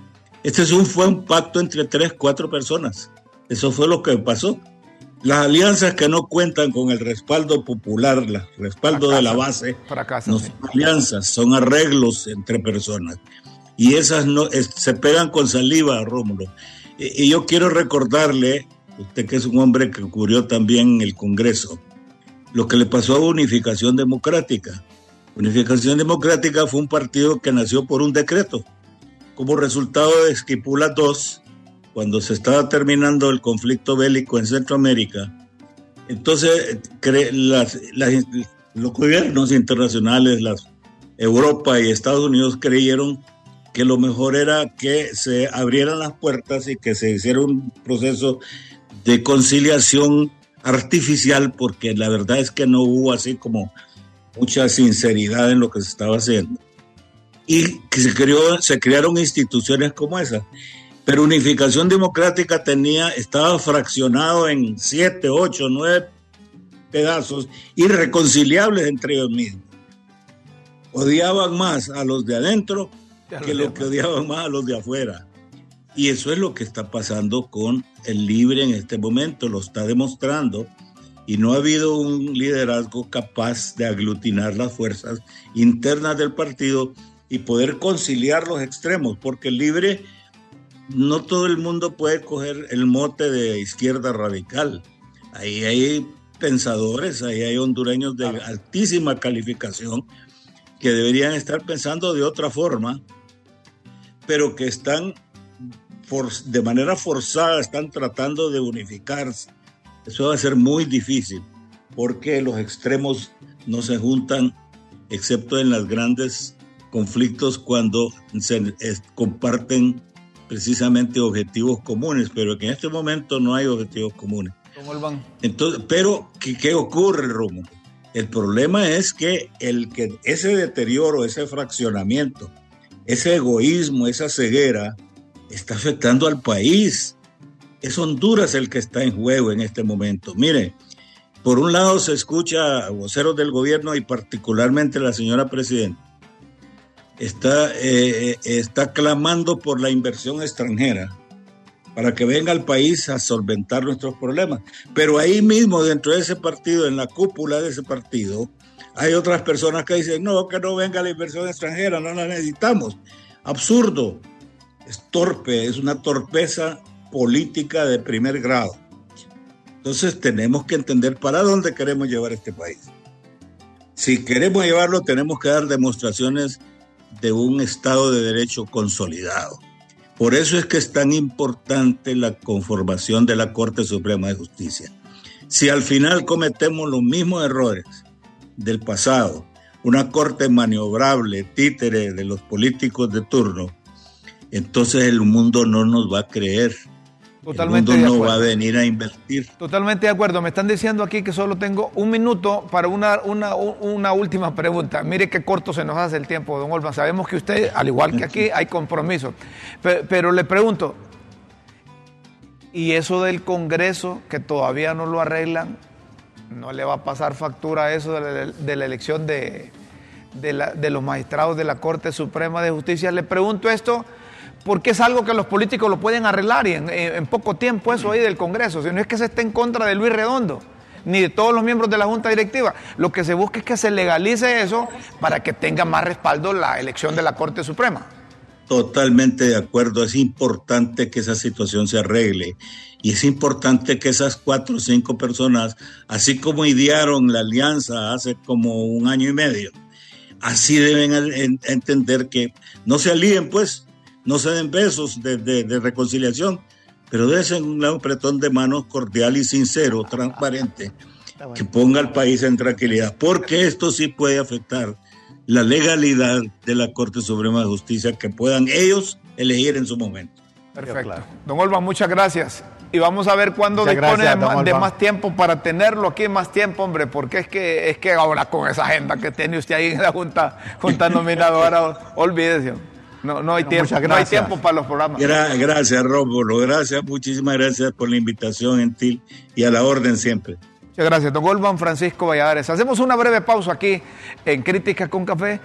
Este 0.42 0.62
es 0.62 0.72
un, 0.72 0.84
fue 0.84 1.06
un 1.06 1.24
pacto 1.24 1.60
entre 1.60 1.84
tres, 1.84 2.12
cuatro 2.18 2.50
personas. 2.50 3.10
Eso 3.48 3.70
fue 3.70 3.86
lo 3.86 4.02
que 4.02 4.18
pasó. 4.18 4.58
Las 5.22 5.46
alianzas 5.46 5.94
que 5.94 6.08
no 6.08 6.26
cuentan 6.26 6.72
con 6.72 6.90
el 6.90 6.98
respaldo 6.98 7.64
popular, 7.64 8.18
el 8.18 8.42
respaldo 8.58 9.10
de 9.10 9.22
la 9.22 9.32
base, 9.32 9.76
no 10.26 10.38
son 10.40 10.52
alianzas, 10.70 11.28
son 11.28 11.54
arreglos 11.54 12.26
entre 12.26 12.58
personas. 12.58 13.18
Y 13.76 13.94
esas 13.94 14.26
no 14.26 14.48
se 14.50 14.94
pegan 14.94 15.30
con 15.30 15.46
saliva, 15.46 16.04
Rómulo. 16.04 16.46
Y, 16.98 17.24
y 17.24 17.28
yo 17.30 17.46
quiero 17.46 17.70
recordarle, 17.70 18.66
usted 18.98 19.24
que 19.24 19.36
es 19.36 19.46
un 19.46 19.58
hombre 19.58 19.90
que 19.92 20.02
cubrió 20.02 20.46
también 20.46 21.00
el 21.00 21.14
Congreso, 21.14 21.80
lo 22.54 22.66
que 22.66 22.78
le 22.78 22.86
pasó 22.86 23.16
a 23.16 23.18
Unificación 23.18 23.96
Democrática. 23.96 24.82
Unificación 25.36 25.98
Democrática 25.98 26.66
fue 26.66 26.80
un 26.80 26.88
partido 26.88 27.40
que 27.40 27.52
nació 27.52 27.84
por 27.84 28.00
un 28.00 28.14
decreto 28.14 28.64
como 29.34 29.56
resultado 29.56 30.24
de 30.24 30.32
Esquipula 30.32 30.94
II, 30.96 31.42
cuando 31.92 32.20
se 32.20 32.32
estaba 32.32 32.68
terminando 32.68 33.30
el 33.30 33.40
conflicto 33.40 33.96
bélico 33.96 34.38
en 34.38 34.46
Centroamérica, 34.46 35.32
entonces 36.08 36.78
los 38.74 38.92
gobiernos 38.92 39.52
internacionales, 39.52 40.40
las, 40.40 40.68
Europa 41.16 41.80
y 41.80 41.90
Estados 41.90 42.24
Unidos 42.24 42.58
creyeron 42.60 43.20
que 43.72 43.84
lo 43.84 43.98
mejor 43.98 44.36
era 44.36 44.74
que 44.76 45.14
se 45.14 45.48
abrieran 45.48 45.98
las 45.98 46.12
puertas 46.12 46.68
y 46.68 46.76
que 46.76 46.94
se 46.94 47.10
hiciera 47.10 47.40
un 47.40 47.70
proceso 47.84 48.40
de 49.04 49.22
conciliación 49.22 50.30
artificial, 50.64 51.52
porque 51.52 51.94
la 51.94 52.08
verdad 52.08 52.38
es 52.38 52.50
que 52.50 52.66
no 52.66 52.82
hubo 52.82 53.12
así 53.12 53.36
como 53.36 53.72
mucha 54.36 54.68
sinceridad 54.68 55.50
en 55.52 55.60
lo 55.60 55.70
que 55.70 55.80
se 55.80 55.88
estaba 55.88 56.16
haciendo 56.16 56.58
y 57.46 57.78
que 57.90 58.00
se, 58.00 58.14
creó, 58.14 58.60
se 58.60 58.80
crearon 58.80 59.18
instituciones 59.18 59.92
como 59.92 60.18
esa. 60.18 60.44
Pero 61.04 61.22
Unificación 61.22 61.88
Democrática 61.88 62.64
tenía, 62.64 63.10
estaba 63.10 63.58
fraccionado 63.58 64.48
en 64.48 64.78
siete, 64.78 65.28
ocho, 65.28 65.68
nueve 65.68 66.08
pedazos 66.90 67.48
irreconciliables 67.74 68.86
entre 68.86 69.14
ellos 69.14 69.30
mismos. 69.30 69.62
Odiaban 70.92 71.56
más 71.58 71.90
a 71.90 72.04
los 72.04 72.24
de 72.24 72.36
adentro 72.36 72.88
que 73.44 73.52
lo 73.52 73.74
que 73.74 73.84
odiaban 73.84 74.26
más 74.28 74.46
a 74.46 74.48
los 74.48 74.64
de 74.64 74.78
afuera. 74.78 75.26
Y 75.96 76.08
eso 76.08 76.32
es 76.32 76.38
lo 76.38 76.54
que 76.54 76.64
está 76.64 76.90
pasando 76.90 77.46
con 77.50 77.84
el 78.04 78.26
Libre 78.26 78.64
en 78.64 78.74
este 78.74 78.98
momento, 78.98 79.48
lo 79.48 79.60
está 79.60 79.86
demostrando. 79.86 80.66
Y 81.26 81.38
no 81.38 81.54
ha 81.54 81.56
habido 81.56 81.96
un 81.96 82.34
liderazgo 82.34 83.08
capaz 83.08 83.76
de 83.76 83.86
aglutinar 83.86 84.56
las 84.56 84.72
fuerzas 84.72 85.20
internas 85.54 86.18
del 86.18 86.34
partido 86.34 86.92
y 87.28 87.38
poder 87.40 87.78
conciliar 87.78 88.46
los 88.46 88.60
extremos, 88.60 89.16
porque 89.18 89.48
el 89.48 89.56
libre 89.56 90.04
no 90.90 91.22
todo 91.22 91.46
el 91.46 91.56
mundo 91.56 91.96
puede 91.96 92.20
coger 92.20 92.66
el 92.70 92.86
mote 92.86 93.30
de 93.30 93.58
izquierda 93.58 94.12
radical. 94.12 94.82
Ahí 95.32 95.64
hay 95.64 96.06
pensadores, 96.38 97.22
ahí 97.22 97.42
hay 97.42 97.56
hondureños 97.56 98.16
de 98.16 98.26
altísima 98.26 99.18
calificación 99.18 100.06
que 100.78 100.90
deberían 100.90 101.32
estar 101.32 101.64
pensando 101.64 102.12
de 102.12 102.22
otra 102.22 102.50
forma, 102.50 103.00
pero 104.26 104.54
que 104.54 104.66
están 104.66 105.14
de 106.46 106.62
manera 106.62 106.96
forzada, 106.96 107.60
están 107.60 107.90
tratando 107.90 108.50
de 108.50 108.60
unificarse. 108.60 109.50
Eso 110.06 110.28
va 110.28 110.34
a 110.34 110.38
ser 110.38 110.56
muy 110.56 110.84
difícil, 110.84 111.42
porque 111.96 112.42
los 112.42 112.58
extremos 112.58 113.32
no 113.66 113.82
se 113.82 113.96
juntan, 113.96 114.54
excepto 115.10 115.58
en 115.58 115.70
las 115.70 115.86
grandes 115.86 116.56
conflictos 116.90 117.58
cuando 117.58 118.12
se 118.38 118.74
comparten 119.14 120.00
precisamente 120.48 121.20
objetivos 121.20 121.80
comunes, 121.80 122.30
pero 122.34 122.58
que 122.58 122.66
en 122.66 122.72
este 122.72 122.88
momento 122.88 123.40
no 123.40 123.54
hay 123.54 123.66
objetivos 123.66 124.12
comunes. 124.14 124.52
Entonces, 125.42 125.82
pero 125.88 126.30
¿qué, 126.38 126.56
qué 126.56 126.74
ocurre, 126.74 127.28
Romo? 127.28 127.62
El 128.12 128.28
problema 128.28 128.88
es 128.88 129.12
que, 129.12 129.50
el 129.60 129.88
que 129.88 130.18
ese 130.22 130.56
deterioro, 130.56 131.24
ese 131.24 131.46
fraccionamiento, 131.46 132.50
ese 133.06 133.36
egoísmo, 133.36 134.06
esa 134.06 134.28
ceguera, 134.28 134.96
está 135.50 135.74
afectando 135.74 136.26
al 136.26 136.40
país. 136.40 137.16
Es 137.82 137.98
Honduras 137.98 138.54
el 138.54 138.70
que 138.70 138.78
está 138.78 139.02
en 139.02 139.16
juego 139.16 139.52
en 139.52 139.60
este 139.60 139.82
momento. 139.82 140.34
Mire, 140.34 140.74
por 141.42 141.58
un 141.58 141.72
lado 141.72 141.98
se 141.98 142.12
escucha 142.14 142.86
a 142.86 142.90
voceros 142.90 143.36
del 143.36 143.50
gobierno 143.50 143.94
y 143.94 144.00
particularmente 144.00 145.00
la 145.00 145.12
señora 145.12 145.48
presidenta 145.48 146.00
está, 147.18 147.72
eh, 147.76 148.38
está 148.44 148.92
clamando 148.92 149.58
por 149.58 149.80
la 149.80 149.90
inversión 149.90 150.42
extranjera 150.42 151.16
para 151.94 152.14
que 152.14 152.24
venga 152.24 152.50
al 152.50 152.64
país 152.64 153.08
a 153.08 153.18
solventar 153.18 153.84
nuestros 153.84 154.14
problemas. 154.16 154.60
Pero 154.94 155.18
ahí 155.18 155.42
mismo, 155.42 155.82
dentro 155.84 156.12
de 156.12 156.20
ese 156.20 156.36
partido, 156.36 156.88
en 156.88 156.96
la 156.96 157.06
cúpula 157.06 157.60
de 157.60 157.68
ese 157.68 157.82
partido, 157.82 158.50
hay 158.96 159.12
otras 159.14 159.42
personas 159.42 159.84
que 159.84 159.94
dicen, 159.94 160.22
no, 160.22 160.48
que 160.48 160.58
no 160.58 160.74
venga 160.74 161.02
la 161.02 161.10
inversión 161.10 161.48
extranjera, 161.48 162.00
no 162.00 162.12
la 162.12 162.26
necesitamos. 162.26 162.98
Absurdo, 163.44 164.20
es 164.86 165.02
torpe, 165.10 165.66
es 165.66 165.78
una 165.78 166.02
torpeza 166.02 166.80
política 167.10 167.84
de 167.84 167.98
primer 167.98 168.40
grado. 168.40 168.76
Entonces 169.76 170.18
tenemos 170.20 170.64
que 170.64 170.74
entender 170.74 171.16
para 171.16 171.42
dónde 171.42 171.74
queremos 171.74 172.08
llevar 172.08 172.32
este 172.32 172.52
país. 172.52 172.78
Si 173.94 174.24
queremos 174.24 174.64
llevarlo, 174.64 175.02
tenemos 175.02 175.38
que 175.38 175.48
dar 175.48 175.66
demostraciones 175.66 176.58
de 177.20 177.32
un 177.32 177.60
Estado 177.60 178.10
de 178.10 178.22
Derecho 178.22 178.66
consolidado. 178.66 179.58
Por 180.16 180.34
eso 180.34 180.58
es 180.58 180.66
que 180.66 180.78
es 180.78 180.92
tan 180.92 181.12
importante 181.12 182.14
la 182.14 182.38
conformación 182.38 183.26
de 183.26 183.36
la 183.36 183.52
Corte 183.52 183.84
Suprema 183.84 184.28
de 184.28 184.34
Justicia. 184.34 184.92
Si 185.48 185.68
al 185.68 185.82
final 185.82 186.24
cometemos 186.24 186.88
los 186.88 187.02
mismos 187.02 187.44
errores 187.44 187.84
del 188.56 188.80
pasado, 188.80 189.46
una 189.82 190.10
corte 190.10 190.48
maniobrable, 190.48 191.44
títere 191.44 192.12
de 192.12 192.24
los 192.24 192.40
políticos 192.40 193.12
de 193.12 193.20
turno, 193.22 193.66
entonces 194.54 195.04
el 195.04 195.20
mundo 195.20 195.66
no 195.66 195.84
nos 195.84 196.12
va 196.12 196.20
a 196.20 196.28
creer 196.28 196.74
Totalmente 197.44 197.92
el 197.92 197.98
mundo 197.98 198.14
no 198.18 198.24
va 198.24 198.34
a 198.34 198.38
venir 198.38 198.76
a 198.76 198.84
invertir. 198.84 199.48
Totalmente 199.58 200.06
de 200.06 200.12
acuerdo. 200.12 200.40
Me 200.40 200.48
están 200.48 200.66
diciendo 200.66 201.02
aquí 201.02 201.22
que 201.22 201.32
solo 201.32 201.56
tengo 201.56 201.90
un 201.94 202.08
minuto 202.08 202.66
para 202.70 202.88
una, 202.88 203.20
una, 203.22 203.54
una 203.54 204.12
última 204.12 204.54
pregunta. 204.54 205.02
Mire 205.02 205.28
qué 205.28 205.44
corto 205.44 205.72
se 205.72 205.84
nos 205.84 205.98
hace 205.98 206.16
el 206.16 206.26
tiempo, 206.26 206.58
don 206.58 206.72
Olva. 206.72 206.92
Sabemos 206.92 207.28
que 207.28 207.36
usted, 207.36 207.70
al 207.74 207.88
igual 207.88 208.16
que 208.16 208.24
aquí, 208.24 208.50
hay 208.54 208.66
compromiso. 208.66 209.34
Pero, 209.82 210.32
le 210.32 210.44
pregunto, 210.44 210.94
¿y 212.72 212.92
eso 212.92 213.22
del 213.22 213.42
Congreso 213.42 214.22
que 214.30 214.40
todavía 214.40 214.94
no 214.94 215.04
lo 215.04 215.20
arreglan? 215.20 215.76
¿No 216.48 216.72
le 216.72 216.84
va 216.84 216.94
a 216.94 217.04
pasar 217.04 217.34
factura 217.34 217.84
a 217.84 217.94
eso 217.94 218.12
de 218.12 218.76
la, 218.76 218.84
elección 218.86 219.26
de, 219.26 219.70
de 220.32 220.90
los 220.90 221.02
magistrados 221.02 221.56
de 221.56 221.64
la 221.64 221.74
Corte 221.74 222.10
Suprema 222.10 222.62
de 222.62 222.70
Justicia? 222.70 223.10
Le 223.10 223.22
pregunto 223.22 223.68
esto 223.68 224.06
porque 224.64 224.90
es 224.90 225.00
algo 225.00 225.24
que 225.24 225.34
los 225.34 225.46
políticos 225.46 225.88
lo 225.90 226.00
pueden 226.00 226.26
arreglar 226.26 226.66
y 226.66 226.72
en, 226.72 227.26
poco 227.26 227.54
tiempo 227.54 227.92
eso 227.92 228.10
ahí 228.10 228.20
del 228.20 228.36
Congreso, 228.36 228.82
si 228.82 228.90
no 228.90 229.00
es 229.00 229.06
que 229.06 229.18
se 229.18 229.26
esté 229.26 229.42
en 229.42 229.52
contra 229.52 229.86
de 229.86 229.94
Luis 229.94 230.12
Redondo 230.12 230.60
ni 231.04 231.20
de 231.20 231.28
todos 231.28 231.54
los 231.54 231.62
miembros 231.62 231.90
de 231.90 231.98
la 231.98 232.06
Junta 232.06 232.30
Directiva. 232.30 232.74
Lo 232.96 233.12
que 233.12 233.24
se 233.24 233.34
busca 233.34 233.58
es 233.58 233.64
que 233.64 233.76
se 233.76 233.90
legalice 233.90 234.62
eso 234.62 234.88
para 235.20 235.42
que 235.42 235.52
tenga 235.52 235.84
más 235.84 236.02
respaldo 236.02 236.54
la 236.54 236.80
elección 236.80 237.14
de 237.14 237.22
la 237.22 237.34
Corte 237.34 237.62
Suprema. 237.62 238.06
totalmente 238.66 239.44
de 239.44 239.56
acuerdo. 239.56 240.02
Es 240.02 240.14
importante 240.14 241.10
que 241.10 241.20
esa 241.20 241.34
situación 241.34 241.86
se 241.86 241.98
arregle. 241.98 242.56
Y 243.02 243.10
es 243.10 243.22
importante 243.24 243.98
que 243.98 244.08
esas 244.08 244.36
cuatro 244.36 244.76
o 244.76 244.80
cinco 244.80 245.18
personas, 245.18 245.76
así 246.08 246.38
como 246.38 246.64
idearon 246.64 247.30
la 247.30 247.40
alianza 247.40 248.14
hace 248.14 248.34
como 248.46 248.86
un 248.86 249.06
año 249.06 249.28
y 249.28 249.34
medio, 249.34 249.70
así 250.40 250.76
deben 250.76 251.58
entender 251.64 252.30
que 252.30 252.54
no 252.86 252.98
se 252.98 253.10
alíen, 253.10 253.50
pues, 253.50 253.83
no 254.24 254.38
se 254.38 254.50
den 254.50 254.70
besos 254.70 255.20
de, 255.22 255.80
reconciliación, 255.82 256.60
pero 257.10 257.26
desen 257.26 257.64
un 257.64 257.84
apretón 257.84 258.40
de 258.40 258.50
manos 258.50 258.86
cordial 258.86 259.36
y 259.36 259.44
sincero, 259.44 260.04
transparente, 260.04 260.92
que 261.54 261.64
ponga 261.64 262.00
al 262.00 262.12
país 262.12 262.42
en 262.42 262.56
tranquilidad, 262.56 263.14
porque 263.18 263.66
esto 263.66 263.90
sí 263.90 264.08
puede 264.08 264.38
afectar 264.38 264.96
la 265.46 265.62
legalidad 265.62 266.40
de 266.64 266.74
la 266.74 266.92
Corte 266.92 267.20
Suprema 267.20 267.60
de 267.60 267.66
Justicia 267.66 268.12
que 268.14 268.30
puedan 268.30 268.66
ellos 268.68 269.18
elegir 269.36 269.76
en 269.76 269.86
su 269.86 269.96
momento. 269.96 270.42
Perfecto. 270.72 271.22
Don 271.46 271.58
Olva, 271.58 271.80
muchas 271.80 272.08
gracias. 272.08 272.64
Y 272.90 272.98
vamos 273.00 273.26
a 273.26 273.34
ver 273.34 273.52
cuándo 273.54 273.84
dispone 273.84 274.24
de, 274.24 274.74
más, 274.74 274.96
tiempo 274.98 275.34
para 275.34 275.60
tenerlo 275.62 276.08
aquí 276.08 276.28
más 276.28 276.52
tiempo, 276.52 276.84
hombre, 276.84 277.08
porque 277.08 277.40
es 277.40 277.48
que 277.48 277.90
es 277.90 277.98
que 277.98 278.12
ahora 278.12 278.44
con 278.44 278.70
esa 278.70 278.84
agenda 278.84 279.16
que 279.16 279.32
tiene 279.32 279.58
usted 279.58 279.74
ahí 279.74 279.86
en 279.86 280.00
la 280.02 280.12
Junta, 280.12 280.58
junta 280.80 281.08
Nominadora, 281.08 282.12
olvídese. 282.16 282.74
No, 283.24 283.42
no, 283.42 283.54
hay 283.54 283.64
tiempo, 283.64 283.98
no 284.00 284.14
hay 284.14 284.24
tiempo 284.26 284.58
para 284.58 284.74
los 284.74 284.86
programas. 284.86 285.20
gracias, 285.20 286.02
Rómulo. 286.02 286.58
Gracias, 286.58 287.02
muchísimas 287.02 287.54
gracias 287.54 287.92
por 287.92 288.10
la 288.10 288.16
invitación, 288.16 288.78
Gentil, 288.78 289.22
y 289.54 289.64
a 289.64 289.70
la 289.70 289.82
orden 289.82 290.18
siempre. 290.18 290.58
Muchas 290.82 291.06
gracias, 291.06 291.32
don 291.32 291.42
Golban 291.42 291.78
Francisco 291.78 292.26
Valladares. 292.26 292.68
Hacemos 292.68 293.00
una 293.00 293.16
breve 293.16 293.40
pausa 293.40 293.72
aquí 293.72 294.00
en 294.44 294.62
Críticas 294.62 295.08
con 295.08 295.24
Café, 295.24 295.58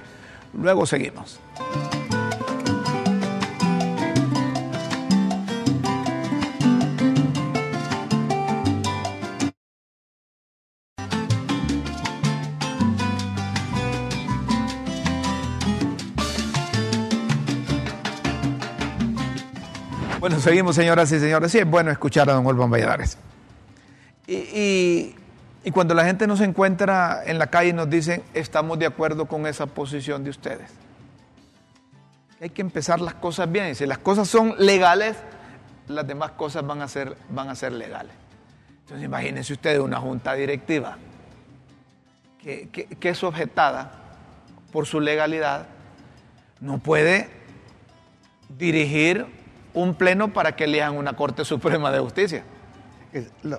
luego 0.53 0.85
seguimos. 0.85 1.39
Seguimos, 20.49 20.75
señoras 20.75 21.11
y 21.11 21.19
señores. 21.19 21.51
Sí, 21.51 21.59
es 21.59 21.69
bueno 21.69 21.91
escuchar 21.91 22.27
a 22.27 22.33
don 22.33 22.43
Golban 22.43 22.71
Valladares. 22.71 23.19
Y, 24.25 25.15
cuando 25.71 25.93
la 25.93 26.03
gente 26.03 26.25
nos 26.25 26.41
encuentra 26.41 27.21
en 27.23 27.37
la 27.37 27.47
calle 27.47 27.69
y 27.69 27.73
nos 27.73 27.87
dicen, 27.87 28.23
estamos 28.33 28.79
de 28.79 28.87
acuerdo 28.87 29.27
con 29.27 29.45
esa 29.45 29.67
posición 29.67 30.23
de 30.23 30.31
ustedes. 30.31 30.71
Hay 32.41 32.49
que 32.49 32.61
empezar 32.61 32.99
las 32.99 33.13
cosas 33.13 33.51
bien. 33.51 33.69
Y 33.69 33.75
si 33.75 33.85
las 33.85 33.99
cosas 33.99 34.27
son 34.27 34.55
legales, 34.57 35.17
las 35.87 36.07
demás 36.07 36.31
cosas 36.31 36.65
van 36.65 36.81
a 36.81 36.87
ser, 36.87 37.15
van 37.29 37.49
a 37.49 37.55
ser 37.55 37.73
legales. 37.73 38.13
Entonces 38.81 39.05
imagínense 39.05 39.53
ustedes 39.53 39.79
una 39.79 39.99
junta 39.99 40.33
directiva 40.33 40.97
que 42.41 42.97
es 42.99 43.23
objetada 43.23 43.91
por 44.71 44.87
su 44.87 44.99
legalidad, 44.99 45.67
no 46.59 46.79
puede 46.79 47.29
dirigir 48.57 49.38
un 49.73 49.95
pleno 49.95 50.33
para 50.33 50.55
que 50.55 50.65
elijan 50.65 50.97
una 50.97 51.13
Corte 51.13 51.45
Suprema 51.45 51.91
de 51.91 51.99
Justicia. 51.99 52.43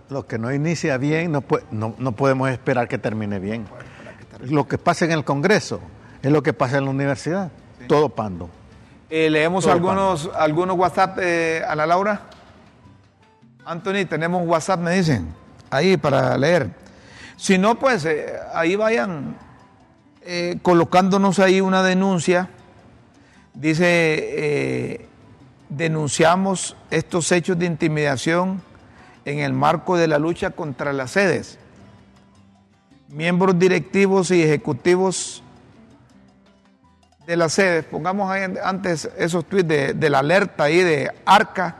Lo, 0.08 0.26
que 0.26 0.38
no 0.38 0.52
inicia 0.52 0.96
bien, 0.96 1.32
no, 1.32 1.44
no, 1.98 2.12
podemos 2.12 2.50
esperar 2.50 2.86
que 2.86 2.98
termine 2.98 3.40
bien. 3.40 3.66
Lo 4.42 4.68
que 4.68 4.78
pasa 4.78 5.04
en 5.04 5.10
el 5.10 5.24
Congreso 5.24 5.80
es 6.22 6.30
lo 6.30 6.42
que 6.42 6.52
pasa 6.52 6.78
en 6.78 6.84
la 6.84 6.90
universidad, 6.90 7.50
todo 7.88 8.10
pando. 8.10 8.48
Eh, 9.08 9.28
leemos 9.28 9.66
algunos, 9.66 10.30
algunos 10.36 10.76
WhatsApp, 10.76 11.18
eh, 11.20 11.64
Ana 11.66 11.84
Laura. 11.84 12.22
Anthony, 13.64 14.06
tenemos 14.08 14.46
WhatsApp, 14.46 14.80
me 14.80 14.92
dicen, 14.92 15.34
ahí 15.68 15.96
para 15.96 16.38
leer. 16.38 16.70
Si 17.36 17.58
no, 17.58 17.76
pues 17.76 18.04
eh, 18.04 18.32
ahí 18.54 18.76
vayan 18.76 19.36
colocándonos 20.62 21.40
ahí 21.40 21.60
una 21.60 21.82
denuncia. 21.82 22.50
Dice, 23.52 25.08
denunciamos 25.70 26.76
estos 26.90 27.30
hechos 27.32 27.58
de 27.58 27.66
intimidación 27.66 28.60
en 29.24 29.38
el 29.38 29.52
marco 29.52 29.96
de 29.96 30.08
la 30.08 30.18
lucha 30.18 30.50
contra 30.50 30.92
las 30.92 31.12
sedes. 31.12 31.58
Miembros 33.08 33.58
directivos 33.58 34.30
y 34.30 34.42
ejecutivos 34.42 35.42
de 37.26 37.36
las 37.36 37.52
sedes, 37.52 37.84
pongamos 37.84 38.30
ahí 38.30 38.42
antes 38.62 39.08
esos 39.16 39.44
tweets 39.44 39.98
de, 39.98 40.10
la 40.10 40.18
alerta 40.18 40.64
ahí 40.64 40.78
de 40.78 41.10
ARCA, 41.24 41.76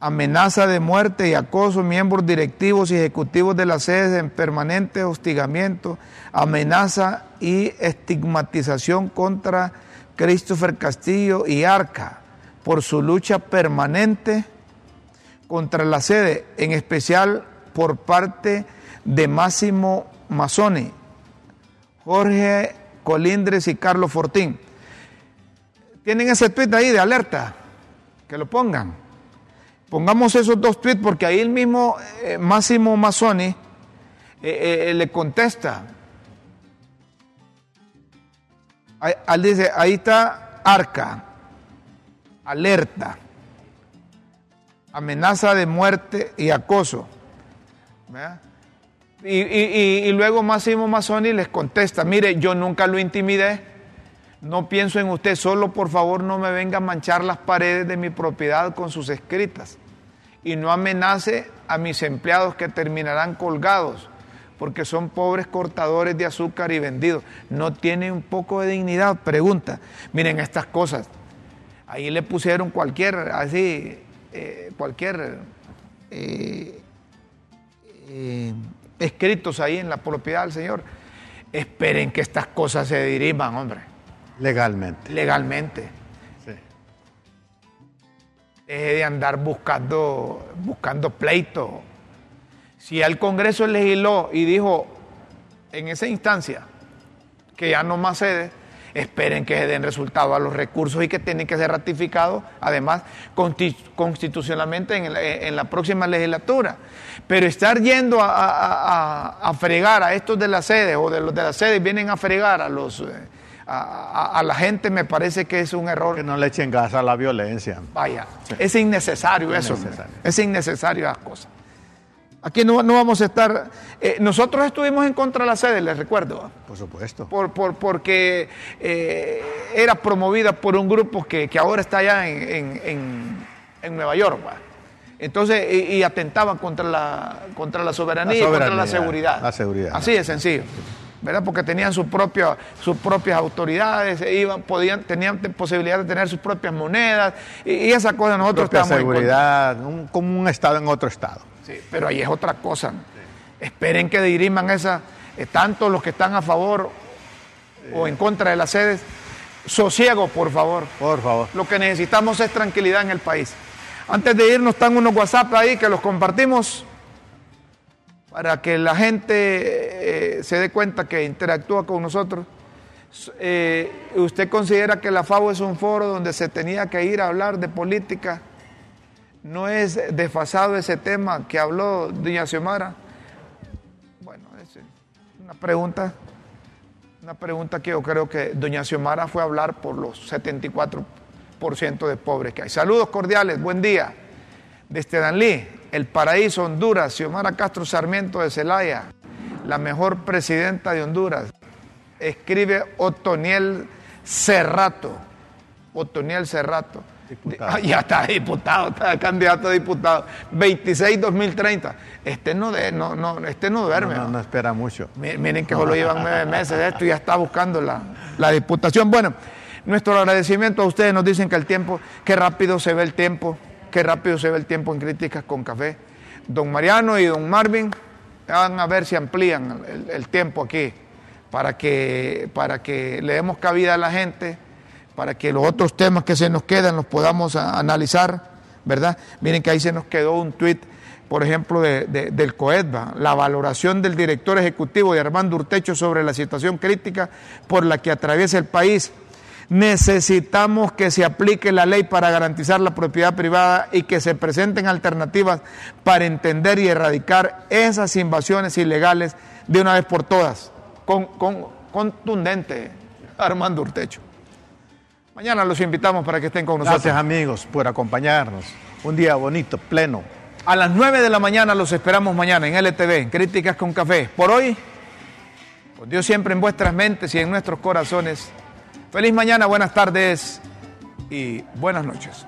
amenaza 0.00 0.66
de 0.66 0.80
muerte 0.80 1.28
y 1.28 1.34
acoso, 1.34 1.82
miembros 1.82 2.24
directivos 2.24 2.90
y 2.90 2.96
ejecutivos 2.96 3.54
de 3.56 3.66
las 3.66 3.84
sedes 3.84 4.18
en 4.18 4.30
permanente 4.30 5.04
hostigamiento, 5.04 5.98
amenaza 6.32 7.24
y 7.40 7.72
estigmatización 7.78 9.08
contra 9.08 9.72
Christopher 10.16 10.76
Castillo 10.76 11.46
y 11.46 11.64
ARCA 11.64 12.21
por 12.64 12.82
su 12.82 13.02
lucha 13.02 13.38
permanente 13.38 14.44
contra 15.48 15.84
la 15.84 16.00
sede, 16.00 16.46
en 16.56 16.72
especial 16.72 17.44
por 17.72 17.98
parte 17.98 18.64
de 19.04 19.28
Máximo 19.28 20.06
Mazzoni, 20.28 20.90
Jorge 22.04 22.74
Colindres 23.04 23.68
y 23.68 23.74
Carlos 23.74 24.12
Fortín. 24.12 24.58
Tienen 26.04 26.28
ese 26.28 26.50
tweet 26.50 26.74
ahí 26.74 26.90
de 26.90 27.00
alerta, 27.00 27.54
que 28.28 28.38
lo 28.38 28.46
pongan. 28.46 28.94
Pongamos 29.88 30.34
esos 30.34 30.58
dos 30.60 30.80
tweets 30.80 31.02
porque 31.02 31.26
ahí 31.26 31.38
el 31.38 31.50
mismo 31.50 31.96
eh, 32.22 32.38
Máximo 32.38 32.96
Mazzoni 32.96 33.44
eh, 33.44 33.54
eh, 34.88 34.94
le 34.94 35.08
contesta. 35.10 35.82
Dice, 39.38 39.70
ahí 39.74 39.94
está 39.94 40.60
Arca, 40.64 41.24
alerta 42.44 43.18
amenaza 44.92 45.54
de 45.54 45.66
muerte 45.66 46.32
y 46.36 46.50
acoso. 46.50 47.06
Y, 49.24 50.12
luego 50.12 50.42
Máximo 50.42 50.88
Mazzoni 50.88 51.32
les 51.32 51.48
contesta, 51.48 52.04
mire, 52.04 52.36
yo 52.36 52.54
nunca 52.54 52.86
lo 52.86 52.98
intimidé, 52.98 53.62
no 54.40 54.68
pienso 54.68 55.00
en 55.00 55.08
usted, 55.08 55.36
solo 55.36 55.72
por 55.72 55.88
favor 55.88 56.22
no 56.22 56.38
me 56.38 56.50
venga 56.50 56.78
a 56.78 56.80
manchar 56.80 57.22
las 57.22 57.38
paredes 57.38 57.86
de 57.86 57.96
mi 57.96 58.10
propiedad 58.10 58.74
con 58.74 58.90
sus 58.90 59.08
escritas 59.08 59.78
y 60.42 60.56
no 60.56 60.72
amenace 60.72 61.50
a 61.68 61.78
mis 61.78 62.02
empleados 62.02 62.56
que 62.56 62.68
terminarán 62.68 63.36
colgados 63.36 64.08
porque 64.58 64.84
son 64.84 65.08
pobres 65.08 65.46
cortadores 65.46 66.16
de 66.16 66.24
azúcar 66.24 66.70
y 66.70 66.78
vendidos. 66.78 67.24
No 67.50 67.72
tiene 67.72 68.12
un 68.12 68.22
poco 68.22 68.60
de 68.60 68.68
dignidad. 68.68 69.16
Pregunta, 69.24 69.80
miren 70.12 70.38
estas 70.38 70.66
cosas. 70.66 71.08
Ahí 71.92 72.10
le 72.10 72.22
pusieron 72.22 72.70
cualquier, 72.70 73.14
así, 73.16 73.98
eh, 74.32 74.72
cualquier 74.78 75.40
eh, 76.10 76.80
eh, 78.08 78.54
escritos 78.98 79.60
ahí 79.60 79.76
en 79.76 79.90
la 79.90 79.98
propiedad 79.98 80.44
del 80.44 80.52
Señor, 80.52 80.82
esperen 81.52 82.10
que 82.10 82.22
estas 82.22 82.46
cosas 82.46 82.88
se 82.88 83.04
diriman, 83.04 83.54
hombre. 83.56 83.80
Legalmente. 84.38 85.12
Legalmente. 85.12 85.90
Sí. 86.46 86.52
Deje 88.66 88.94
de 88.94 89.04
andar 89.04 89.36
buscando, 89.36 90.50
buscando 90.64 91.10
pleito. 91.10 91.82
Si 92.78 93.02
el 93.02 93.18
Congreso 93.18 93.66
legisló 93.66 94.30
y 94.32 94.46
dijo 94.46 94.86
en 95.72 95.88
esa 95.88 96.06
instancia 96.06 96.62
que 97.54 97.68
ya 97.68 97.82
no 97.82 97.98
más 97.98 98.16
sede, 98.16 98.50
esperen 98.94 99.44
que 99.44 99.58
se 99.58 99.66
den 99.66 99.82
resultado 99.82 100.34
a 100.34 100.38
los 100.38 100.52
recursos 100.52 101.02
y 101.02 101.08
que 101.08 101.18
tienen 101.18 101.46
que 101.46 101.56
ser 101.56 101.70
ratificados, 101.70 102.42
además, 102.60 103.02
constitucionalmente 103.94 104.96
en, 104.96 105.56
la 105.56 105.64
próxima 105.64 106.06
legislatura. 106.06 106.76
Pero 107.26 107.46
estar 107.46 107.80
yendo 107.80 108.18
a, 108.20 109.52
fregar 109.58 110.02
a 110.02 110.14
estos 110.14 110.38
de 110.38 110.48
la 110.48 110.62
sede 110.62 110.96
o 110.96 111.10
de 111.10 111.20
los 111.20 111.34
de 111.34 111.42
la 111.42 111.52
sede 111.52 111.78
vienen 111.78 112.10
a 112.10 112.16
fregar 112.16 112.60
a 112.60 112.68
los... 112.68 113.00
Eh, 113.00 113.04
a, 113.64 114.42
la 114.44 114.54
gente 114.54 114.90
me 114.90 115.04
parece 115.04 115.46
que 115.46 115.60
es 115.60 115.72
un 115.72 115.88
error. 115.88 116.16
Que 116.16 116.22
no 116.22 116.36
le 116.36 116.48
echen 116.48 116.70
gas 116.70 116.94
a 116.94 117.02
la 117.02 117.16
violencia. 117.16 117.80
Vaya, 117.94 118.26
es 118.58 118.74
innecesario 118.74 119.54
eso. 119.54 119.78
Es 120.22 120.38
innecesario 120.38 121.04
las 121.04 121.18
cosas. 121.18 121.48
Aquí 122.44 122.64
no, 122.64 122.82
vamos 122.82 123.20
a 123.20 123.26
estar... 123.26 123.70
Eh, 124.00 124.16
nosotros 124.18 124.66
estuvimos 124.66 125.06
en 125.06 125.12
contra 125.14 125.44
de 125.44 125.50
la 125.50 125.56
sede, 125.56 125.80
les 125.80 125.96
recuerdo. 125.96 126.50
Por 126.66 126.76
supuesto. 126.76 127.28
Por, 127.28 127.52
porque 127.52 128.48
eh, 128.80 129.42
era 129.76 129.94
promovida 129.94 130.52
por 130.52 130.74
un 130.74 130.88
grupo 130.88 131.22
que, 131.22 131.48
ahora 131.58 131.82
está 131.82 131.98
allá 131.98 132.28
en, 132.28 133.46
Nueva 133.90 134.16
York. 134.16 134.38
Entonces, 135.20 135.72
y, 135.72 135.94
y, 135.94 136.02
atentaban 136.02 136.58
contra 136.58 136.84
la, 136.84 137.36
contra 137.54 137.84
la 137.84 137.92
soberanía, 137.92 138.36
y 138.36 138.42
contra 138.44 138.70
la 138.74 138.88
seguridad. 138.88 139.40
La 139.40 139.52
seguridad. 139.52 139.92
Así 139.94 140.12
de 140.12 140.24
sencillo. 140.24 140.64
¿verdad? 141.20 141.44
Porque 141.44 141.62
tenían 141.62 141.92
su 141.92 142.08
propia, 142.08 142.56
sus 142.80 142.96
propias 142.96 143.38
autoridades, 143.38 144.20
e 144.20 144.34
iban, 144.34 144.62
podían, 144.62 145.04
tenían 145.04 145.38
posibilidad 145.38 145.98
de 145.98 146.04
tener 146.04 146.28
sus 146.28 146.40
propias 146.40 146.74
monedas 146.74 147.34
y, 147.64 147.92
esa 147.92 148.12
cosa 148.14 148.36
nosotros 148.36 148.68
en 148.72 148.80
contra. 148.80 148.96
seguridad, 148.98 149.80
un- 149.80 150.08
como 150.08 150.40
un 150.40 150.48
estado 150.48 150.78
en 150.78 150.88
otro 150.88 151.08
estado. 151.08 151.51
Sí, 151.72 151.80
pero 151.90 152.08
ahí 152.08 152.20
es 152.20 152.28
otra 152.28 152.54
cosa. 152.54 152.92
Esperen 153.60 154.10
que 154.10 154.20
diriman 154.20 154.70
esa, 154.70 155.00
eh, 155.36 155.46
tanto 155.46 155.88
los 155.88 156.02
que 156.02 156.10
están 156.10 156.34
a 156.34 156.42
favor 156.42 156.90
o 157.92 158.06
en 158.06 158.16
contra 158.16 158.50
de 158.50 158.56
las 158.56 158.70
sedes. 158.70 159.00
Sosiego, 159.66 160.28
por 160.28 160.50
favor. 160.50 160.84
Por 160.98 161.22
favor. 161.22 161.48
Lo 161.54 161.66
que 161.66 161.78
necesitamos 161.78 162.40
es 162.40 162.50
tranquilidad 162.50 163.02
en 163.02 163.10
el 163.10 163.20
país. 163.20 163.54
Antes 164.08 164.36
de 164.36 164.54
irnos, 164.54 164.74
están 164.74 164.96
unos 164.96 165.14
WhatsApp 165.14 165.54
ahí 165.54 165.76
que 165.76 165.88
los 165.88 166.00
compartimos 166.00 166.84
para 168.30 168.60
que 168.60 168.78
la 168.78 168.96
gente 168.96 170.38
eh, 170.38 170.42
se 170.42 170.56
dé 170.56 170.70
cuenta 170.70 171.06
que 171.06 171.24
interactúa 171.24 171.86
con 171.86 172.02
nosotros. 172.02 172.46
Eh, 173.38 173.92
¿Usted 174.16 174.48
considera 174.48 175.00
que 175.00 175.10
la 175.10 175.22
FAO 175.22 175.50
es 175.50 175.60
un 175.60 175.76
foro 175.76 176.08
donde 176.08 176.32
se 176.32 176.48
tenía 176.48 176.86
que 176.86 177.04
ir 177.04 177.20
a 177.20 177.28
hablar 177.28 177.58
de 177.58 177.68
política? 177.68 178.40
¿No 179.42 179.66
es 179.66 180.00
desfasado 180.14 180.76
ese 180.76 180.96
tema 180.96 181.48
que 181.48 181.58
habló 181.58 182.10
doña 182.12 182.46
Xiomara? 182.46 182.94
Bueno, 184.20 184.44
es 184.62 184.78
una 185.42 185.54
pregunta, 185.54 186.12
una 187.22 187.34
pregunta 187.34 187.82
que 187.82 187.90
yo 187.90 188.00
creo 188.02 188.28
que 188.28 188.52
doña 188.54 188.84
Xiomara 188.84 189.26
fue 189.26 189.42
a 189.42 189.46
hablar 189.46 189.80
por 189.80 189.96
los 189.96 190.32
74% 190.32 192.06
de 192.06 192.16
pobres 192.16 192.54
que 192.54 192.62
hay. 192.62 192.68
Saludos 192.68 193.08
cordiales, 193.08 193.60
buen 193.60 193.82
día. 193.82 194.14
Desde 194.88 195.18
Danlí, 195.18 195.66
El 195.90 196.06
Paraíso, 196.06 196.62
Honduras, 196.64 197.12
Xiomara 197.12 197.56
Castro 197.56 197.84
Sarmiento 197.84 198.40
de 198.40 198.50
Celaya, 198.50 199.06
la 199.66 199.78
mejor 199.78 200.18
presidenta 200.18 200.92
de 200.92 201.02
Honduras. 201.02 201.52
Escribe 202.20 202.84
Otoniel 202.96 203.88
Cerrato. 204.22 205.16
Otoniel 205.94 206.46
Cerrato. 206.46 207.02
Diputado. 207.32 207.70
Ah, 207.76 207.80
ya 207.80 208.00
está 208.00 208.26
diputado, 208.26 208.88
está 208.88 209.18
candidato 209.18 209.68
a 209.68 209.70
diputado. 209.70 210.26
26-2030. 210.54 211.94
Este 212.24 212.54
no, 212.54 212.70
de, 212.70 212.92
no, 212.92 213.16
no, 213.16 213.38
este 213.46 213.70
no 213.70 213.84
duerme. 213.86 214.14
No, 214.14 214.24
¿no? 214.24 214.28
no 214.32 214.40
espera 214.40 214.72
mucho. 214.72 215.08
Mi- 215.16 215.36
Miren 215.38 215.64
que 215.66 215.74
solo 215.74 215.94
llevan 215.94 216.18
nueve 216.22 216.44
meses 216.46 216.76
de 216.76 216.88
esto 216.88 217.04
y 217.04 217.08
ya 217.08 217.14
está 217.16 217.36
buscando 217.36 217.80
la, 217.80 218.02
la 218.38 218.50
diputación. 218.50 219.10
Bueno, 219.10 219.32
nuestro 219.86 220.18
agradecimiento 220.18 220.82
a 220.82 220.84
ustedes. 220.86 221.14
Nos 221.14 221.24
dicen 221.24 221.48
que 221.48 221.56
el 221.56 221.64
tiempo, 221.66 222.00
qué 222.24 222.36
rápido 222.36 222.78
se 222.78 222.92
ve 222.92 223.02
el 223.02 223.14
tiempo, 223.14 223.56
qué 223.90 224.02
rápido 224.02 224.38
se 224.38 224.50
ve 224.50 224.58
el 224.58 224.66
tiempo 224.66 224.92
en 224.92 225.00
críticas 225.00 225.44
con 225.44 225.64
café. 225.64 225.96
Don 226.46 226.70
Mariano 226.70 227.18
y 227.18 227.24
don 227.26 227.48
Marvin 227.48 227.90
van 228.46 228.78
a 228.78 228.86
ver 228.86 229.06
si 229.06 229.16
amplían 229.16 229.82
el, 229.88 230.10
el 230.10 230.28
tiempo 230.28 230.64
aquí 230.64 230.92
para 231.50 231.76
que, 231.78 232.50
para 232.52 232.82
que 232.82 233.20
le 233.22 233.34
demos 233.34 233.58
cabida 233.58 233.94
a 233.94 233.96
la 233.96 234.10
gente, 234.10 234.58
para 235.16 235.34
que 235.34 235.52
los 235.52 235.66
otros 235.66 235.96
temas 235.96 236.24
que 236.24 236.36
se 236.36 236.48
nos 236.50 236.62
quedan 236.64 236.96
los 236.96 237.04
podamos 237.06 237.56
analizar, 237.56 238.50
¿verdad? 238.84 239.16
Miren 239.40 239.62
que 239.62 239.70
ahí 239.70 239.80
se 239.80 239.92
nos 239.92 240.04
quedó 240.06 240.32
un 240.34 240.52
tuit 240.52 240.82
por 241.28 241.42
ejemplo, 241.42 241.80
de- 241.80 242.04
del 242.30 242.54
COEDBA, 242.56 243.14
la 243.16 243.32
valoración 243.34 244.02
del 244.02 244.16
director 244.16 244.58
ejecutivo 244.58 245.14
de 245.14 245.20
Armando 245.20 245.56
Urtecho 245.56 245.94
sobre 245.94 246.22
la 246.22 246.34
situación 246.34 246.76
crítica 246.76 247.30
por 247.66 247.86
la 247.86 247.96
que 247.96 248.10
atraviesa 248.10 248.58
el 248.58 248.66
país. 248.66 249.12
Necesitamos 249.70 250.92
que 250.92 251.10
se 251.10 251.24
aplique 251.24 251.72
la 251.72 251.86
ley 251.86 252.02
para 252.04 252.30
garantizar 252.30 252.80
la 252.80 252.94
propiedad 252.94 253.34
privada 253.34 253.88
y 253.92 254.02
que 254.02 254.20
se 254.20 254.34
presenten 254.34 254.86
alternativas 254.86 255.60
para 256.04 256.26
entender 256.26 256.78
y 256.78 256.88
erradicar 256.88 257.64
esas 257.70 258.14
invasiones 258.16 258.76
ilegales 258.76 259.34
de 259.68 259.80
una 259.80 259.94
vez 259.94 260.04
por 260.04 260.24
todas. 260.24 260.70
Con, 261.06 261.24
con- 261.38 261.66
contundente, 261.90 262.90
Armando 263.38 263.80
Urtecho. 263.80 264.20
Mañana 265.34 265.64
los 265.64 265.80
invitamos 265.80 266.26
para 266.26 266.40
que 266.40 266.48
estén 266.48 266.66
con 266.66 266.78
nosotros. 266.78 267.02
Gracias 267.02 267.18
amigos 267.18 267.66
por 267.72 267.88
acompañarnos. 267.88 268.66
Un 269.02 269.16
día 269.16 269.34
bonito, 269.34 269.78
pleno. 269.78 270.22
A 270.66 270.76
las 270.76 270.90
9 270.90 271.22
de 271.22 271.30
la 271.30 271.38
mañana 271.38 271.74
los 271.74 271.90
esperamos 271.92 272.36
mañana 272.36 272.68
en 272.68 272.74
LTV, 272.74 273.10
en 273.12 273.30
Críticas 273.30 273.76
con 273.76 273.94
Café. 273.94 274.28
Por 274.36 274.50
hoy, 274.50 274.76
con 275.98 276.08
Dios 276.08 276.26
siempre 276.26 276.52
en 276.52 276.60
vuestras 276.60 276.92
mentes 276.92 277.34
y 277.34 277.38
en 277.38 277.50
nuestros 277.50 277.78
corazones. 277.80 278.50
Feliz 279.10 279.32
mañana, 279.32 279.64
buenas 279.64 279.94
tardes 279.94 280.60
y 281.30 281.62
buenas 281.76 282.04
noches. 282.04 282.46